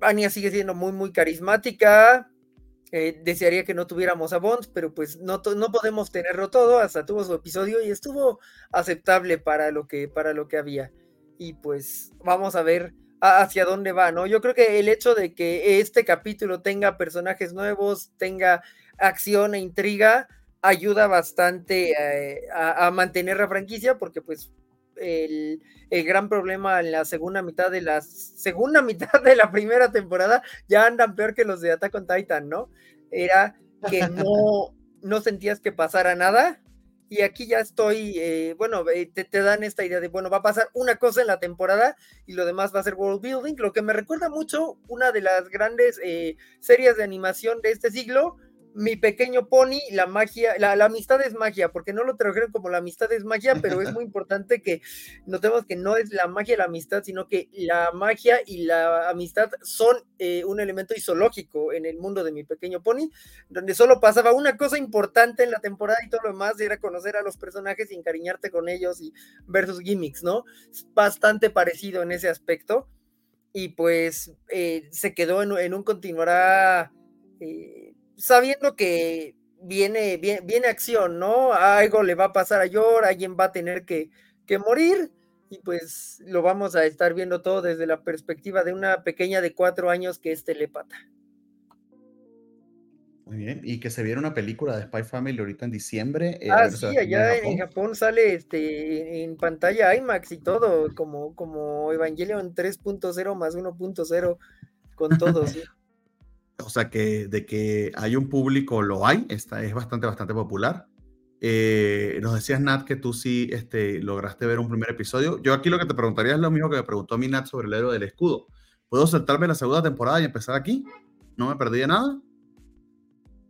[0.01, 2.30] Anya sigue siendo muy, muy carismática.
[2.91, 7.05] Eh, desearía que no tuviéramos a Bond, pero pues no, no podemos tenerlo todo, hasta
[7.05, 8.39] tuvo su episodio y estuvo
[8.71, 10.91] aceptable para lo que, para lo que había.
[11.37, 14.25] Y pues vamos a ver hacia dónde va, ¿no?
[14.25, 18.63] Yo creo que el hecho de que este capítulo tenga personajes nuevos, tenga
[18.97, 20.27] acción e intriga,
[20.61, 24.51] ayuda bastante eh, a, mantener la franquicia, porque pues
[25.01, 29.91] el, el, gran problema en la segunda mitad de la segunda mitad de la primera
[29.91, 32.69] temporada ya andan peor que los de Attack on Titan, ¿no?
[33.11, 33.55] Era
[33.89, 36.61] que no, no sentías que pasara nada
[37.11, 40.37] y aquí ya estoy, eh, bueno, eh, te, te, dan esta idea de, bueno, va
[40.37, 43.55] a pasar una cosa en la temporada y lo demás va a ser world building,
[43.57, 47.91] lo que me recuerda mucho una de las grandes eh, series de animación de este
[47.91, 48.37] siglo,
[48.73, 52.77] mi pequeño pony, la magia, la, amistad es magia, porque no lo trajeron como la
[52.77, 54.81] amistad es magia, pero es muy importante que
[55.25, 59.51] notemos que no es la magia la amistad, sino que la magia y la amistad
[59.61, 63.09] son eh, un elemento isológico en el mundo de mi pequeño pony,
[63.49, 67.15] donde solo pasaba una cosa importante en la temporada y todo lo demás era conocer
[67.15, 69.13] a los personajes y encariñarte con ellos y
[69.47, 70.45] ver sus gimmicks, ¿no?
[70.69, 72.87] Es bastante parecido en ese aspecto.
[73.53, 76.93] Y pues eh, se quedó en, un continuará.
[77.41, 77.90] Eh,
[78.21, 81.53] sabiendo que viene, viene, viene, acción, ¿no?
[81.53, 84.09] Algo le va a pasar a Yor, alguien va a tener que,
[84.45, 85.11] que morir,
[85.49, 89.53] y pues lo vamos a estar viendo todo desde la perspectiva de una pequeña de
[89.53, 90.95] cuatro años que es telepata.
[93.25, 96.37] Muy bien, y que se viera una película de Spy Family ahorita en diciembre.
[96.41, 97.95] Eh, ah, sí, allá en Japón.
[97.95, 104.37] sale este, en pantalla IMAX y todo, como, como Evangelion 3.0 más 1.0
[104.95, 105.61] con todo, sí.
[106.61, 110.87] O sea, que de que hay un público, lo hay, está, es bastante, bastante popular.
[111.39, 115.41] Eh, nos decías, Nat, que tú sí este, lograste ver un primer episodio.
[115.41, 117.47] Yo aquí lo que te preguntaría es lo mismo que me preguntó a mí Nat
[117.47, 118.47] sobre el héroe del escudo.
[118.89, 120.85] ¿Puedo saltarme la segunda temporada y empezar aquí?
[121.37, 122.19] ¿No me perdí de nada?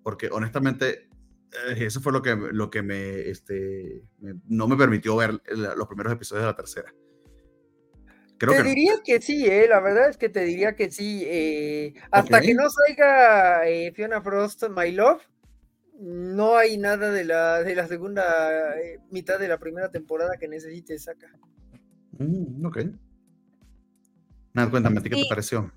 [0.04, 1.10] Porque honestamente,
[1.68, 4.04] eh, eso fue lo que, lo que me, este,
[4.48, 5.42] no me permitió ver
[5.76, 6.94] los primeros episodios de la tercera
[8.48, 11.24] te diría que sí, eh, la verdad es que te diría que sí.
[11.26, 15.22] Eh, hasta que no salga eh, Fiona Frost, My Love,
[16.00, 20.48] no hay nada de la, de la segunda eh, mitad de la primera temporada que
[20.48, 21.28] necesite saca.
[22.18, 22.80] Mm, ok.
[24.54, 25.72] Nada, cuéntame, qué te pareció?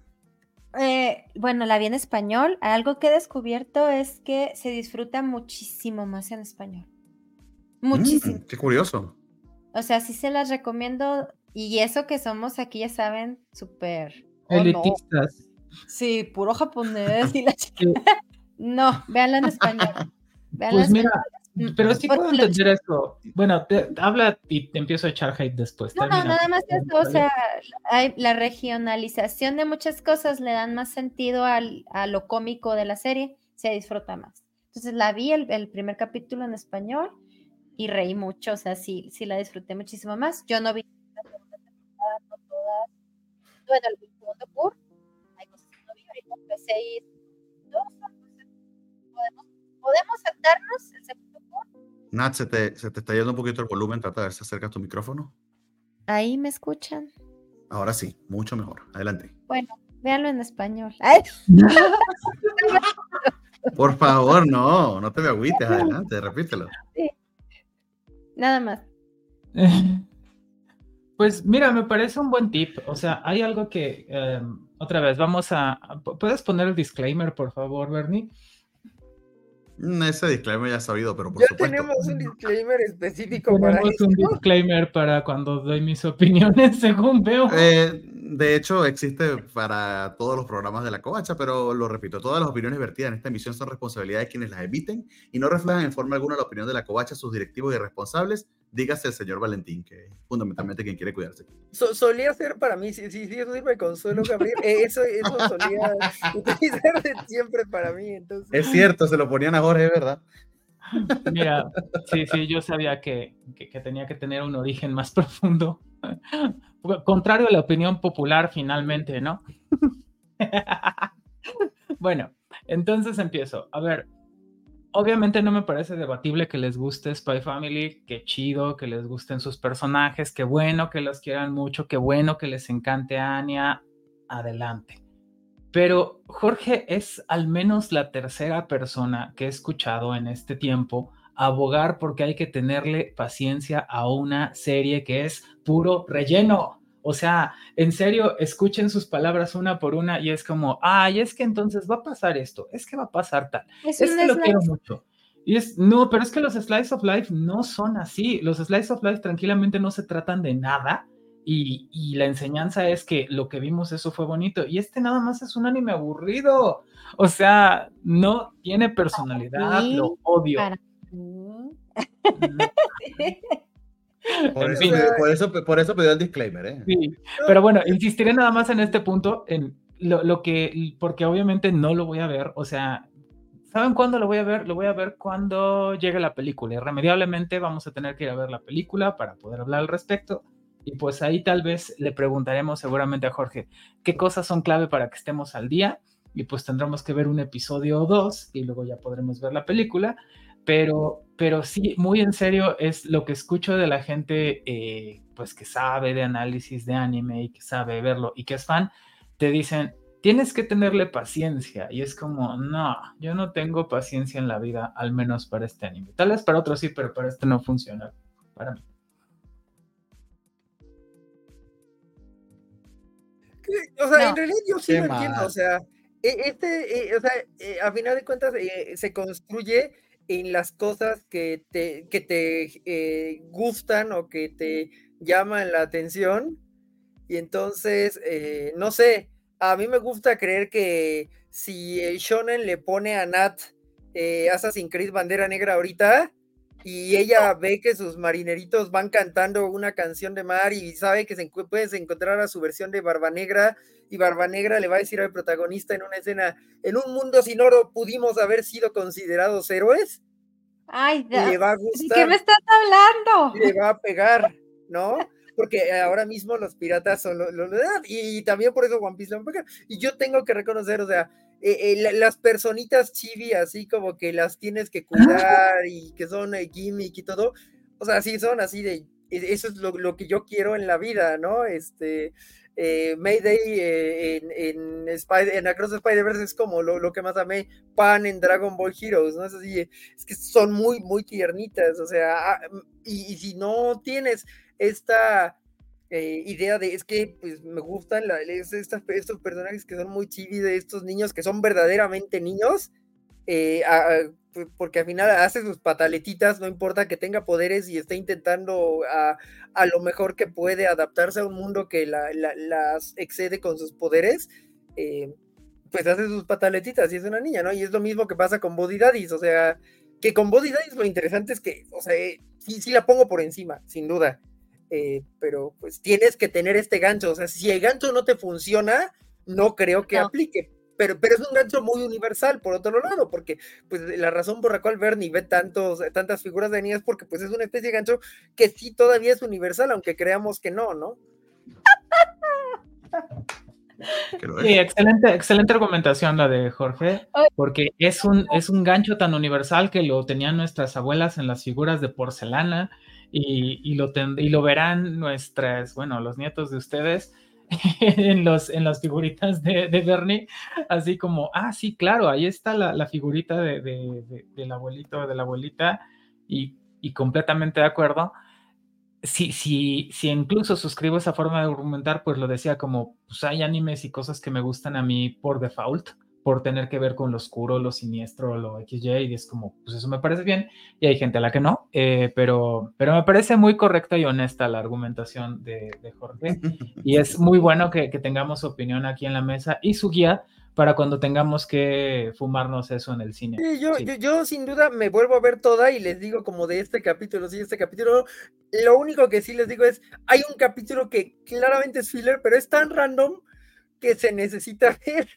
[1.37, 2.59] bueno, la vi en español.
[2.61, 6.87] Algo que he descubierto es que se disfruta muchísimo más en español.
[7.81, 8.41] Mm, muchísimo.
[8.49, 9.17] qué curioso.
[9.73, 14.27] O sea, sí se las recomiendo y eso que somos aquí, ya saben, súper...
[14.51, 15.49] Elitistas.
[15.89, 17.87] Sí, puro japonés y la chica.
[18.59, 20.13] no, véanla en español.
[20.59, 21.11] pues mira,
[21.77, 23.19] pero sí puedo entender eso.
[23.35, 23.67] Bueno,
[23.99, 25.95] habla y te empiezo a echar hate después.
[25.95, 27.31] No, no, nada más eso, o sea,
[28.17, 32.97] la regionalización de muchas cosas le dan más sentido al, a lo cómico de la
[32.97, 34.45] serie, se disfruta más.
[34.69, 37.13] Entonces la vi el, el, primer capítulo en español
[37.77, 40.45] y reí mucho, o sea, sí, sí la disfruté muchísimo más.
[40.47, 40.85] Yo no vi
[43.67, 44.77] bueno, el segundo tour,
[45.37, 45.79] hay cosas que
[47.71, 47.79] no
[49.15, 49.47] podemos,
[49.81, 51.41] podemos saltarnos el segundo.
[52.13, 54.43] Nat, se te, se te está yendo un poquito el volumen, trata de ver si
[54.43, 55.33] acercas tu micrófono.
[56.07, 57.11] Ahí me escuchan.
[57.71, 58.83] Ahora sí, mucho mejor.
[58.95, 59.35] Adelante.
[59.47, 60.95] Bueno, véanlo en español.
[63.77, 66.69] Por favor, no, no te me agüites, adelante, repítelo.
[66.95, 67.11] Sí.
[68.37, 68.83] Nada más.
[71.17, 72.79] Pues mira, me parece un buen tip.
[72.87, 75.79] O sea, hay algo que, em, otra vez, vamos a...
[76.19, 78.29] ¿Puedes poner el disclaimer, por favor, Bernie?
[79.79, 84.15] Mm, ese disclaimer ya sabido, pero por ya tenemos un disclaimer específico para Tenemos un
[84.15, 87.49] disclaimer para cuando doy mis opiniones, según veo.
[87.53, 88.01] Eh,
[88.37, 92.49] de hecho, existe para todos los programas de la covacha, pero lo repito, todas las
[92.49, 95.93] opiniones vertidas en esta emisión son responsabilidad de quienes las emiten y no reflejan en
[95.93, 99.85] forma alguna la opinión de la covacha, sus directivos y responsables, dígase el señor Valentín,
[99.85, 101.47] que es fundamentalmente quien quiere cuidarse.
[101.71, 105.95] solía ser para mí, si, si, eso sirve consuelo, Gabriel, eh, eso, eso solía
[106.35, 108.09] utilizarse siempre para mí.
[108.11, 108.53] Entonces...
[108.53, 110.21] Es cierto, se lo ponían a Jorge, ¿verdad?
[111.33, 111.71] Mira,
[112.07, 115.81] sí, sí, yo sabía que, que, que tenía que tener un origen más profundo.
[117.05, 119.43] Contrario a la opinión popular, finalmente, ¿no?
[121.99, 122.33] bueno,
[122.67, 123.69] entonces empiezo.
[123.73, 124.09] A ver,
[124.95, 129.41] obviamente no me parece debatible que les guste Spy Family, qué chido, que les gusten
[129.41, 133.83] sus personajes, qué bueno que los quieran mucho, qué bueno que les encante Anya,
[134.29, 135.03] adelante.
[135.73, 141.99] Pero Jorge es al menos la tercera persona que he escuchado en este tiempo abogar
[141.99, 147.93] porque hay que tenerle paciencia a una serie que es puro relleno, O sea, en
[147.93, 151.97] serio, escuchen sus palabras una por una y es como, ay, es que entonces va
[151.97, 153.67] a pasar esto, es que va a pasar tal.
[153.85, 155.05] Es, que lo quiero mucho.
[155.45, 158.41] Y es, no, pero es que los Slice of Life no son así.
[158.41, 161.07] Los Slice of Life tranquilamente no se tratan de nada.
[161.45, 164.67] Y, y, la enseñanza es que lo que vimos eso fue bonito.
[164.67, 166.85] Y este nada más es un anime aburrido.
[167.19, 170.59] O sea, no tiene personalidad, lo odio.
[174.55, 176.83] Por, eso, por, eso, pidió el disclaimer, ¿eh?
[176.87, 177.15] Sí,
[177.47, 182.07] pero bueno, insistiré nada más en este punto, en lo, que, porque obviamente no lo
[182.07, 183.09] voy a ver, o sea,
[183.73, 184.67] ¿saben cuándo lo voy a ver?
[184.67, 186.75] Lo voy a ver cuando llegue la película.
[186.75, 190.43] Irremediablemente vamos a tener que ir a ver la película para poder hablar al respecto.
[190.85, 193.69] Y pues ahí tal vez le preguntaremos seguramente a Jorge
[194.03, 196.01] qué cosas son clave para que estemos al día.
[196.35, 199.65] Y pues tendremos que ver un episodio o dos y luego ya podremos ver la
[199.65, 200.17] película
[200.65, 205.55] pero, pero sí, muy en serio, es lo que escucho de la gente, eh, pues
[205.55, 208.91] que sabe de análisis de anime y que sabe verlo y que es fan,
[209.37, 211.89] te dicen, tienes que tenerle paciencia.
[211.91, 215.87] Y es como, no, yo no tengo paciencia en la vida, al menos para este
[215.87, 216.13] anime.
[216.15, 218.13] Tal vez para otros sí, pero para este no funciona.
[218.55, 218.85] Para mí.
[224.03, 225.47] O sea, en realidad yo sí lo entiendo.
[225.47, 225.79] O sea,
[226.23, 229.93] e, este, e, o sea, e, a final de cuentas eh, se construye
[230.29, 234.91] en las cosas que te, que te eh, gustan o que te
[235.21, 236.59] llaman la atención.
[237.29, 242.79] Y entonces, eh, no sé, a mí me gusta creer que si el Shonen le
[242.79, 243.61] pone a Nat
[244.15, 246.33] eh, Assassin's Creed Bandera Negra ahorita,
[246.85, 251.35] y ella ve que sus marineritos van cantando una canción de mar y sabe que
[251.35, 253.79] se puedes encontrar a su versión de Barba Negra
[254.11, 257.41] y Barba Negra le va a decir al protagonista en una escena, en un mundo
[257.43, 260.23] sin oro pudimos haber sido considerados héroes.
[260.87, 262.19] Ay, le va a gustar.
[262.19, 263.59] ¿Qué me estás hablando?
[263.59, 264.55] Le va a pegar,
[264.91, 265.17] ¿no?
[265.57, 267.71] Porque ahora mismo los piratas son los, los
[268.05, 269.65] y, también por eso One Piece lo va a pegar.
[269.89, 271.31] Y yo tengo que reconocer, o sea,
[271.61, 276.55] eh, eh, las personitas chibi, así como que las tienes que cuidar y que son
[276.55, 277.55] eh, gimmick y todo,
[277.99, 281.39] o sea, sí son así de, eso es lo, que yo quiero en la vida,
[281.39, 281.65] ¿no?
[281.65, 282.35] Este,
[282.77, 288.41] Mayday en, en, Spider, en Across Spider-Verse es como lo, que más amé, Pan en
[288.41, 289.45] Dragon Ball Heroes, ¿no?
[289.45, 292.61] Es así, es que son muy, muy tiernitas, o sea, ah,
[293.05, 294.45] y si no tienes
[294.79, 295.57] esta
[296.17, 300.63] eh, idea de es que pues me gustan la, estos personajes que son muy chivis
[300.63, 302.93] de estos niños que son verdaderamente niños,
[303.49, 303.83] eh,
[304.77, 309.87] porque al final hace sus pataletitas, no importa que tenga poderes y esté intentando a,
[309.87, 314.49] lo mejor que puede adaptarse a un mundo que las excede con sus poderes.
[314.95, 315.35] Eh,
[315.91, 317.73] pues hace sus pataletitas y es una niña, ¿no?
[317.73, 319.81] Y es lo mismo que pasa con Body Daddies, o sea,
[320.21, 322.15] que con Body Daddies lo interesante es que, o sea,
[322.61, 324.41] sí, sí la pongo por encima, sin duda.
[324.97, 328.37] Eh, pero pues tienes que tener este gancho, o sea, si el gancho no te
[328.37, 329.13] funciona,
[329.45, 333.59] no creo que aplique, pero, pero es un gancho muy universal, por otro lado, porque
[333.89, 337.25] pues la razón por la cual Bernie ve tantos, tantas figuras de niñas es porque
[337.25, 338.21] pues es una especie de gancho
[338.55, 341.19] que sí todavía es universal, aunque creamos que no, ¿no?
[344.63, 347.27] Sí, excelente, excelente argumentación la de Jorge,
[347.57, 351.65] porque es un, es un gancho tan universal que lo tenían nuestras abuelas en las
[351.65, 352.93] figuras de porcelana,
[353.37, 357.35] y, lo, y lo verán nuestras, bueno, los nietos de ustedes
[358.01, 360.47] en, los, en las figuritas de, de, Bernie,
[360.89, 363.81] así como, ah, sí, claro, ahí está la, figurita de,
[364.55, 366.01] del abuelito, de la abuelita,
[366.47, 368.33] y, y completamente de acuerdo.
[369.23, 373.63] Si, si, si incluso suscribo esa forma de argumentar, pues lo decía como, pues hay
[373.63, 376.11] animes y cosas que me gustan a mí por default,
[376.45, 379.97] por tener que ver con lo oscuro, lo siniestro, lo XY, y es como, pues
[379.97, 380.69] eso me parece bien,
[381.01, 384.27] y hay gente a la que no, eh, pero, pero me parece muy correcta y
[384.27, 386.61] honesta la argumentación de, Jorge,
[387.03, 390.45] y es muy bueno que, tengamos su opinión aquí en la mesa y su guía
[390.75, 393.57] para cuando tengamos que fumarnos eso en el cine.
[393.81, 397.01] yo, Yo, sin duda me vuelvo a ver toda y les digo como de este
[397.01, 398.27] capítulo, sí, este capítulo,
[398.85, 402.57] lo único que sí les digo es, hay un capítulo que claramente es filler, pero
[402.57, 403.41] es tan random
[403.99, 405.29] que se necesita ver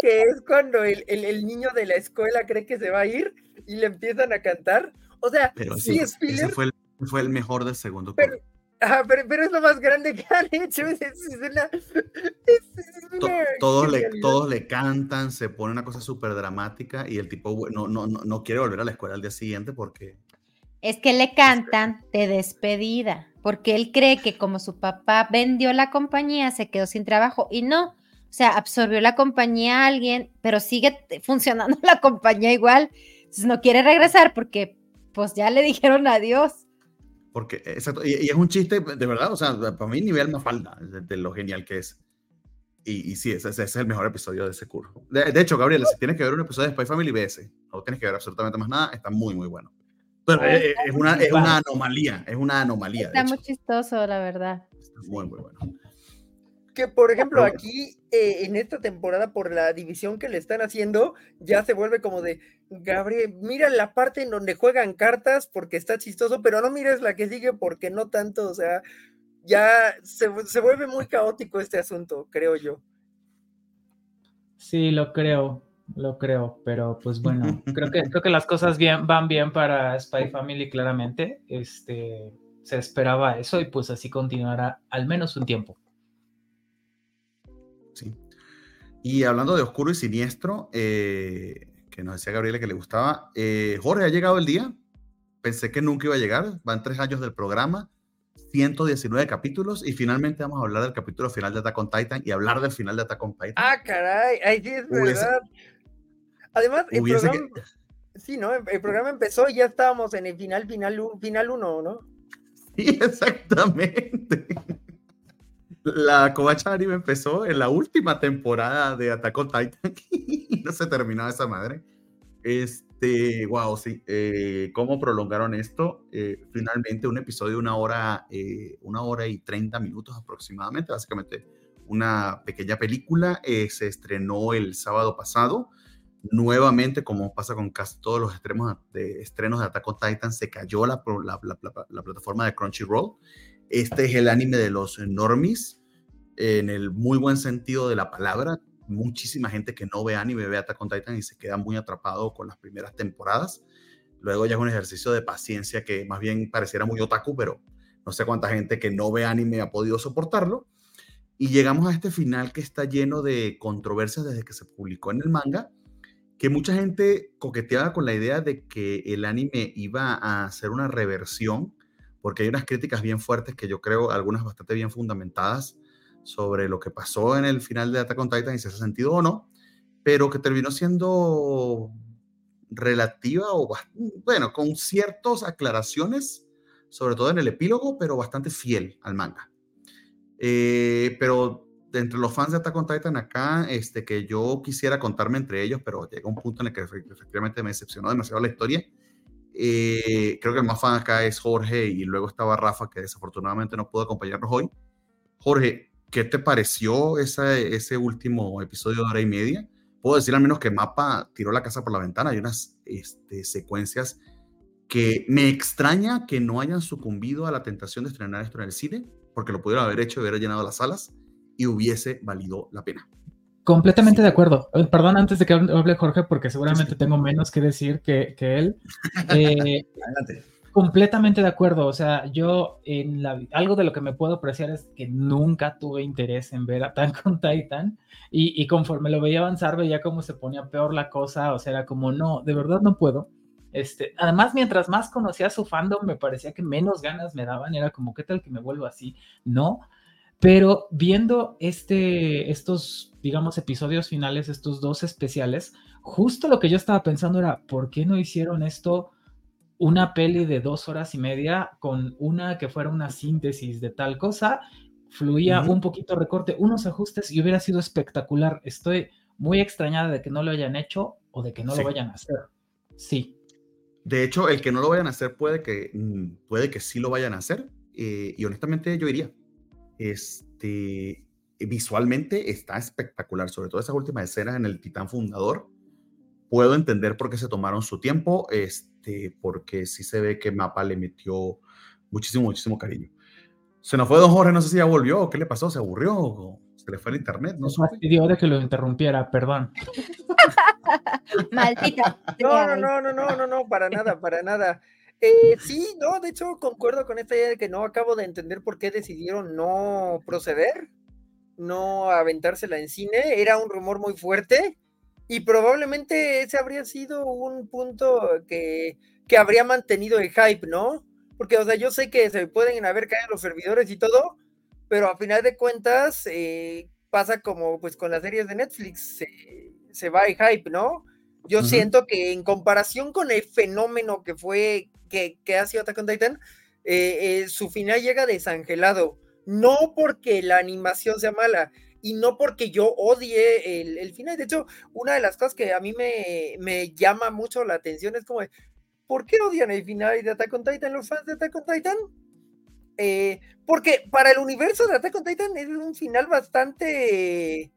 [0.00, 3.34] que es cuando el, niño de la escuela cree que se va a ir
[3.66, 4.92] y le empiezan a cantar.
[5.20, 6.50] O sea, sí, es filler.
[6.50, 6.74] Fue el,
[7.06, 8.14] fue el, mejor del segundo.
[8.14, 8.38] Pero,
[9.28, 10.86] pero, es lo más grande que han hecho.
[10.86, 11.00] Es,
[11.38, 11.68] una,
[13.58, 17.88] todos, le, todos le cantan, se pone una cosa súper dramática y el tipo no,
[17.88, 20.16] no, no, no quiere volver a la escuela al día siguiente porque...
[20.82, 25.90] Es que le cantan de despedida, porque él cree que como su papá vendió la
[25.90, 27.96] compañía, se quedó sin trabajo y no,
[28.36, 32.90] sea, absorbió la compañía a alguien, pero sigue funcionando la compañía igual.
[33.20, 34.78] Entonces no quiere regresar porque
[35.12, 36.66] pues ya le dijeron adiós.
[37.32, 40.78] Porque, exacto, y, es un chiste, de verdad, o sea, para mí nivel más falta
[40.78, 41.98] de, lo genial que es.
[42.84, 45.06] Y, y sí, ese, es el mejor episodio de ese curso.
[45.10, 48.00] De, hecho, Gabriel, si tienes que ver un episodio de Spy Family, BS, no tienes
[48.00, 49.72] que ver absolutamente más nada, está muy, muy bueno.
[50.26, 53.06] Pero es, una, es una anomalía, es una anomalía.
[53.06, 54.66] Está muy chistoso, la verdad.
[54.80, 55.58] Está muy, muy bueno
[56.76, 61.14] que, por ejemplo, aquí eh, en esta temporada, por la división que le están haciendo,
[61.40, 65.98] ya se vuelve como de, Gabriel, mira la parte en donde juegan cartas porque está
[65.98, 68.82] chistoso, pero no mires la que sigue porque no tanto, o sea,
[69.44, 70.28] ya se,
[70.60, 72.80] vuelve muy caótico este asunto, creo yo.
[74.56, 75.62] Sí, lo creo,
[75.94, 79.98] lo creo, pero pues bueno, creo que, creo que las cosas bien, van bien para
[79.98, 81.42] Spy Family, claramente.
[81.48, 85.76] Este, se esperaba eso y pues así continuará al menos un tiempo.
[89.08, 93.78] Y hablando de oscuro y siniestro, eh, que nos decía Gabriela que le gustaba, eh,
[93.80, 94.74] Jorge, ha llegado el día.
[95.42, 96.58] Pensé que nunca iba a llegar.
[96.64, 97.88] Van tres años del programa,
[98.50, 102.32] 119 capítulos y finalmente vamos a hablar del capítulo final de Attack on Titan y
[102.32, 103.54] hablar del final de Attack on Titan.
[103.54, 105.40] Ah, caray, ahí sí es verdad.
[106.52, 107.48] Además, el programa,
[108.16, 108.54] sí, ¿no?
[108.54, 112.00] El programa empezó y ya estábamos en el final, final, final uno, ¿no?
[112.74, 114.48] Sí, exactamente
[115.94, 119.94] la Covacha Anime empezó en la última temporada de Attack Titan
[120.64, 121.84] no se terminó esa madre.
[122.42, 124.02] Este, wow, sí.
[124.06, 126.04] Eh, ¿Cómo prolongaron esto?
[126.10, 131.46] Eh, finalmente un episodio de una hora, eh, una hora y 30 minutos aproximadamente, básicamente
[131.86, 133.40] una pequeña película.
[133.44, 135.70] se estrenó el sábado pasado.
[136.32, 141.00] Nuevamente, como pasa con casi todos los extremos estrenos de Attack Titan, se cayó la,
[141.22, 143.18] la plataforma de Crunchyroll
[143.70, 145.80] este es el anime de los normies,
[146.36, 148.60] en el muy buen sentido de la palabra.
[148.88, 152.32] Muchísima gente que no ve anime ve Attack on Titan y se queda muy atrapado
[152.34, 153.64] con las primeras temporadas.
[154.20, 157.60] Luego ya es un ejercicio de paciencia que más bien pareciera muy otaku, pero
[158.04, 160.66] no sé cuánta gente que no ve anime ha podido soportarlo.
[161.38, 165.20] Y llegamos a este final que está lleno de controversias desde que se publicó en
[165.22, 165.70] el manga,
[166.38, 170.88] que mucha gente coqueteaba con la idea de que el anime iba a ser una
[170.88, 171.75] reversión
[172.26, 175.78] porque hay unas críticas bien fuertes que yo creo, algunas bastante bien fundamentadas,
[176.24, 179.12] sobre lo que pasó en el final de Attack on Titan y si hace sentido
[179.12, 179.48] o no,
[180.02, 181.92] pero que terminó siendo
[182.68, 183.72] relativa o,
[184.24, 186.44] bueno, con ciertas aclaraciones,
[186.88, 189.48] sobre todo en el epílogo, pero bastante fiel al manga.
[190.40, 195.38] Eh, pero entre los fans de Attack on Titan acá, este, que yo quisiera contarme
[195.38, 198.84] entre ellos, pero llega un punto en el que efectivamente me decepcionó demasiado la historia
[199.58, 203.76] eh, creo que el más fan acá es Jorge y luego estaba Rafa, que desafortunadamente
[203.76, 204.70] no pudo acompañarnos hoy.
[205.38, 209.68] Jorge, ¿qué te pareció ese último episodio de hora y media?
[210.02, 212.30] Puedo decir al menos que Mapa tiró la casa por la ventana.
[212.30, 214.20] Hay unas este, secuencias
[214.88, 218.72] que me extraña que no hayan sucumbido a la tentación de estrenar esto en el
[218.72, 221.12] cine, porque lo pudieron haber hecho haber llenado las salas
[221.56, 223.08] y hubiese valido la pena.
[223.66, 224.70] Completamente de acuerdo.
[224.74, 228.76] Eh, perdón antes de que hable Jorge, porque seguramente tengo menos que decir que, él.
[229.34, 229.84] Eh,
[230.70, 231.88] completamente de acuerdo.
[231.88, 235.78] O sea, yo en la, algo de lo que me puedo apreciar es que nunca
[235.80, 237.98] tuve interés en ver a Attack on Titan.
[238.30, 241.52] Y, y, conforme lo veía avanzar, veía cómo se ponía peor la cosa.
[241.52, 243.30] O sea, era como, no, de verdad no puedo.
[243.72, 247.74] Este, además, mientras más conocía su fandom, me parecía que menos ganas me daban.
[247.74, 249.16] Era como, ¿qué tal que me vuelvo así?
[249.44, 249.80] No.
[250.40, 255.72] Pero viendo este, estos, digamos, episodios finales, estos dos especiales,
[256.02, 259.10] justo lo que yo estaba pensando era, ¿por qué no hicieron esto
[259.78, 264.18] una peli de dos horas y media con una que fuera una síntesis de tal
[264.18, 264.60] cosa?
[265.08, 268.60] Fluía un poquito recorte, unos ajustes y hubiera sido espectacular.
[268.64, 269.08] Estoy
[269.38, 272.12] muy extrañada de que no lo hayan hecho o de que no lo vayan a
[272.12, 272.36] hacer.
[272.96, 273.36] Sí.
[274.04, 277.00] De hecho, el que no lo vayan a hacer puede que, mm, puede que sí
[277.00, 277.68] lo vayan a hacer.
[277.94, 279.30] Eh, y honestamente yo iría.
[279.98, 281.26] Este,
[281.58, 285.68] visualmente está espectacular, sobre todo esas últimas escenas en el Titán Fundador.
[286.48, 290.84] Puedo entender por qué se tomaron su tiempo, este, porque sí se ve que Mapa
[290.84, 291.58] le metió
[292.10, 293.10] muchísimo, muchísimo cariño.
[293.80, 295.70] Se nos fue Don Jorge, no sé si ya volvió, ¿qué le pasó?
[295.70, 296.58] ¿Se aburrió?
[296.76, 297.56] ¿Se le fue el internet?
[297.58, 297.68] No
[298.00, 299.72] pidió de que lo interrumpiera, perdón.
[301.52, 302.18] Maldita.
[302.40, 304.80] No, no, no, no, no, no, para nada, para nada.
[305.20, 308.62] Eh, sí, no, de hecho concuerdo con esta idea de que no acabo de entender
[308.62, 310.90] por qué decidieron no proceder,
[311.56, 313.40] no aventársela en cine.
[313.40, 314.78] Era un rumor muy fuerte
[315.28, 321.04] y probablemente ese habría sido un punto que, que habría mantenido el hype, ¿no?
[321.36, 324.36] Porque, o sea, yo sé que se pueden haber caído los servidores y todo,
[324.88, 329.24] pero a final de cuentas eh, pasa como pues con las series de Netflix,
[329.92, 331.04] se, va el hype, ¿no?
[331.48, 335.98] Yo siento que en comparación con el fenómeno que fue que, que ha sido Attack
[335.98, 336.40] on Titan,
[336.84, 342.70] eh, eh, su final llega desangelado, no porque la animación sea mala, y no porque
[342.70, 344.36] yo odie el, final.
[344.36, 348.24] De hecho, una de las cosas que a mí me, llama mucho la atención es
[348.24, 348.40] como,
[349.08, 351.96] ¿por qué odian el final de Attack on Titan los fans de Attack on Titan?
[352.98, 357.72] Eh, porque para el universo de Attack on Titan es un final bastante,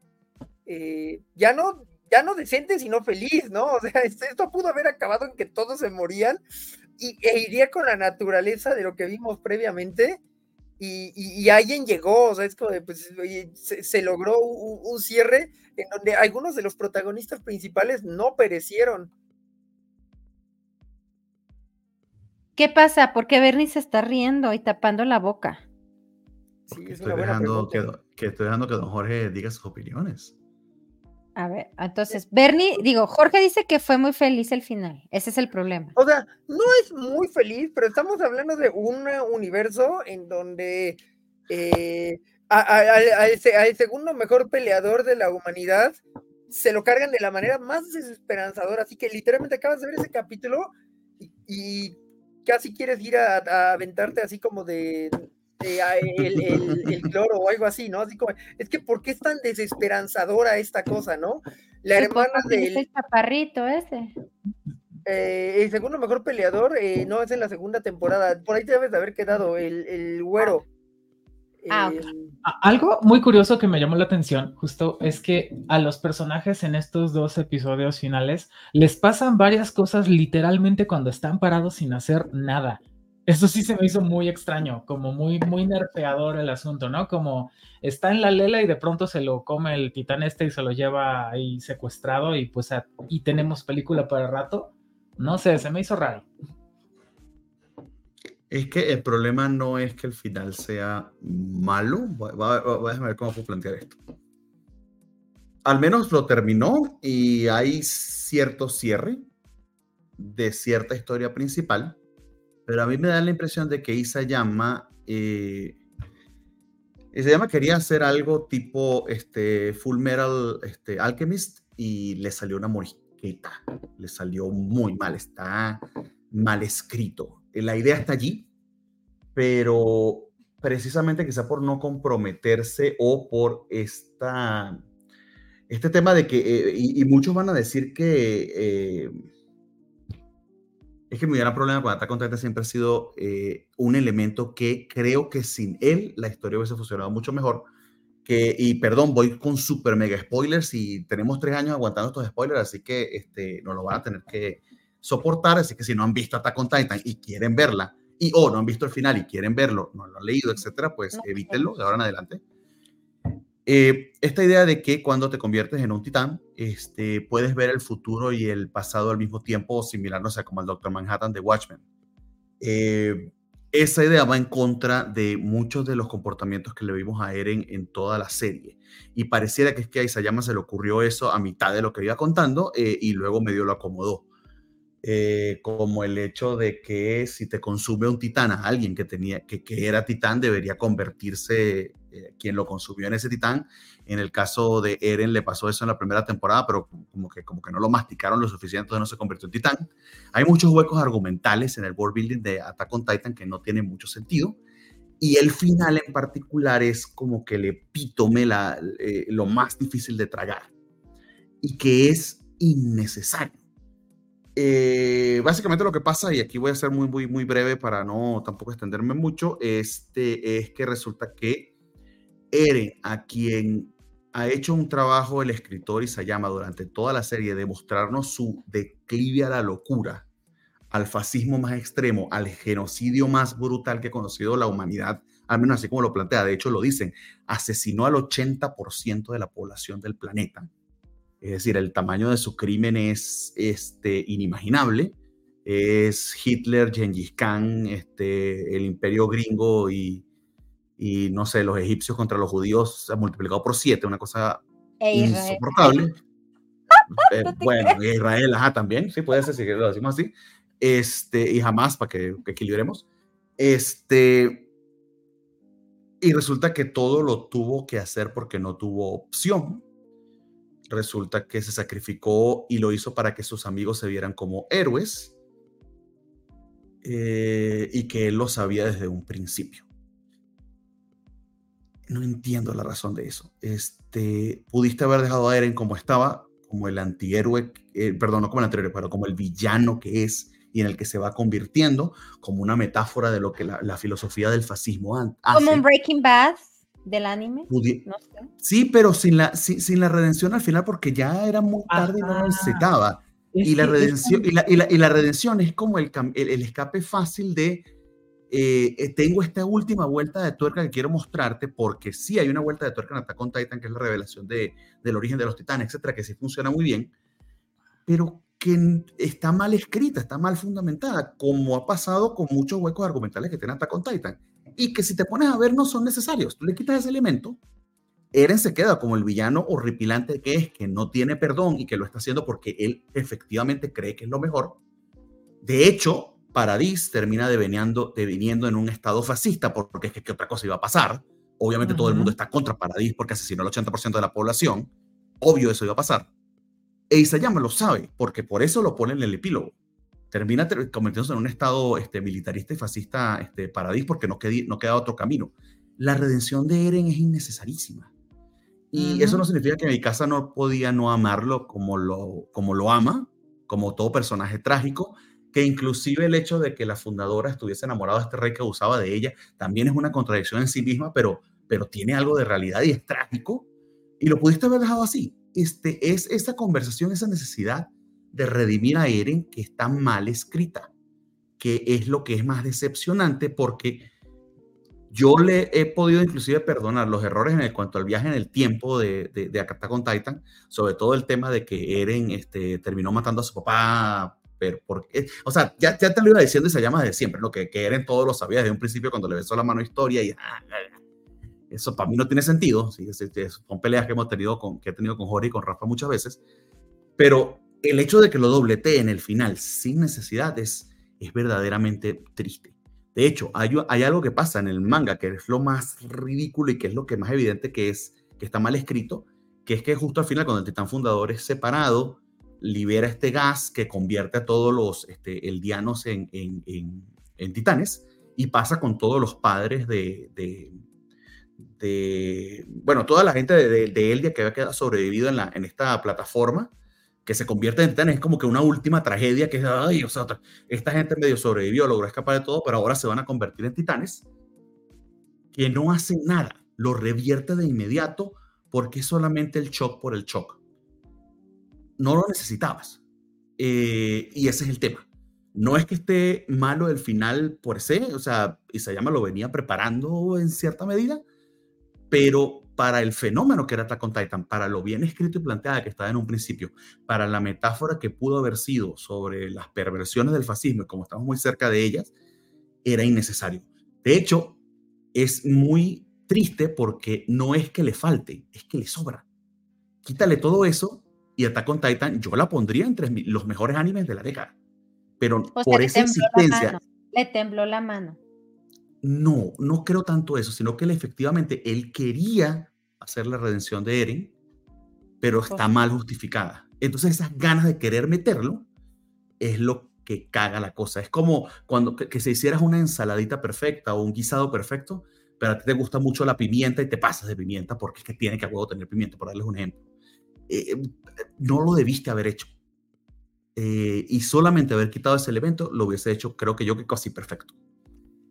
[1.33, 3.65] ya no ya no decente, sino feliz, ¿no?
[3.65, 6.39] O sea, esto pudo haber acabado en que todos se morían
[6.99, 10.21] y, e iría con la naturaleza de lo que vimos previamente
[10.81, 13.13] y, alguien llegó, o sea, es como de, pues,
[13.53, 19.11] se, logró un, cierre en donde algunos de los protagonistas principales no perecieron.
[22.55, 23.11] ¿Qué pasa?
[23.11, 25.59] ¿Por qué Bernie se está riendo y tapando la boca?
[26.65, 27.85] Sí, estoy dejando que,
[28.15, 30.38] que, estoy dejando que don Jorge diga sus opiniones.
[31.39, 35.01] A ver, entonces, Bernie, digo, Jorge dice que fue muy feliz el final.
[35.09, 35.89] Ese es el problema.
[35.95, 40.97] O sea, no es muy feliz, pero estamos hablando de un universo en donde
[41.47, 43.39] eh, al,
[43.77, 45.93] segundo mejor peleador de la humanidad
[46.49, 48.83] se lo cargan de la manera más desesperanzadora.
[48.83, 50.73] Así que literalmente acabas de ver ese capítulo
[51.47, 51.97] y,
[52.45, 55.09] casi quieres ir a aventarte así como de
[55.63, 55.79] eh,
[56.17, 58.01] el, cloro o algo así, ¿no?
[58.01, 61.41] Así como, es que ¿por qué es tan desesperanzadora esta cosa, no?
[61.83, 62.77] La hermana del...
[62.77, 64.13] El chaparrito ese.
[65.05, 68.41] Eh, el segundo mejor peleador, eh, no, es en la segunda temporada.
[68.43, 70.65] Por ahí te debes de haber quedado, el, el güero.
[71.69, 71.91] Ah,
[72.61, 76.73] Algo muy curioso que me llamó la atención justo es que a los personajes en
[76.73, 82.79] estos dos episodios finales les pasan varias cosas literalmente cuando están parados sin hacer nada.
[83.29, 87.07] Eso sí se me hizo muy extraño, como muy, muy nerfeador el asunto, ¿no?
[87.07, 90.49] Como está en la lela y de pronto se lo come el titán este y
[90.49, 92.71] se lo lleva ahí secuestrado y pues
[93.07, 94.71] y tenemos película para rato.
[95.19, 96.25] No sé, se me hizo raro.
[98.49, 102.07] Es que el problema no es que el final sea malo.
[102.07, 103.95] Voy, a ver cómo puedo plantear esto.
[105.65, 109.19] Al menos lo terminó y hay cierto cierre
[110.17, 111.95] de cierta historia principal
[112.69, 115.75] pero a mí me da la impresión de que Isayama, eh,
[117.11, 123.63] Isayama quería hacer algo tipo este, Full Metal este, Alchemist y le salió una moriqueta,
[123.97, 125.79] le salió muy mal, está
[126.29, 127.41] mal escrito.
[127.55, 128.47] La idea está allí,
[129.33, 130.29] pero
[130.61, 134.79] precisamente quizá por no comprometerse o por esta,
[135.69, 138.53] este tema de que, eh, y, muchos van a decir que...
[138.55, 139.11] Eh,
[141.09, 144.53] es que mi gran problema con Attack on Titan siempre ha sido eh, un elemento
[144.53, 147.63] que creo que sin él la historia hubiese funcionado mucho mejor.
[148.23, 152.59] Que, y perdón, voy con super mega spoilers y tenemos tres años aguantando estos spoilers,
[152.59, 154.61] así que este, nos lo van a tener que
[154.99, 155.57] soportar.
[155.57, 158.59] Así que si no han visto Attack on Titan y quieren verla, y o no
[158.59, 161.83] han visto el final y quieren verlo, no lo han leído, etcétera, pues evítenlo de
[161.83, 162.41] ahora en adelante.
[163.71, 167.81] Eh, esta idea de que cuando te conviertes en un titán, este, puedes ver el
[167.81, 171.39] futuro y el pasado al mismo tiempo, similar, no sé, como el Doctor Manhattan de
[171.39, 171.79] Watchmen.
[172.61, 173.29] Eh,
[173.71, 177.63] esa idea va en contra de muchos de los comportamientos que le vimos a Eren
[177.69, 178.75] en toda la serie.
[179.13, 181.93] Y pareciera que es que a Isayama se le ocurrió eso a mitad de lo
[181.93, 184.25] que iba contando eh, y luego medio lo acomodó.
[185.61, 189.63] como el hecho de que si te consume un titán a alguien que, tenía, que,
[189.63, 193.67] que era titán, debería convertirse eh, quien lo consumió en ese titán.
[194.05, 197.43] En el caso de Eren le pasó eso en la primera temporada, pero como que,
[197.43, 199.89] como que no lo masticaron lo suficiente, entonces no se convirtió en titán.
[200.33, 203.87] Hay muchos huecos argumentales en el world building de Attack on Titan que no tienen
[203.87, 204.57] mucho sentido.
[205.19, 210.15] Y el final en particular es como que le epítome la, eh, lo más difícil
[210.15, 210.71] de tragar
[211.61, 213.59] y que es innecesario.
[214.55, 218.03] Eh, básicamente lo que pasa, y aquí voy a ser muy, muy, muy breve para
[218.03, 221.77] no tampoco extenderme mucho, este, es que resulta que
[222.51, 223.93] Eren, a quien
[224.33, 229.43] ha hecho un trabajo el escritor Isayama durante toda la serie de mostrarnos su declive
[229.43, 230.27] a la locura,
[230.89, 235.77] al fascismo más extremo, al genocidio más brutal que ha conocido la humanidad, al menos
[235.77, 237.13] así como lo plantea, de hecho lo dicen,
[237.47, 240.69] asesinó al 80% de la población del planeta.
[241.41, 245.13] Es decir, el tamaño de su crimen es este, inimaginable.
[245.63, 250.25] Es Hitler, Gengis Khan, este, el imperio gringo y,
[251.01, 254.61] y no sé, los egipcios contra los judíos se multiplicado por siete, una cosa
[254.99, 256.13] e insoportable.
[257.31, 260.31] Eh, bueno, Israel, ajá, también, sí, puede ser, si lo decimos así.
[260.79, 263.07] Este, y jamás, para que, que, equilibremos.
[263.57, 264.69] Este,
[266.21, 269.83] y resulta que todo lo tuvo que hacer porque no tuvo opción.
[270.87, 275.35] Resulta que se sacrificó y lo hizo para que sus amigos se vieran como héroes
[277.03, 279.88] eh, y que él lo sabía desde un principio.
[282.09, 283.53] No entiendo la razón de eso.
[283.61, 288.59] Este, pudiste haber dejado a Eren como estaba, como el antihéroe, eh, perdón, no como
[288.59, 292.13] el antihéroe, pero como el villano que es y en el que se va convirtiendo,
[292.39, 295.35] como una metáfora de lo que la, filosofía del fascismo hace.
[295.55, 296.55] Como un Breaking Bad
[297.05, 297.65] del anime.
[298.57, 302.21] Sí, pero sin la, sin, la redención al final, porque ya era muy tarde y
[302.21, 303.23] no necesitaba.
[303.51, 307.83] Y la, redención, y, la, y, la, redención es como el, el, escape fácil de
[308.51, 312.61] eh, eh, tengo esta última vuelta de tuerca que quiero mostrarte, porque sí hay una
[312.61, 314.73] vuelta de tuerca en Attack on Titan, que es la revelación de,
[315.03, 317.11] del origen de los titanes, etcétera, que sí funciona muy bien,
[318.05, 323.51] pero que está mal escrita, está mal fundamentada, como ha pasado con muchos huecos argumentales
[323.51, 324.39] que tiene Attack on Titan,
[324.75, 326.57] y que si te pones a ver no son necesarios.
[326.57, 327.57] Tú le quitas ese elemento,
[328.31, 331.97] Eren se queda como el villano horripilante que es, que no tiene perdón y que
[331.97, 334.77] lo está haciendo porque él efectivamente cree que es lo mejor.
[335.61, 340.47] De hecho, Paradis termina deveniendo, deviniendo en un estado fascista porque es que ¿qué otra
[340.47, 341.23] cosa iba a pasar.
[341.57, 344.89] Obviamente todo el mundo está contra Paradis porque asesinó al 80% de la población.
[345.39, 346.29] Obvio eso iba a pasar.
[347.09, 349.73] E Isayama lo sabe, porque por eso lo pone en el epílogo.
[350.29, 354.95] Termina convirtiéndose en un estado este, militarista y fascista este, Paradis porque no, no queda
[354.95, 355.51] otro camino.
[355.97, 358.13] La redención de Eren es innecesarísima.
[358.91, 362.91] Y eso no significa que mi casa no podía no amarlo como lo, como lo
[362.91, 363.29] ama,
[363.67, 365.15] como todo personaje trágico,
[365.51, 368.99] que inclusive el hecho de que la fundadora estuviese enamorada de este rey que abusaba
[368.99, 372.81] de ella también es una contradicción en sí misma, pero, pero tiene algo de realidad
[372.83, 373.65] y es trágico.
[374.19, 375.35] Y lo pudiste haber dejado así.
[375.55, 377.87] Este, es esa conversación, esa necesidad
[378.31, 380.93] de redimir a Eren que está mal escrita,
[381.57, 384.11] que es lo que es más decepcionante porque
[385.11, 388.99] yo le he podido inclusive perdonar los errores en cuanto al viaje en el tiempo
[388.99, 393.41] de, de, de con Titan, sobre todo el tema de que Eren este, terminó matando
[393.41, 397.01] a su papá, pero porque, o sea, ya, ya te lo iba diciendo se llama
[397.01, 399.55] de siempre, lo que, que Eren todo lo sabía desde un principio cuando le besó
[399.55, 400.63] la mano a historia y ah,
[401.69, 403.07] eso para mí no tiene sentido, ¿sí?
[403.67, 406.09] son peleas que hemos tenido con, que he tenido con Jorge y con Rafa muchas
[406.09, 406.41] veces,
[407.15, 412.23] pero el hecho de que lo dobletee en el final sin necesidad es, es verdaderamente
[412.35, 412.75] triste.
[413.15, 416.71] De hecho, hay, hay, algo que pasa en el manga que es lo más ridículo
[416.71, 419.25] y que es lo que más evidente que es que está mal escrito,
[419.65, 422.21] que es que justo al final cuando el titán fundador es separado,
[422.61, 426.63] libera este gas que convierte a todos los este, eldianos en, en,
[427.37, 428.05] en, titanes
[428.35, 430.71] y pasa con todos los padres de,
[432.67, 436.71] bueno, toda la gente de, Eldia que había sobrevivido en, la, en esta plataforma
[437.23, 439.63] que se convierte en titanes, es como que una última tragedia que
[440.67, 443.75] esta gente medio sobrevivió, logró escapar de todo, pero ahora se van a convertir en
[443.75, 444.25] titanes
[445.51, 448.33] que no hacen nada, lo revierte de inmediato
[448.69, 450.58] porque es solamente el shock por el shock.
[451.99, 453.03] No lo necesitabas.
[453.59, 455.07] Eh, y ese es el tema.
[455.53, 460.39] No es que esté malo el final por ese, o sea, Isayama lo venía preparando
[460.39, 461.21] en cierta medida,
[462.09, 465.83] pero para el fenómeno que era Attack on Titan, para lo bien escrito y planteada
[465.83, 466.71] que estaba en un principio,
[467.05, 471.35] para la metáfora que pudo haber sido sobre las perversiones del fascismo como estamos muy
[471.35, 472.13] cerca de ellas,
[472.85, 473.61] era innecesario.
[474.01, 474.57] De hecho,
[475.13, 479.25] es muy triste porque no es que le falte, es que le sobra.
[480.01, 481.03] Quítale todo eso
[481.39, 484.53] y Attack on Titan yo la pondría entre los mejores animes de la década.
[485.19, 486.77] Pero por esa existencia...
[487.13, 488.17] Le tembló la mano.
[489.01, 494.01] No, no creo tanto eso, sino que él efectivamente él quería hacer la redención de
[494.01, 494.35] Eren,
[495.21, 496.67] pero está mal justificada.
[496.81, 498.65] Entonces esas ganas de querer meterlo
[499.39, 500.99] es lo que caga la cosa.
[500.99, 505.03] Es como cuando que, se hicieras una ensaladita perfecta o un guisado perfecto,
[505.39, 508.03] pero a ti te gusta mucho la pimienta y te pasas de pimienta porque es
[508.03, 509.88] que tiene que a tener pimienta, por darles un ejemplo.
[510.49, 510.81] Eh,
[511.39, 512.47] no lo debiste haber hecho.
[513.55, 517.09] Eh, y solamente haber quitado ese elemento lo hubiese hecho, creo que yo, que casi
[517.09, 517.53] perfecto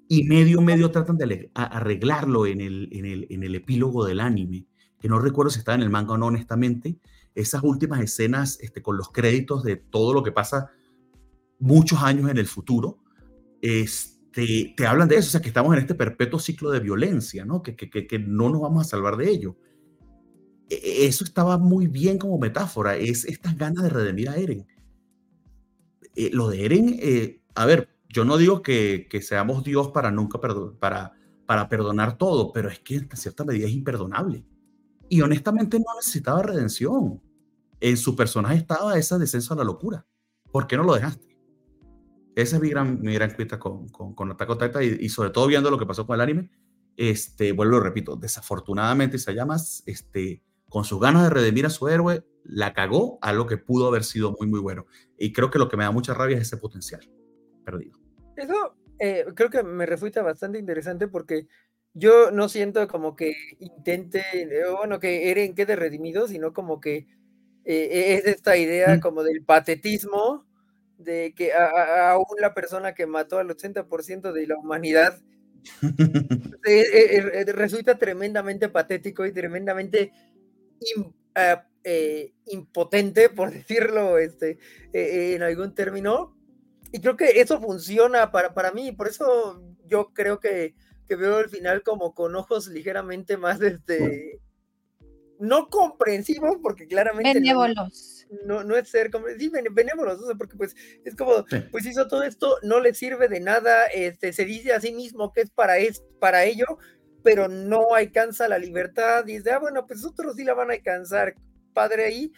[0.09, 4.67] y medio, medio tratan de arreglarlo en el, en el, en el epílogo del anime,
[4.99, 6.99] que no recuerdo si está en el manga o no, honestamente,
[7.35, 10.71] esas últimas escenas este, con los créditos de todo lo que pasa
[11.61, 12.99] muchos años en el futuro,
[13.61, 17.45] este, te hablan de eso, o sea, que estamos en este perpetuo ciclo de violencia,
[17.45, 17.63] ¿no?
[17.63, 19.57] Que, que, que, no nos vamos a salvar de ello.
[20.69, 24.67] E, eso estaba muy bien como metáfora, es estas ganas de redimir a Eren.
[26.15, 30.41] Eh, lo de Eren, eh, a ver, yo no digo que, seamos Dios para nunca
[30.41, 31.13] para,
[31.47, 34.45] para perdonar todo, pero es que en cierta medida es imperdonable.
[35.09, 37.23] Y honestamente no necesitaba redención.
[37.81, 40.07] En su personaje estaba ese descenso a la locura.
[40.51, 41.29] ¿Por qué no lo dejaste?
[42.35, 44.37] Esa es mi gran, mi cuita con, con, con
[45.01, 46.51] y, sobre todo viendo lo que pasó con el anime.
[46.97, 52.73] Este, vuelvo, repito, desafortunadamente llamas este, con sus ganas de redimir a su héroe, la
[52.73, 54.87] cagó a lo que pudo haber sido muy, muy bueno.
[55.19, 57.01] Y creo que lo que me da mucha rabia es ese potencial
[57.65, 57.99] perdido.
[58.37, 61.47] Eso eh, creo que me resulta bastante interesante porque
[61.95, 67.07] yo no siento como que intente, eh, bueno, que Eren quede redimido, sino como que
[67.65, 69.01] eh, es esta idea Mm.
[69.01, 70.47] como del patetismo
[70.97, 75.21] de que a- a- aún la persona que mató al 80% de la humanidad
[76.65, 76.85] eh,
[77.35, 80.13] eh, resulta tremendamente patético y tremendamente
[80.81, 84.59] im- ah, eh, impotente, por decirlo este,
[84.93, 86.37] eh, en algún término.
[86.93, 90.75] Y creo que eso funciona para, para mí, por eso yo creo que,
[91.07, 94.41] que veo el final como con ojos ligeramente más, este,
[95.39, 98.27] no comprensivos, porque claramente no- Benévolos.
[98.45, 100.75] no, no es ser como, sí, benévolos, o sea, porque pues
[101.05, 101.59] es como, Sí.
[101.71, 105.33] pues hizo todo esto, no le sirve de nada, este, se dice a sí mismo
[105.33, 106.67] que es para, es, para ello,
[107.23, 110.75] pero no alcanza la libertad, y dice, ah, bueno, pues otros sí la van a
[110.75, 111.35] alcanzar,
[111.75, 112.33] padre ahí,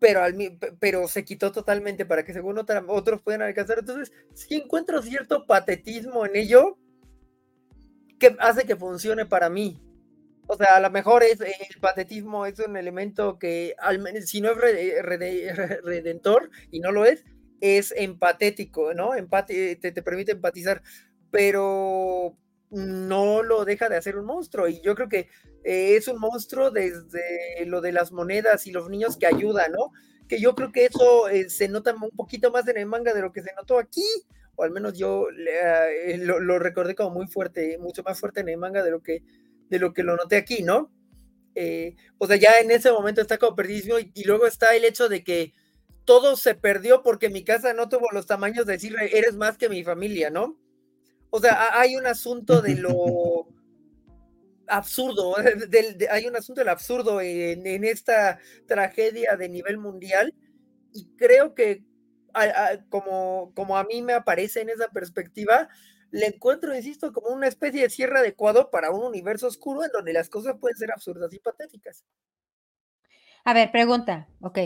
[0.00, 0.36] pero, al,
[0.80, 5.46] pero se quitó totalmente para que según otra- otros puedan alcanzar, entonces sí encuentro cierto
[5.46, 6.78] patetismo en ello
[8.18, 9.80] que hace que funcione para mí.
[10.48, 14.40] O sea, a lo mejor es, eh, el patetismo es un elemento que, al si
[14.40, 17.24] no es re- rede- re- redentor, y no lo es,
[17.60, 19.10] es empatético, ¿no?
[19.46, 20.82] Te, te permite empatizar,
[21.30, 22.36] pero
[22.70, 24.68] no lo deja de hacer un monstruo.
[24.68, 25.28] Y yo creo que
[25.64, 29.92] eh, es un monstruo desde lo de las monedas y los niños que ayudan, ¿no?
[30.28, 33.22] Que yo creo que eso eh, se nota un poquito más en el manga de
[33.22, 34.04] lo que se notó aquí,
[34.56, 38.58] o al menos yo eh, lo, recordé como muy fuerte, mucho más fuerte en el
[38.58, 39.22] manga de lo que
[39.68, 40.90] de lo que lo noté aquí, ¿no?
[42.18, 45.08] O sea, ya en ese momento está como perdidísimo y, y luego está el hecho
[45.08, 45.54] de que
[46.04, 49.68] todo se perdió porque mi casa no tuvo los tamaños de decirle, eres más que
[49.68, 50.56] mi familia, ¿no?
[51.30, 53.48] O sea, ha- hay un asunto de lo
[54.66, 55.34] absurdo,
[56.10, 60.34] hay un asunto del absurdo en, esta tragedia de nivel mundial
[60.92, 61.84] y creo que
[62.88, 65.68] como, como a mí me aparece en esa perspectiva,
[66.10, 70.12] le encuentro, insisto, como una especie de cierre adecuado para un universo oscuro en donde
[70.12, 72.04] las cosas pueden ser absurdas y patéticas.
[73.44, 74.58] A ver, pregunta, ok.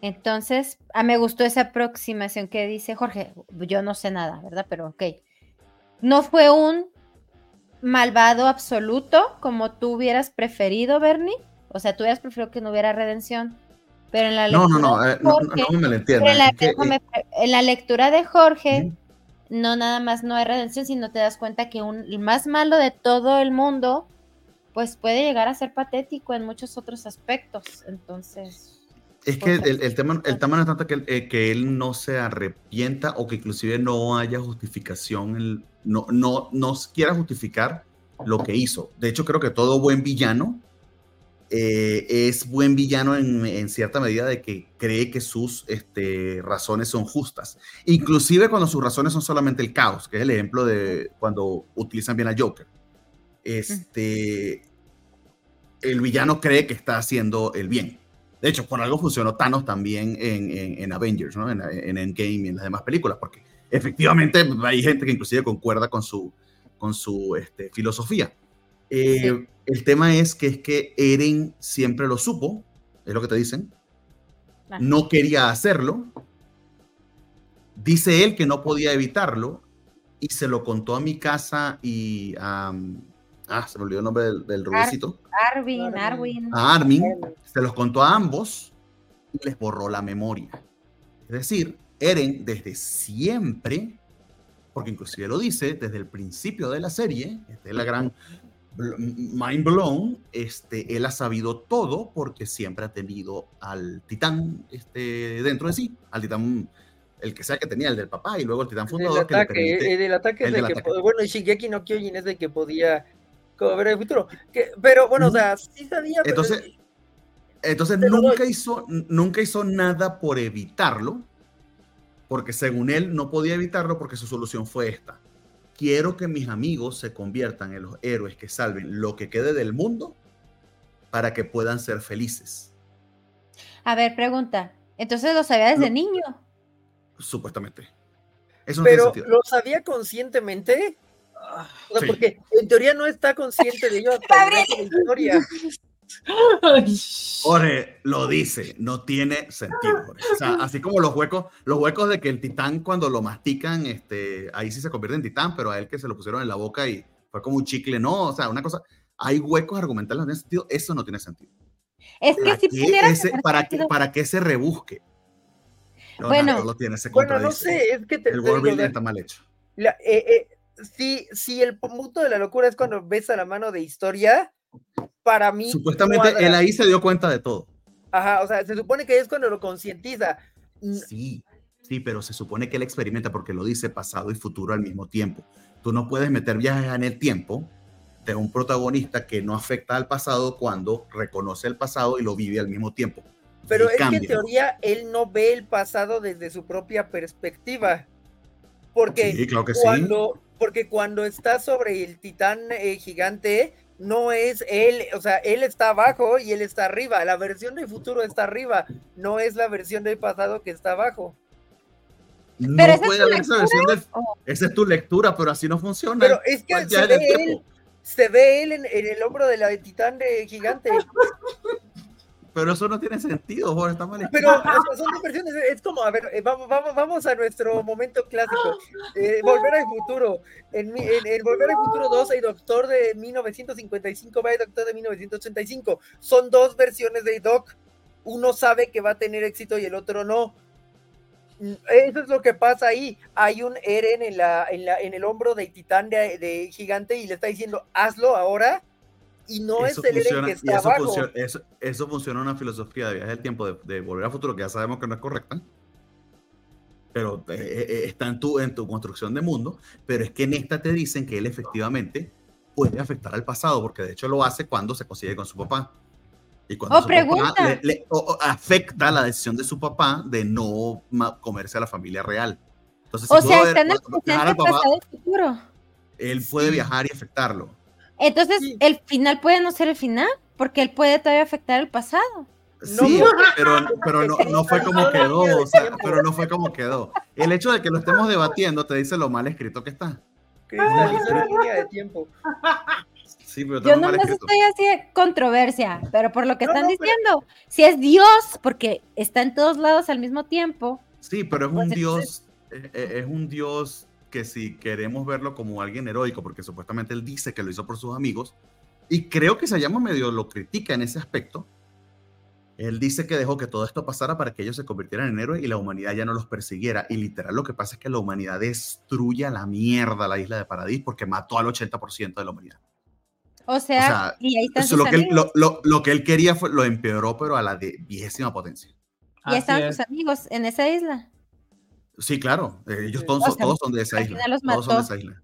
[0.00, 3.34] Entonces, ah, me gustó esa aproximación que dice Jorge.
[3.50, 4.66] Yo no sé nada, ¿verdad?
[4.68, 5.02] Pero ok.
[6.00, 6.86] No fue un
[7.80, 11.34] malvado absoluto como tú hubieras preferido, Bernie.
[11.68, 13.56] O sea, tú hubieras preferido que no hubiera redención.
[14.10, 16.26] Pero en la No, lectura no, no, de eh, no, no, Jorge- no me pero
[16.26, 17.00] en, la, es que, eh,
[17.32, 18.92] en la lectura de Jorge,
[19.50, 22.78] no nada más no hay redención, sino te das cuenta que un, el más malo
[22.78, 24.06] de todo el mundo,
[24.72, 27.84] pues puede llegar a ser patético en muchos otros aspectos.
[27.86, 28.77] Entonces,
[29.28, 31.76] Es que el, el tema, el tema no es tanto que, él- eh, que él
[31.76, 37.84] no se arrepienta o que inclusive no haya justificación, el- no, no, no quiera justificar
[38.24, 38.90] lo que hizo.
[38.98, 40.60] De hecho, creo que todo buen villano
[41.50, 46.88] eh, es buen villano en, en cierta medida de que cree que sus este, razones
[46.88, 47.58] son justas.
[47.86, 52.16] Inclusive cuando sus razones son solamente el caos, que es el ejemplo de cuando utilizan
[52.16, 52.66] bien a Joker.
[53.44, 54.62] Este,
[55.80, 57.98] el villano cree que está haciendo el bien.
[58.40, 61.50] De hecho, por algo funcionó Thanos también en, en- en Avengers, ¿no?
[61.50, 65.88] En, en Endgame y en las demás películas, porque efectivamente hay gente que inclusive concuerda
[65.88, 66.32] con su,
[66.78, 68.32] con su este, filosofía.
[68.90, 69.46] Eh.
[69.66, 72.64] El tema es que es que Eren siempre lo supo,
[73.04, 73.74] es lo que te dicen,
[74.80, 76.06] no quería hacerlo,
[77.76, 79.62] dice él que no podía evitarlo
[80.20, 82.72] y se lo contó a mi casa y a...
[83.48, 85.20] ah, se me olvidó el nombre del, del rubicito
[85.54, 85.96] Arvin, Arvin.
[85.98, 86.50] Arwin.
[86.54, 87.02] a Armin,
[87.44, 88.72] se los contó a ambos
[89.32, 90.48] y les borró la memoria.
[91.28, 93.98] Es decir, Eren desde siempre,
[94.72, 98.12] porque inclusive lo dice desde el principio de la serie, esta es la gran
[98.76, 105.66] mind blown, este, él ha sabido todo porque siempre ha tenido al titán este, dentro
[105.66, 106.68] de sí, al titán,
[107.20, 109.40] el que sea que tenía, el del papá, y luego el titán fundador que le
[109.40, 111.00] ataque, permite- eh, del ataque el es de del que, ataque.
[111.00, 113.04] bueno, Shigeki no Kyojin es de que podía
[113.58, 114.28] como ver el futuro.
[114.52, 116.72] Que, pero bueno, o sea, sí sabía, pero- Entonces,
[117.62, 118.48] Entonces nunca doy.
[118.50, 121.20] hizo, nunca hizo nada por evitarlo,
[122.28, 125.18] porque según él no podía evitarlo porque su solución fue esta.
[125.76, 129.72] Quiero que mis amigos se conviertan en los héroes que salven lo que quede del
[129.72, 130.14] mundo
[131.10, 132.72] para que puedan ser felices,
[133.84, 134.72] A ver, pregunta.
[134.98, 135.94] Entonces lo sabía desde No.
[135.94, 136.22] niño.
[137.18, 137.88] supuestamente.
[138.66, 139.26] Eso no tiene pero sentido.
[139.28, 140.98] lo sabía conscientemente.
[141.90, 142.06] O sea, Sí.
[142.06, 145.40] porque en teoría no está consciente de ello hasta historia.
[147.42, 150.04] Jorge lo dice, no tiene sentido.
[150.06, 150.22] Jorge.
[150.32, 153.86] O sea, así como los huecos, los huecos de que el titán cuando lo mastican,
[153.86, 156.48] este, ahí sí se convierte en titán, pero a él que se lo pusieron en
[156.48, 158.82] la boca y fue como un chicle, no, o sea, una cosa,
[159.18, 161.52] hay huecos argumentales no tiene sentido, eso no tiene sentido.
[162.20, 163.88] Es que ¿Para si qué, pudiera ese- para, qué, sentido.
[163.88, 165.02] para qué se rebusque?
[166.18, 168.82] No, Bueno, no lo tiene, se Bueno, no sé, es que te, El te digo,
[168.82, 169.42] está mal hecho.
[169.76, 170.48] La, eh, eh,
[170.96, 174.52] si, si el punto de la locura es cuando ves a la mano de historia,
[175.22, 175.70] para mí.
[175.70, 177.66] Supuestamente él ahí se dio cuenta de todo.
[178.10, 180.38] Ajá, o sea, se supone que es cuando lo concientiza.
[180.80, 181.42] Sí,
[181.82, 185.06] sí, pero se supone que él experimenta porque lo dice pasado y futuro al mismo
[185.06, 185.44] tiempo.
[185.82, 187.68] Tú no puedes meter viajes en el tiempo
[188.24, 192.60] de un protagonista que no afecta al pasado cuando reconoce el pasado y lo vive
[192.60, 193.22] al mismo tiempo.
[193.66, 198.06] Pero es que en teoría él no ve el pasado desde su propia perspectiva.
[198.94, 199.46] Porque,
[199.82, 205.62] cuando, porque cuando está sobre el titán eh, gigante, no es él, o sea, él
[205.62, 207.24] está abajo y él está arriba.
[207.24, 208.86] La versión del futuro está arriba,
[209.16, 211.34] no es la versión del pasado que está abajo.
[212.58, 214.02] No puede haber esa versión del...
[214.46, 216.18] Esa es tu lectura, pero así no funciona.
[216.18, 217.62] Pero es que se ve, él,
[218.02, 220.90] se ve, él, en, el hombro de la titán de gigante.
[222.58, 224.28] Pero eso no tiene sentido, Jorge, está mal.
[224.32, 224.52] Pero
[224.96, 228.78] son dos versiones, es como, a ver, eh, vamos, vamos, vamos a nuestro momento clásico.
[229.14, 230.40] Eh, Volver al futuro.
[230.72, 236.00] En, en, Volver al futuro 2 hay Doctor de 1955, va Doctor de 1985.
[236.18, 237.76] Son dos versiones de Doc.
[238.24, 240.54] Uno sabe que va a tener éxito y el otro no.
[241.60, 243.18] Eso es lo que pasa ahí.
[243.34, 247.16] Hay un Eren en, la, en, la, en el hombro de Titán de, de gigante
[247.16, 248.82] y le está diciendo, hazlo ahora
[249.48, 251.04] y no es el que está eso abajo.
[251.06, 254.60] Funciona, eso, eso, funciona una filosofía de viaje del tiempo, de, volver al futuro, que
[254.60, 255.60] ya sabemos que no es correcta,
[257.12, 260.44] pero eh, eh, eh, está en tu, en tu construcción de mundo, pero es que
[260.44, 262.32] en esta te dicen que él efectivamente
[262.76, 265.92] puede afectar al pasado, porque de hecho lo hace cuando se consigue con su papá.
[266.68, 267.80] Y cuando oh, pregunta.
[267.82, 268.06] le,
[268.42, 271.02] afecta la decisión de su papá de no
[271.40, 272.58] comerse a la familia real.
[273.04, 275.58] Entonces, o sea, está en el presente, pasado y futuro.
[276.18, 277.77] Él puede viajar y afectarlo.
[278.18, 280.28] Entonces, ¿el final puede no ser el final?
[280.56, 282.46] Porque él puede todavía afectar el pasado.
[282.82, 283.20] Sí,
[283.56, 287.12] pero, pero no, no, fue como quedó, o sea, pero no fue como quedó.
[287.34, 290.20] El hecho de que lo estemos debatiendo te dice lo mal escrito que está.
[290.70, 292.28] La línea de tiempo.
[293.44, 297.82] Sí, pero Yo no estoy así de controversia, pero por lo que están diciendo, si
[297.82, 301.00] es Dios, porque está en todos lados al mismo tiempo.
[301.20, 305.54] Sí, pero es un pues Dios, eh, eh, es un Dios que si queremos verlo
[305.54, 308.54] como alguien heroico, porque supuestamente él dice que lo hizo por sus amigos,
[309.08, 311.66] y creo que Sayama medio lo critica en ese aspecto,
[312.78, 315.64] él dice que dejó que todo esto pasara para que ellos se convirtieran en héroes
[315.64, 317.06] y la humanidad ya no los persiguiera.
[317.10, 320.58] Y literal lo que pasa es que la humanidad destruye a la mierda la isla
[320.58, 322.78] de Paradis porque mató al 80% de la humanidad.
[323.66, 327.56] O sea, y ahí lo, que él, lo, que él quería fue, lo empeoró, pero
[327.56, 328.90] a la de viejísima potencia.
[329.46, 331.28] Y están sus amigos en esa isla.
[332.18, 332.82] Sí, claro.
[332.86, 334.38] Eh, ellos todos, todos son de esa isla.
[334.62, 335.42] Todos son de esa isla.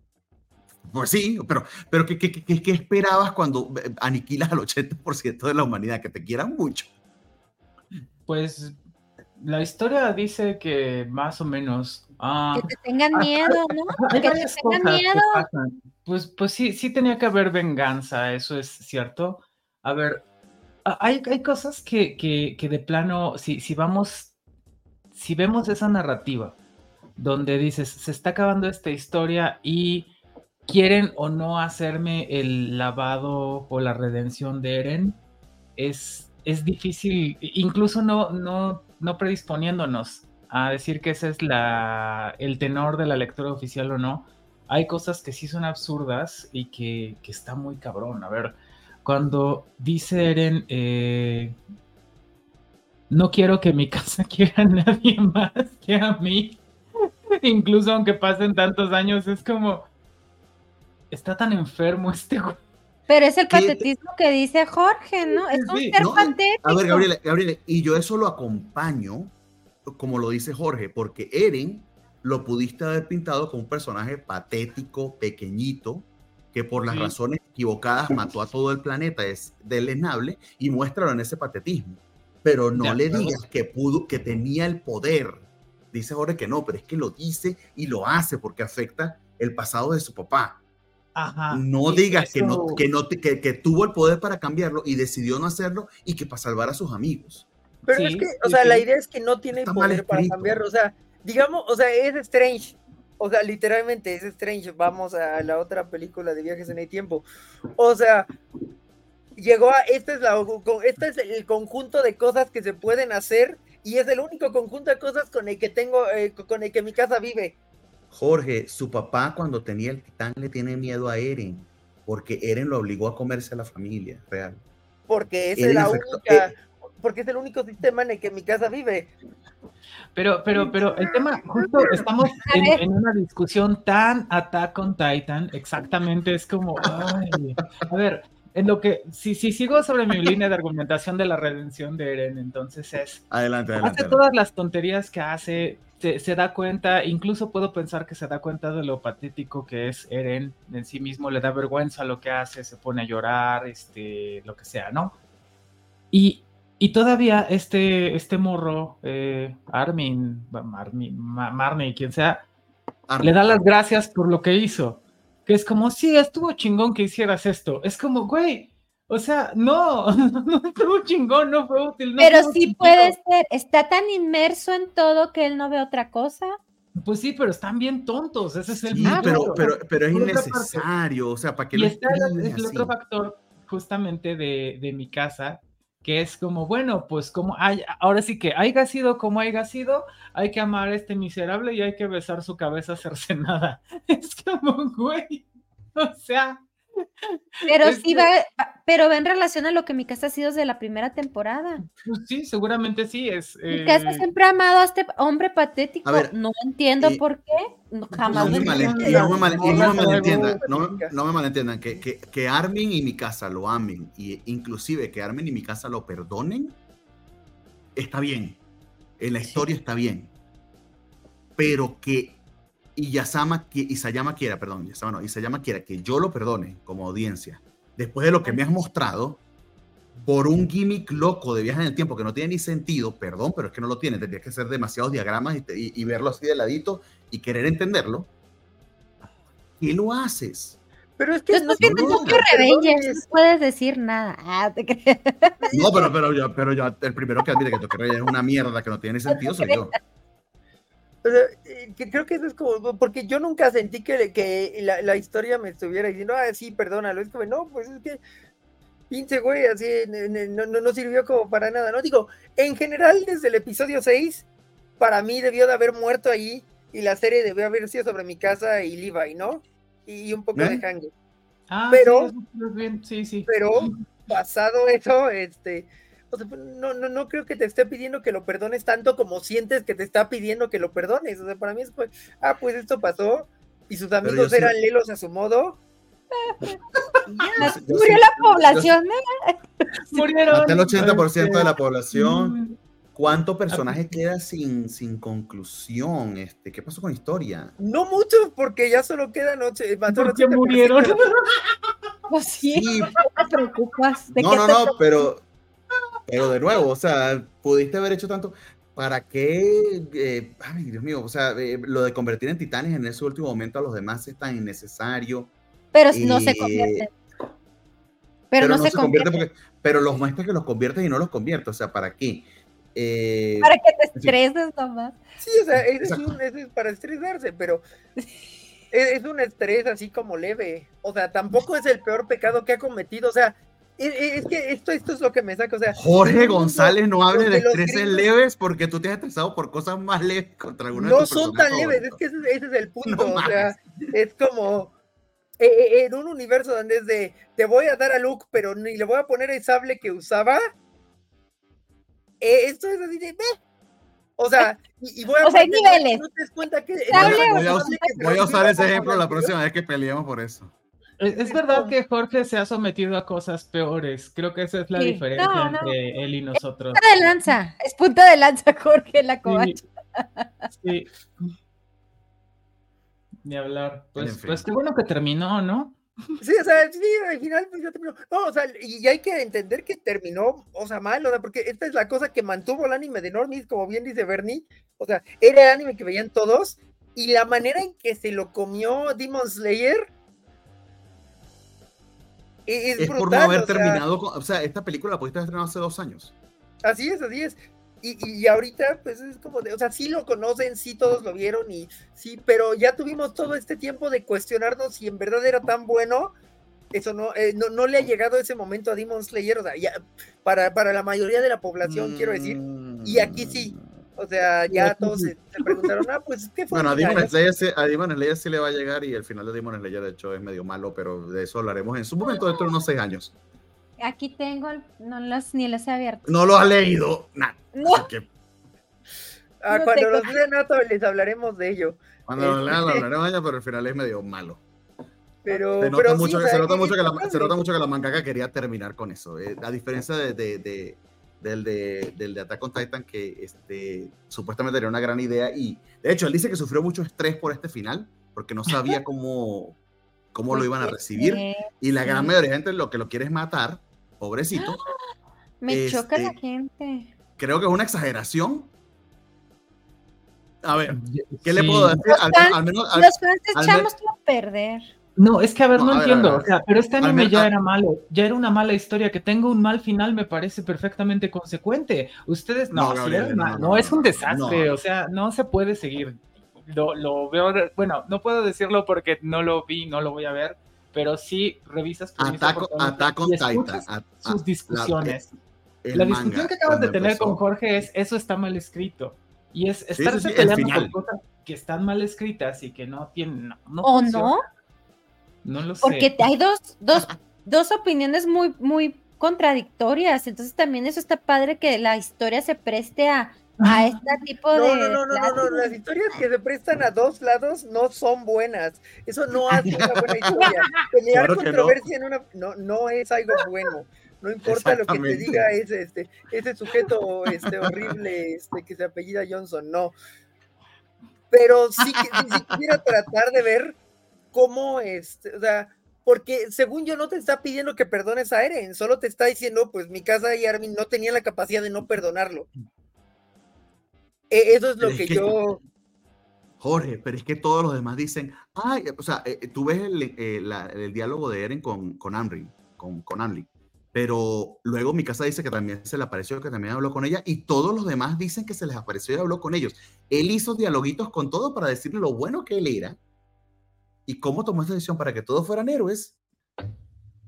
[0.93, 5.55] Pues sí, pero, pero ¿qué, qué, qué, qué esperabas cuando eh, aniquilas al 80% de
[5.55, 6.01] la humanidad?
[6.01, 6.87] Que te quieran mucho.
[8.27, 8.75] Pues
[9.43, 12.07] la historia dice que más o menos.
[12.19, 14.09] Ah, que te tengan miedo, ¿no?
[14.21, 15.21] que te tengan miedo.
[16.05, 19.41] Pues, pues sí, sí tenía que haber venganza, eso es cierto.
[19.83, 20.25] A ver,
[20.85, 24.37] hay, hay cosas que, que, que de plano, si, si vamos,
[25.13, 26.57] si vemos esa narrativa
[27.17, 30.07] donde dices, se está acabando esta historia y
[30.67, 35.15] quieren o no hacerme el lavado o la redención de Eren,
[35.77, 42.59] es, es difícil, incluso no, no, no predisponiéndonos a decir que ese es la, el
[42.59, 44.27] tenor de la lectura oficial o no.
[44.69, 48.25] Hay cosas que sí son absurdas y que, que está muy cabrón.
[48.25, 48.55] A ver,
[49.03, 51.55] cuando dice Eren, eh,
[53.11, 55.53] no quiero que mi casa quiera a nadie más
[55.85, 56.59] que a mí.
[57.43, 59.85] Incluso aunque pasen tantos años, es como.
[61.11, 62.57] Está tan enfermo este güey.
[63.07, 65.49] Pero es el patetismo que dice Jorge, ¿no?
[65.49, 66.61] Es un ser patético.
[66.63, 69.31] A ver, Gabriela, Gabriela, y yo eso lo acompaño,
[69.99, 71.83] como lo dice Jorge, porque Eren
[72.23, 76.03] lo pudiste haber pintado como un personaje patético, pequeñito,
[76.55, 81.21] que por las razones equivocadas mató a todo el planeta, es delenable, y muéstralo en
[81.21, 81.97] ese patetismo.
[82.43, 85.44] Pero no le digas que pudo, que tenía el poder
[85.95, 89.55] dice ahora que no, pero es que lo dice y lo hace porque afecta el
[89.55, 90.61] pasado de su papá.
[91.59, 95.47] no digas que, no, que, no, que, tuvo el poder para cambiarlo y decidió no
[95.47, 97.47] hacerlo y que para salvar a sus amigos.
[97.87, 100.67] Pero es que, o sea, la idea es que no tiene poder para cambiarlo.
[100.67, 102.77] O sea, digamos, o sea, es Strange.
[103.19, 104.73] O sea, literalmente es Strange.
[104.73, 107.23] Vamos a la otra película de viajes en el tiempo.
[107.77, 108.27] O sea,
[109.37, 109.81] llegó a.
[109.83, 110.45] Este es, la,
[110.85, 114.91] este es el conjunto de cosas que se pueden hacer y es el único conjunto
[114.91, 117.57] de cosas con el que tengo, eh, con el que mi casa vive.
[118.09, 121.65] Jorge, su papá cuando tenía el titán le tiene miedo a Eren,
[122.07, 124.55] porque Eren lo obligó a comerse a la familia real.
[125.07, 126.53] Porque esa es la única,
[127.03, 129.09] porque es el único sistema en el que mi casa vive.
[130.15, 135.51] Pero, pero, pero el tema, justo estamos en, en una discusión tan Attack on Titan,
[135.53, 137.55] exactamente, es como, ay,
[137.91, 138.23] a ver,
[138.55, 142.13] en lo que, si, si sigo sobre mi línea de argumentación de la redención de
[142.13, 144.03] Eren, entonces es, Adelante, adelante.
[144.03, 148.29] hace todas las tonterías que hace, se, se da cuenta, incluso puedo pensar que se
[148.29, 152.21] da cuenta de lo patético que es Eren en sí mismo, le da vergüenza lo
[152.21, 155.13] que hace, se pone a llorar, este, lo que sea, ¿no?
[156.13, 156.45] Y,
[156.79, 162.45] y todavía este, este morro, eh, Armin, Marmin, Ma- Marnie, quien sea,
[163.09, 163.27] Armin.
[163.27, 165.01] le da las gracias por lo que hizo.
[165.45, 167.83] Que es como, sí, estuvo chingón que hicieras esto.
[167.85, 168.73] Es como, güey,
[169.07, 172.15] o sea, no, no estuvo chingón, no fue útil.
[172.15, 172.75] no Pero sí sentido.
[172.79, 176.47] puede ser, está tan inmerso en todo que él no ve otra cosa.
[177.05, 180.23] Pues sí, pero están bien tontos, ese es el Sí, pero, pero, pero es Por
[180.23, 184.37] otra parte- innecesario, o sea, ¿para qué Y lo está el, el otro factor justamente
[184.37, 185.61] de, de mi casa,
[186.05, 190.05] que es como, bueno, pues como hay, ahora sí que haya sido como haya sido,
[190.35, 193.81] hay que amar a este miserable y hay que besar su cabeza cercenada.
[194.07, 195.47] Es como, güey,
[195.95, 196.61] o sea,
[197.67, 198.27] Pero Es sí va,
[198.85, 201.83] pero va en relación a lo que mi casa ha sido desde la primera temporada.
[202.05, 203.57] pues sí, seguramente sí, es...
[203.63, 206.09] Mi casa eh, siempre ha amado a este hombre patético.
[206.09, 207.53] A ver, no entiendo eh, por qué.
[207.91, 213.15] No, jamás No me, malentiendan, no, no me malentiendan, que, que, que Armin y mi
[213.15, 216.73] casa lo amen, y inclusive que Armin y mi casa lo perdonen,
[217.95, 218.57] está bien.
[219.21, 220.29] En la historia está bien.
[221.57, 222.35] Pero que
[222.97, 227.61] Iyasama, qui- Isayama quiera, perdón, Isayama no, Isayama quiera que yo lo perdone como audiencia,
[227.97, 229.39] después de lo que me has mostrado,
[230.25, 233.53] por un gimmick loco de viaje en el tiempo que no tiene ni sentido, perdón,
[233.55, 236.05] pero es que no lo tiene, tendrías que hacer demasiados diagramas y, te- y- y
[236.05, 237.01] verlo así de ladito
[237.31, 238.27] y querer entenderlo.
[239.81, 240.79] ¿Qué lo haces?
[241.17, 241.75] Pero es que no
[242.09, 244.37] no que Revengers, no puedes decir nada.
[244.39, 244.83] Ah, te.
[245.73, 248.43] No, pero, pero, yo, pero yo, el primero que admite que Tokyo Revengers es una
[248.43, 249.91] mierda que no tiene ni sentido soy yo.
[251.25, 254.79] O sea, eh, que creo que eso es como, porque yo nunca sentí que, que
[254.83, 257.23] la, la historia me estuviera diciendo, ah, sí, perdónalo.
[257.23, 258.21] Es como, no, pues es que
[259.09, 262.03] pinche güey, así no, no, no sirvió como para nada, ¿no?
[262.03, 264.45] Digo, en general, desde el episodio 6,
[264.99, 268.37] para mí debió de haber muerto ahí y la serie debió haber sido sobre mi
[268.37, 269.63] casa y Levi, ¿no?
[270.07, 270.77] Y, un poco ¿Eh?
[270.77, 271.11] de Hange.
[271.69, 273.45] ah, pero- sí, eso es bien, sí, sí.
[273.47, 273.71] Pero
[274.29, 275.87] pasado eso, este,
[276.35, 279.17] o sea, pues, no, no, no creo que te esté pidiendo que lo perdones tanto
[279.17, 281.41] como sientes que te está pidiendo que lo perdones.
[281.41, 283.47] O sea, para mí es pues, ah, pues esto pasó
[283.89, 285.79] y sus amigos yo sí- eran lelos a su modo.
[286.61, 286.67] Yo
[287.75, 289.57] sí- Murió la población, ¿eh?
[290.13, 290.55] Murieron.
[290.57, 292.79] Hasta el 80% de la población.
[293.13, 296.37] ¿Cuánto personaje queda sin, sin conclusión?
[296.37, 297.73] Este, ¿Qué pasó con la historia?
[297.79, 299.85] No mucho, porque ya solo quedan ocho.
[300.01, 300.57] mató al ¿Por qué 80%.
[300.57, 301.05] murieron?
[302.31, 304.33] Pues sí, Sí, no te preocupas.
[304.33, 305.37] ¿De no, qué no, no, pero,
[306.27, 308.53] pero de nuevo, o sea, pudiste haber hecho tanto.
[308.95, 310.05] ¿Para qué?
[310.15, 313.49] eh, ay, Dios mío, o sea, eh, lo de convertir en titanes en ese último
[313.49, 315.49] momento a los demás es tan innecesario.
[315.91, 317.09] Pero no se convierte.
[318.51, 319.31] Pero, no, se, convierte.
[319.33, 319.53] porque,
[319.83, 322.45] pero los muestras que los conviertes y no los conviertes, o sea, ¿para qué?
[322.95, 325.13] Eh, Para que te estreses nomás.
[325.39, 327.83] Sí, o sea, ese es, un- ese es para estresarse, pero
[328.15, 328.27] es,
[328.93, 330.87] es un estrés así como leve.
[331.03, 333.29] O sea, tampoco es el peor pecado que ha cometido.
[333.29, 333.57] O sea,
[333.99, 335.77] es, que esto, esto es lo que me saca.
[335.77, 339.55] O sea, Jorge González no hable de estreses gringos leves porque tú te has estresado
[339.55, 342.37] por cosas más leves contra alguna de no tus son tan leves, es que ese,
[342.51, 343.27] ese es el punto.
[343.29, 343.77] No o sea,
[344.13, 344.93] es como
[345.59, 348.75] eh, eh, en un universo donde es de te voy a dar a Luke, pero
[348.75, 350.59] ni le voy a poner el sable que usaba.
[352.41, 353.33] eh, esto es así de.
[353.33, 353.61] "Meh".
[354.37, 356.19] O sea, y, y voy a O sea, hay niveles.
[356.19, 356.95] No te das cuenta que.
[356.95, 357.73] el Sable Voy a-
[358.25, 360.69] voy a, usar ese ejemplo la próxima vez que peleemos por eso.
[361.19, 364.31] Es, es verdad que Jorge se ha sometido a cosas peores.
[364.35, 365.13] Creo que esa es la Sí.
[365.13, 365.79] diferencia No, no.
[365.81, 366.93] entre él y nosotros.
[366.95, 367.77] Punta de lanza.
[367.85, 369.85] Es punta de lanza, Jorge, la covacha.
[370.83, 371.07] Sí.
[373.43, 374.07] Ni hablar.
[374.13, 374.47] Pues, En fin.
[374.49, 375.95] pues qué bueno que terminó, ¿no?
[376.43, 378.15] Sí, o sea, sí, al final pues ya terminó.
[378.31, 381.61] No, o sea, y hay que entender que terminó, o sea, mal, o sea, porque
[381.67, 384.65] esta es la cosa que mantuvo el anime de Normies, como bien dice Bernie.
[384.97, 386.79] O sea, era el anime que veían todos,
[387.17, 390.07] y la manera en que se lo comió Demon Slayer
[392.67, 394.39] es, Es por no brutal, haber o sea, terminado con.
[394.39, 396.35] O sea, esta película la pudiste haber estrenado hace dos años.
[396.83, 397.57] Así es, así es.
[398.03, 401.33] Y, y ahorita, pues es como de, o sea, sí lo conocen, sí todos lo
[401.33, 405.61] vieron, y sí, pero ya tuvimos todo este tiempo de cuestionarnos si en verdad era
[405.61, 406.35] tan bueno.
[406.93, 409.75] Eso no, eh, no, no le ha llegado ese momento a Demon Slayer, o sea,
[409.77, 409.95] ya,
[410.45, 412.61] para, para la mayoría de la población, quiero decir.
[413.05, 413.77] Y aquí sí.
[414.17, 416.77] O sea, ya todos se, se preguntaron, ah, pues, ¿qué fue?
[416.79, 419.25] Bueno, a Demon Slayer, sí- a Demon Slayer sí le va a llegar y el
[419.25, 422.17] final de Demon Slayer, de hecho, es medio malo, pero de eso hablaremos en su
[422.17, 423.35] momento dentro de unos seis años.
[424.03, 424.69] Aquí tengo,
[425.01, 426.23] no los, ni los he abierto.
[426.29, 427.29] No lo ha leído.
[427.35, 427.57] Nada.
[427.75, 427.91] No.
[429.63, 431.97] Ah, No cuando los lea Nato les hablaremos de ello.
[432.27, 434.59] Cuando lo lean, lo Este- hablaremos ya, pero al final es medio malo.
[435.43, 437.55] Pero, Se nota, pero mucho, que, sea, se, nota es mucho que la, se nota
[437.55, 439.39] mucho que la mangaka quería terminar con eso.
[439.39, 440.99] eh, a diferencia de, de- de-
[441.45, 445.55] del, de, del de Attack on Titan, que este, supuestamente era una gran idea.
[445.57, 449.05] Y de hecho, él dice que sufrió mucho estrés por este final, porque no sabía
[449.05, 449.77] cómo,
[450.33, 451.37] cómo lo iban a recibir.
[451.81, 453.81] Y la gran mayoría de gente lo que lo quiere es matar,
[454.19, 454.77] pobrecito.
[455.61, 457.15] Me choca la Este, gente.
[457.37, 458.65] Creo que es una exageración.
[460.63, 460.97] A ver,
[461.43, 462.03] ¿qué le puedo decir?
[462.07, 464.83] Los Al, fans- al menos, al- Los fans al echamos todo a perder.
[465.17, 466.31] No, es que a ver, No, no, a ver, a entiendo.
[466.33, 469.11] ver, O sea, pero este anime ya era malo, ya era una mala historia.
[469.13, 472.11] Que tenga un mal final me parece perfectamente consecuente.
[472.27, 474.67] Ustedes, no, No, sí Gabriel, era no, es un desastre.
[474.67, 474.75] no.
[474.75, 476.17] O sea, no se puede seguir.
[476.67, 480.33] Lo, lo veo, bueno, no puedo decirlo porque no lo vi, no lo voy a
[480.33, 480.57] ver,
[480.93, 484.05] pero sí revisas Attack on y Titan.
[484.19, 485.31] sus discusiones.
[485.83, 487.25] el La manga, discusión que acabas de tener empezó.
[487.25, 489.15] con Jorge es, eso está mal escrito.
[489.53, 492.87] Y es sí, estarse sí, el peleando por cosas que están mal escritas y que
[492.87, 494.39] no tienen, no, no ¿O no?
[495.45, 495.81] No lo sé.
[495.83, 497.07] Porque hay dos, dos,
[497.45, 500.27] dos opiniones muy, muy contradictorias.
[500.27, 504.65] Entonces también eso está padre que la historia se preste a, a este tipo No,
[504.65, 504.77] de.
[504.77, 508.25] no, no, no, no, no, las historias que se prestan a dos lados no son
[508.25, 508.81] buenas.
[509.07, 510.63] Eso no hace una buena historia.
[510.93, 511.45] Pelear Claro que no.
[511.45, 513.85] controversia en una no, no es algo bueno.
[514.21, 518.85] No importa lo que te diga ese, este, ese sujeto este, horrible este, que se
[518.85, 519.93] apellida Johnson, no.
[521.29, 523.75] Pero sí que sí quisiera tratar de ver
[524.35, 525.69] cómo, este, o sea,
[526.05, 529.71] porque según yo no te está pidiendo que perdones a Eren, solo te está diciendo,
[529.71, 532.49] pues mi casa y Armin no tenían la capacidad de no perdonarlo.
[534.29, 535.61] E- Eso es lo Pero es que, que- yo...
[536.59, 540.03] Jorge, pero es que todos los demás dicen, ay, o sea, eh, tú ves el,
[540.03, 543.47] eh, la- el diálogo de Eren con, con Amri, con, con Amri,
[543.93, 547.23] pero luego mi casa dice que también se le apareció, que también habló con ella,
[547.27, 549.75] y todos los demás dicen que se les apareció y habló con ellos.
[550.11, 552.97] Él hizo dialoguitos con todo para decirle lo bueno que él era
[554.07, 556.17] y cómo tomó esta decisión para que todos fueran héroes.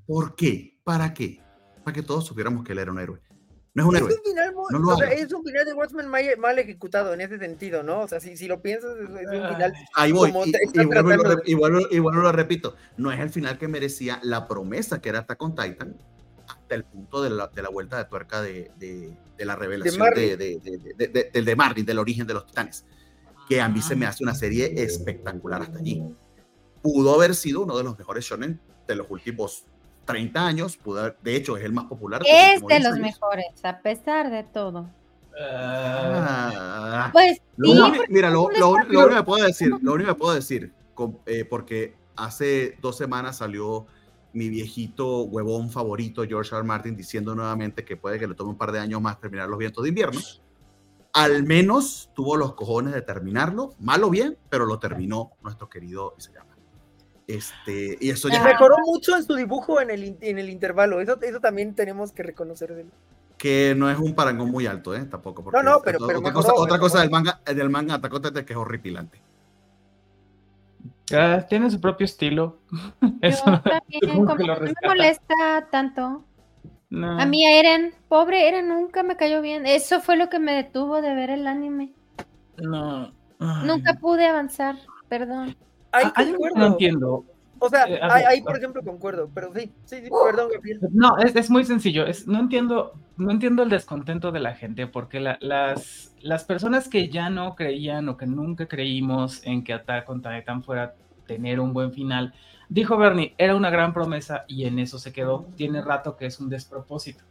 [0.06, 0.78] ¿Por qué?
[0.84, 1.40] ¿Para qué?
[1.84, 3.20] Para que todos supiéramos que él era un héroe.
[3.74, 4.14] No es un Es héroe.
[4.14, 7.12] un final muy- No lo o sea, es un final de Watchmen mal, mal ejecutado
[7.12, 8.00] en ese sentido, ¿no?
[8.00, 10.30] O sea, si, si lo piensas, es, un final Ahí voy.
[10.32, 12.76] como Y, vuelvo, lo tratando re- y vuelvo- y vuelvo y lo repito.
[12.96, 15.96] No es el final que merecía la promesa que era hasta con Titan
[16.48, 20.36] hasta el punto de la, de la vuelta de tuerca de, de- la revelación de,
[20.36, 22.86] de, Marley, del origen de los titanes.
[23.48, 26.02] Que a mí se me hace una serie espectacular hasta allí.
[26.86, 29.64] Pudo haber sido uno de los mejores shonen de los últimos
[30.04, 30.76] 30 años.
[30.76, 32.22] Pudo haber- de hecho, es el más popular.
[32.24, 33.00] Es de 10 los años.
[33.00, 34.88] mejores, a pesar de todo.
[35.38, 37.10] Ah.
[37.12, 40.72] Pues Lo sí, único- mira, lo, único que puedo decir, lo único que puedo decir,
[40.94, 43.86] con- eh, porque hace dos semanas salió
[44.32, 46.58] mi viejito huevón favorito, George R.
[46.58, 46.64] R.
[46.66, 49.58] Martin, diciendo nuevamente que puede que le tome un par de años más terminar los
[49.58, 50.20] vientos de invierno.
[51.14, 56.14] Al menos tuvo los cojones de terminarlo, mal o bien, pero lo terminó nuestro querido
[56.18, 56.55] Isayama.
[57.26, 60.48] Este, y eso Y ya, mejoró mucho en su dibujo en el, in- en el
[60.48, 61.00] intervalo.
[61.00, 62.90] Eso, eso también tenemos que reconocer de él.
[63.36, 65.04] que no es un parangón muy alto, ¿eh?
[65.04, 65.42] Tampoco.
[65.44, 67.02] porque no, pero- otra, pero otra mejoró, cosa, otra cosa mejoró.
[67.02, 69.20] del manga, del manga Titan que es horripilante.
[71.14, 72.58] ah, tiene su propio estilo.
[73.00, 76.24] yo Eso, también, supongo como no me molesta tanto.
[76.90, 77.20] no.
[77.20, 79.66] A mí Eren, pobre Eren, nunca me cayó bien.
[79.66, 81.92] Eso fue lo que me detuvo de ver el anime.
[82.58, 83.12] No.
[83.38, 83.66] Ay.
[83.66, 84.76] Nunca pude avanzar,
[85.08, 85.56] perdón.
[85.96, 87.24] Ahí Ah, Hay no entiendo.
[87.58, 89.30] O sea, Eh, ahí, por ejemplo, concuerdo.
[89.34, 90.80] Pero sí, sí, sí, perdón, Gabriel.
[90.92, 92.06] No, es, es muy sencillo.
[92.06, 96.88] Es, no entiendo, no entiendo el descontento de la gente, porque la- las, las personas
[96.88, 100.92] que ya no creían o que nunca creímos en que Attack on Titan fuera a
[101.26, 102.34] tener un buen final,
[102.68, 105.46] dijo Bernie, era una gran promesa y en eso se quedó.
[105.56, 107.24] Tiene rato que es un despropósito.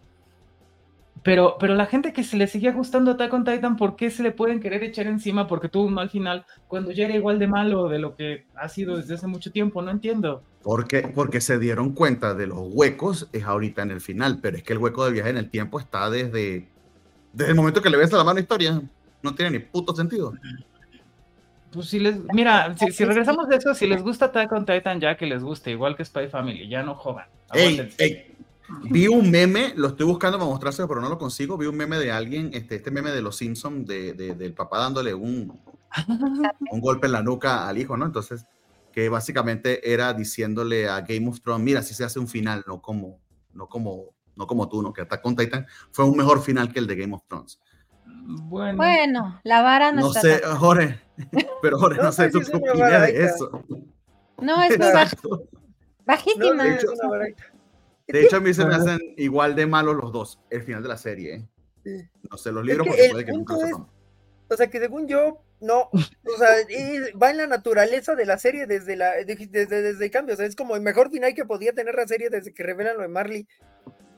[1.26, 4.22] Pero, pero la gente que se le seguía gustando Attack on Titan, ¿por qué se
[4.22, 7.48] le pueden querer echar encima porque tuvo un mal final cuando ya era igual de
[7.48, 9.82] malo de lo que ha sido desde hace mucho tiempo?
[9.82, 10.44] No entiendo.
[10.62, 14.62] Porque, porque se dieron cuenta de los huecos es ahorita en el final, pero es
[14.62, 16.68] que el hueco del viaje en el tiempo está desde,
[17.34, 18.80] desde el momento que le ves a la mano historia.
[19.24, 20.32] No tiene ni puto sentido.
[21.74, 25.02] Pues si les, mira, si, si regresamos de eso, si les gusta Attack on Titan,
[25.02, 27.26] ya que les guste, igual que Spy Family, ya no jodan.
[27.52, 28.35] Ey, ey,
[28.90, 31.58] Vi un meme, lo estoy buscando para mostrárselo, pero no lo consigo.
[31.58, 34.80] Vi un meme de alguien, este, este meme de los Simpsons, de, de- del papá
[34.80, 35.60] dándole un,
[36.72, 38.06] un golpe en la nuca al hijo, ¿no?
[38.06, 38.46] Entonces,
[38.92, 42.82] que básicamente era diciéndole a Game of Thrones, mira, si se hace un final, no
[42.82, 43.20] como,
[43.54, 44.94] no como, no como tú, ¿no?
[44.94, 47.60] Que Attack on Titan fue un mejor final que el de Game of Thrones.
[48.06, 51.00] Bueno, Bueno, la vara no, No está sé, tan- Jorge,
[51.62, 53.64] pero Jorge, no, No, sé, pues ¿tú es qué una opinas vara de eso?
[54.42, 55.18] No, es muy baja,
[56.06, 56.54] bajísima.
[56.54, 57.28] No, es una.
[58.07, 60.90] De hecho, a mí se me hacen igual de malos los dos, el final de
[60.90, 61.36] la serie.
[61.36, 61.48] ¿eh?
[61.84, 62.10] Sí.
[62.32, 63.90] No sé, los libros, que porque puede que nunca lo es- sepamos.
[64.48, 65.90] O sea, que según yo, no.
[65.91, 66.49] O sea,
[67.22, 70.34] va en la naturaleza de la serie desde, la, de- desde, desde el cambio.
[70.36, 72.98] O sea, es como el mejor final que podía tener la serie desde que revelan
[72.98, 73.48] lo de Marley.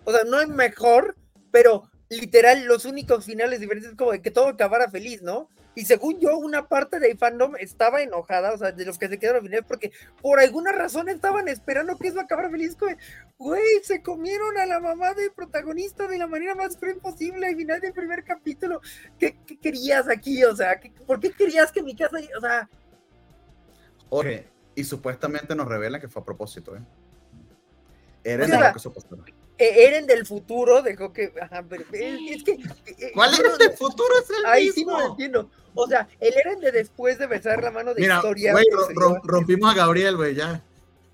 [0.04, 1.16] O sea, no es mejor,
[1.52, 5.50] pero literal, los únicos finales diferentes es como de que todo acabara feliz, ¿no?
[5.78, 9.20] Y según yo, una parte del fandom estaba enojada, o sea, de los que se
[9.20, 9.92] quedaron al final, porque
[10.24, 12.76] por alguna razón estaban esperando que eso acabara feliz.
[13.38, 17.56] Güey, se comieron a la mamá del protagonista de la manera más cruel posible al
[17.56, 18.82] final del primer capítulo.
[19.20, 20.44] ¿Qué, qué querías aquí?
[20.46, 22.68] O sea, ¿qué- ¿por qué querías que mi casa, o sea,
[24.10, 26.82] Oye, y supuestamente nos revelan que fue a propósito, ¿eh?
[28.24, 32.44] Eren O sea, dejó que eh, Eren del futuro dejó que, ajá, pero es, es
[32.44, 35.50] que eh, ¿Cuál Eren no- del futuro es el Ahí sí no lo entiendo.
[35.74, 38.52] O sea, el Eren de después de besar la mano de Mira, historia.
[38.52, 38.66] güey,
[39.24, 40.62] rompimos a Gabriel, güey, ya.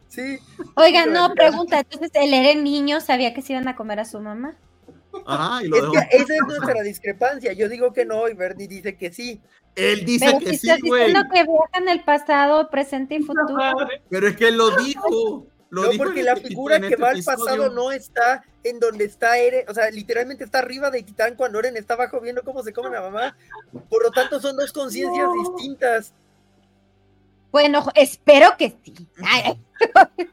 [0.10, 0.38] Sí,
[0.76, 4.06] Oigan, Pero- no, pregunta, entonces el Eren niño sabía que se iban a comer a
[4.06, 4.56] su mamá.
[5.26, 5.94] Ajá, y lo es dejó.
[5.94, 7.54] que esa es nuestra discrepancia.
[7.54, 9.42] Yo digo que no y Bernie dice que sí.
[9.76, 11.06] Él dice Pero que si sí, estás güey.
[11.08, 13.56] diciendo que viajan el pasado, presente y futuro.
[14.10, 15.48] Pero es que él lo dijo.
[15.74, 17.38] Lo no, dijo porque la este- figura que este va al episodio.
[17.46, 21.58] pasado no está en donde está Eren, o sea, literalmente está arriba de Titán cuando
[21.60, 23.36] Eren está abajo viendo cómo se come la mamá.
[23.90, 26.14] Por lo tanto, son dos conciencias distintas.
[27.52, 29.08] Bueno, espero que sí.
[29.24, 29.60] Ay.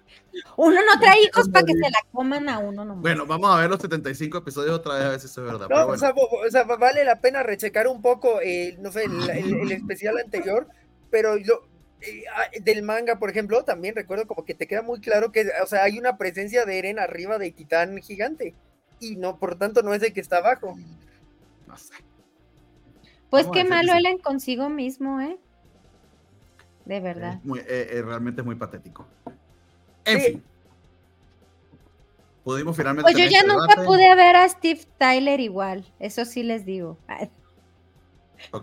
[0.57, 3.03] Uno no trae hijos para que se la coman a uno nomás.
[3.03, 5.69] Bueno, vamos a ver los 75 episodios otra vez a ver si eso es verdad.
[5.69, 8.93] No, pero o, sea, bo- o sea, vale la pena rechecar un poco, eh, no
[8.93, 10.69] sé, el, el- el especial anterior,
[11.11, 11.63] pero lo,
[12.63, 15.85] del manga, por ejemplo, también recuerdo como que te queda muy claro que, o sea,
[15.85, 18.55] hay una presencia de Eren arriba de Titán gigante.
[18.99, 20.77] Y no, por tanto, no es el que está abajo.
[21.67, 21.95] No sé.
[23.31, 23.93] pues qué malo.
[23.95, 25.39] Ellen consigo mismo, ¿eh?
[26.85, 27.35] De verdad.
[27.35, 29.07] Es muy- eh, eh, realmente es muy patético.
[30.05, 30.27] En Sí.
[30.33, 30.45] fin.
[32.43, 33.03] Pudimos finalmente.
[33.13, 33.87] Pues yo ya este nunca debate.
[33.87, 36.99] pude ver a Steve Tyler igual, eso sí les digo.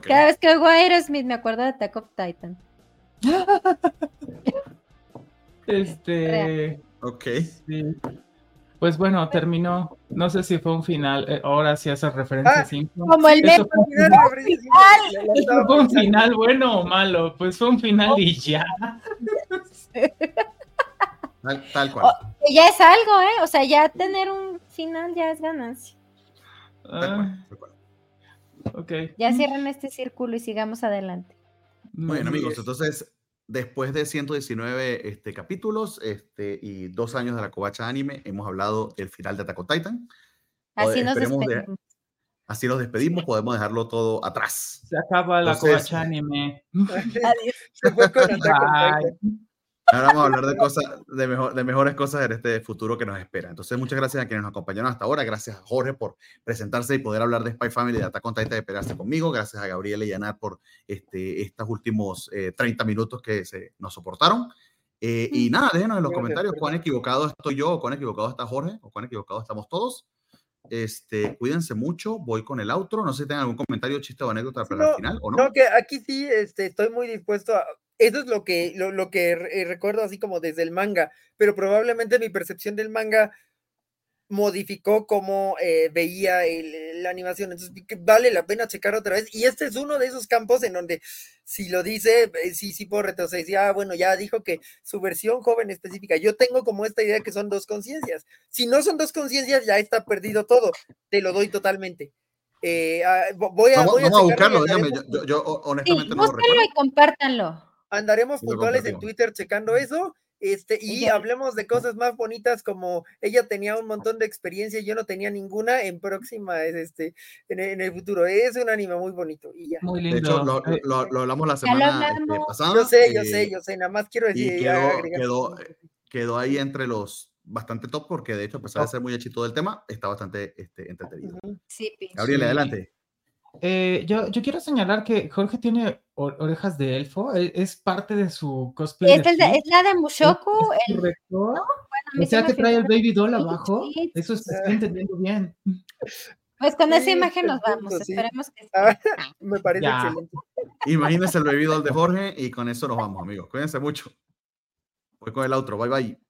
[0.01, 2.57] Cada vez que oigo a Aerosmith me acuerdo de Attack of Titan.
[5.67, 6.81] Este.
[7.01, 7.23] Ok.
[7.67, 7.83] sí.
[8.79, 9.97] Pues bueno, terminó.
[10.09, 11.25] No sé si fue un final.
[11.27, 12.65] eh, ahora sí hace referencia Ah.
[12.95, 14.11] Como el Eso fue, final,
[15.35, 17.35] eso fue un final bueno o malo.
[17.37, 18.63] Pues fue un final y ya.
[21.41, 22.13] Tal, tal cual.
[22.53, 23.41] Ya es algo, ¿eh?
[23.43, 25.97] O sea, ya tener un final ya es ganancia.
[26.83, 27.71] Tal Ah, cual, tal cual.
[28.83, 28.91] ok.
[29.17, 31.36] Ya cierren este círculo y sigamos adelante.
[31.97, 32.49] Muy bien, Muy amigos.
[32.51, 32.59] bien.
[32.61, 33.13] Entonces,
[33.47, 38.93] después de 119 este, capítulos este, y dos años de la Covacha Anime, hemos hablado
[38.95, 40.07] del final de Attack on Titan.
[40.75, 41.79] Así nos esperemos de- despedimos.
[42.49, 44.81] Así nos despedimos, podemos dejarlo todo atrás.
[44.87, 46.63] Se acaba la Entonces- covacha anime.
[47.73, 47.91] Se
[49.89, 53.05] Ahora vamos a hablar de cosas, de, mejor, de mejores cosas en este futuro que
[53.05, 53.49] nos espera.
[53.49, 55.23] Entonces, muchas gracias a quienes nos acompañaron hasta ahora.
[55.23, 58.49] Gracias a Jorge por presentarse y poder hablar de Spy Family, de Attack on Titan,
[58.49, 59.31] de pegarse conmigo.
[59.31, 63.93] Gracias a Gabriel y Yanar por este, estos últimos eh, 30 minutos que se nos
[63.93, 64.49] soportaron.
[64.99, 68.29] Eh, y nada, déjenos en los Gracias, comentarios cuán equivocado estoy yo, o cuán equivocado
[68.29, 70.05] está Jorge, o cuán equivocado estamos todos.
[70.69, 73.05] Este, cuídense mucho, voy con el outro.
[73.05, 75.37] No sé si tengan algún comentario, chiste o anécdota para el No, final o no.
[75.37, 77.63] No, que aquí sí este, estoy muy dispuesto a.
[77.99, 81.55] Eso es lo que, lo, lo que eh, recuerdo así como desde el manga, pero
[81.55, 83.31] probablemente mi percepción del manga
[84.29, 87.53] modificó cómo eh, veía el- la animación.
[87.53, 89.33] Entonces vale la pena checar otra vez.
[89.33, 91.01] Y este es uno de esos campos en donde
[91.45, 93.57] si lo dice, eh, sí, sí puedo retroceder.
[93.57, 96.17] Ah, bueno, ya dijo que su versión joven específica.
[96.17, 98.25] Yo tengo como esta idea que son dos conciencias.
[98.49, 100.71] Si no son dos conciencias, ya está perdido todo.
[101.09, 102.11] Te lo doy totalmente.
[102.61, 104.89] Eh, ah, vo- voy a, Vamos, voy a vamos a buscarlo, dígame.
[104.91, 106.63] Yo, yo- yo, Sí, honestamente no lo recuerdo.
[106.63, 107.66] y compártanlo.
[107.89, 108.99] Andaremos puntuales en.
[108.99, 110.13] Twitter checando eso.
[110.39, 114.85] Este, y hablemos de cosas más bonitas como ella tenía un montón de experiencia y
[114.85, 117.15] yo no tenía ninguna en próxima, es este,
[117.49, 118.27] en, el- en el futuro.
[118.27, 119.79] Es un anime muy bonito y ya.
[119.81, 122.75] Muy De hecho, lo, Eh, lo- lo hablamos la semana este, pasada.
[122.75, 124.59] Yo sé, yo eh, sé, yo sé, nada más quiero Y decir.
[124.59, 125.55] quedó, agregar- quedó,
[126.07, 129.41] quedó ahí entre los bastante top porque de hecho, a pesar de ser muy hechito
[129.41, 131.39] del tema, está bastante este, entretenido.
[131.65, 131.97] Sí.
[132.13, 132.45] Gabriel, Sí.
[132.45, 132.93] adelante.
[133.61, 138.15] Eh, yo, yo quiero señalar que Jorge tiene o- orejas de elfo, e- es, parte
[138.15, 139.13] de su cosplay.
[139.13, 140.51] Es, de el de- Flea, es la de Mushoku.
[140.73, 141.37] ¿es el, correcto?
[141.39, 141.61] bueno,
[142.15, 143.89] o se sea que trae el baby doll abajo.
[143.93, 144.11] sí.
[144.15, 145.55] Eso se está entendiendo bien.
[146.59, 147.93] Pues con esa Sí, imagen nos vamos.
[148.03, 148.13] sí.
[148.13, 148.69] Esperemos que sí.
[148.73, 148.97] Ah,
[149.39, 149.97] me parece Ya.
[150.07, 150.37] excelente.
[150.87, 153.47] Imagínense el baby doll de Jorge y con eso nos vamos, amigos.
[153.49, 154.11] Cuídense mucho.
[155.19, 155.77] Voy con el outro.
[155.77, 156.26] Bye bye.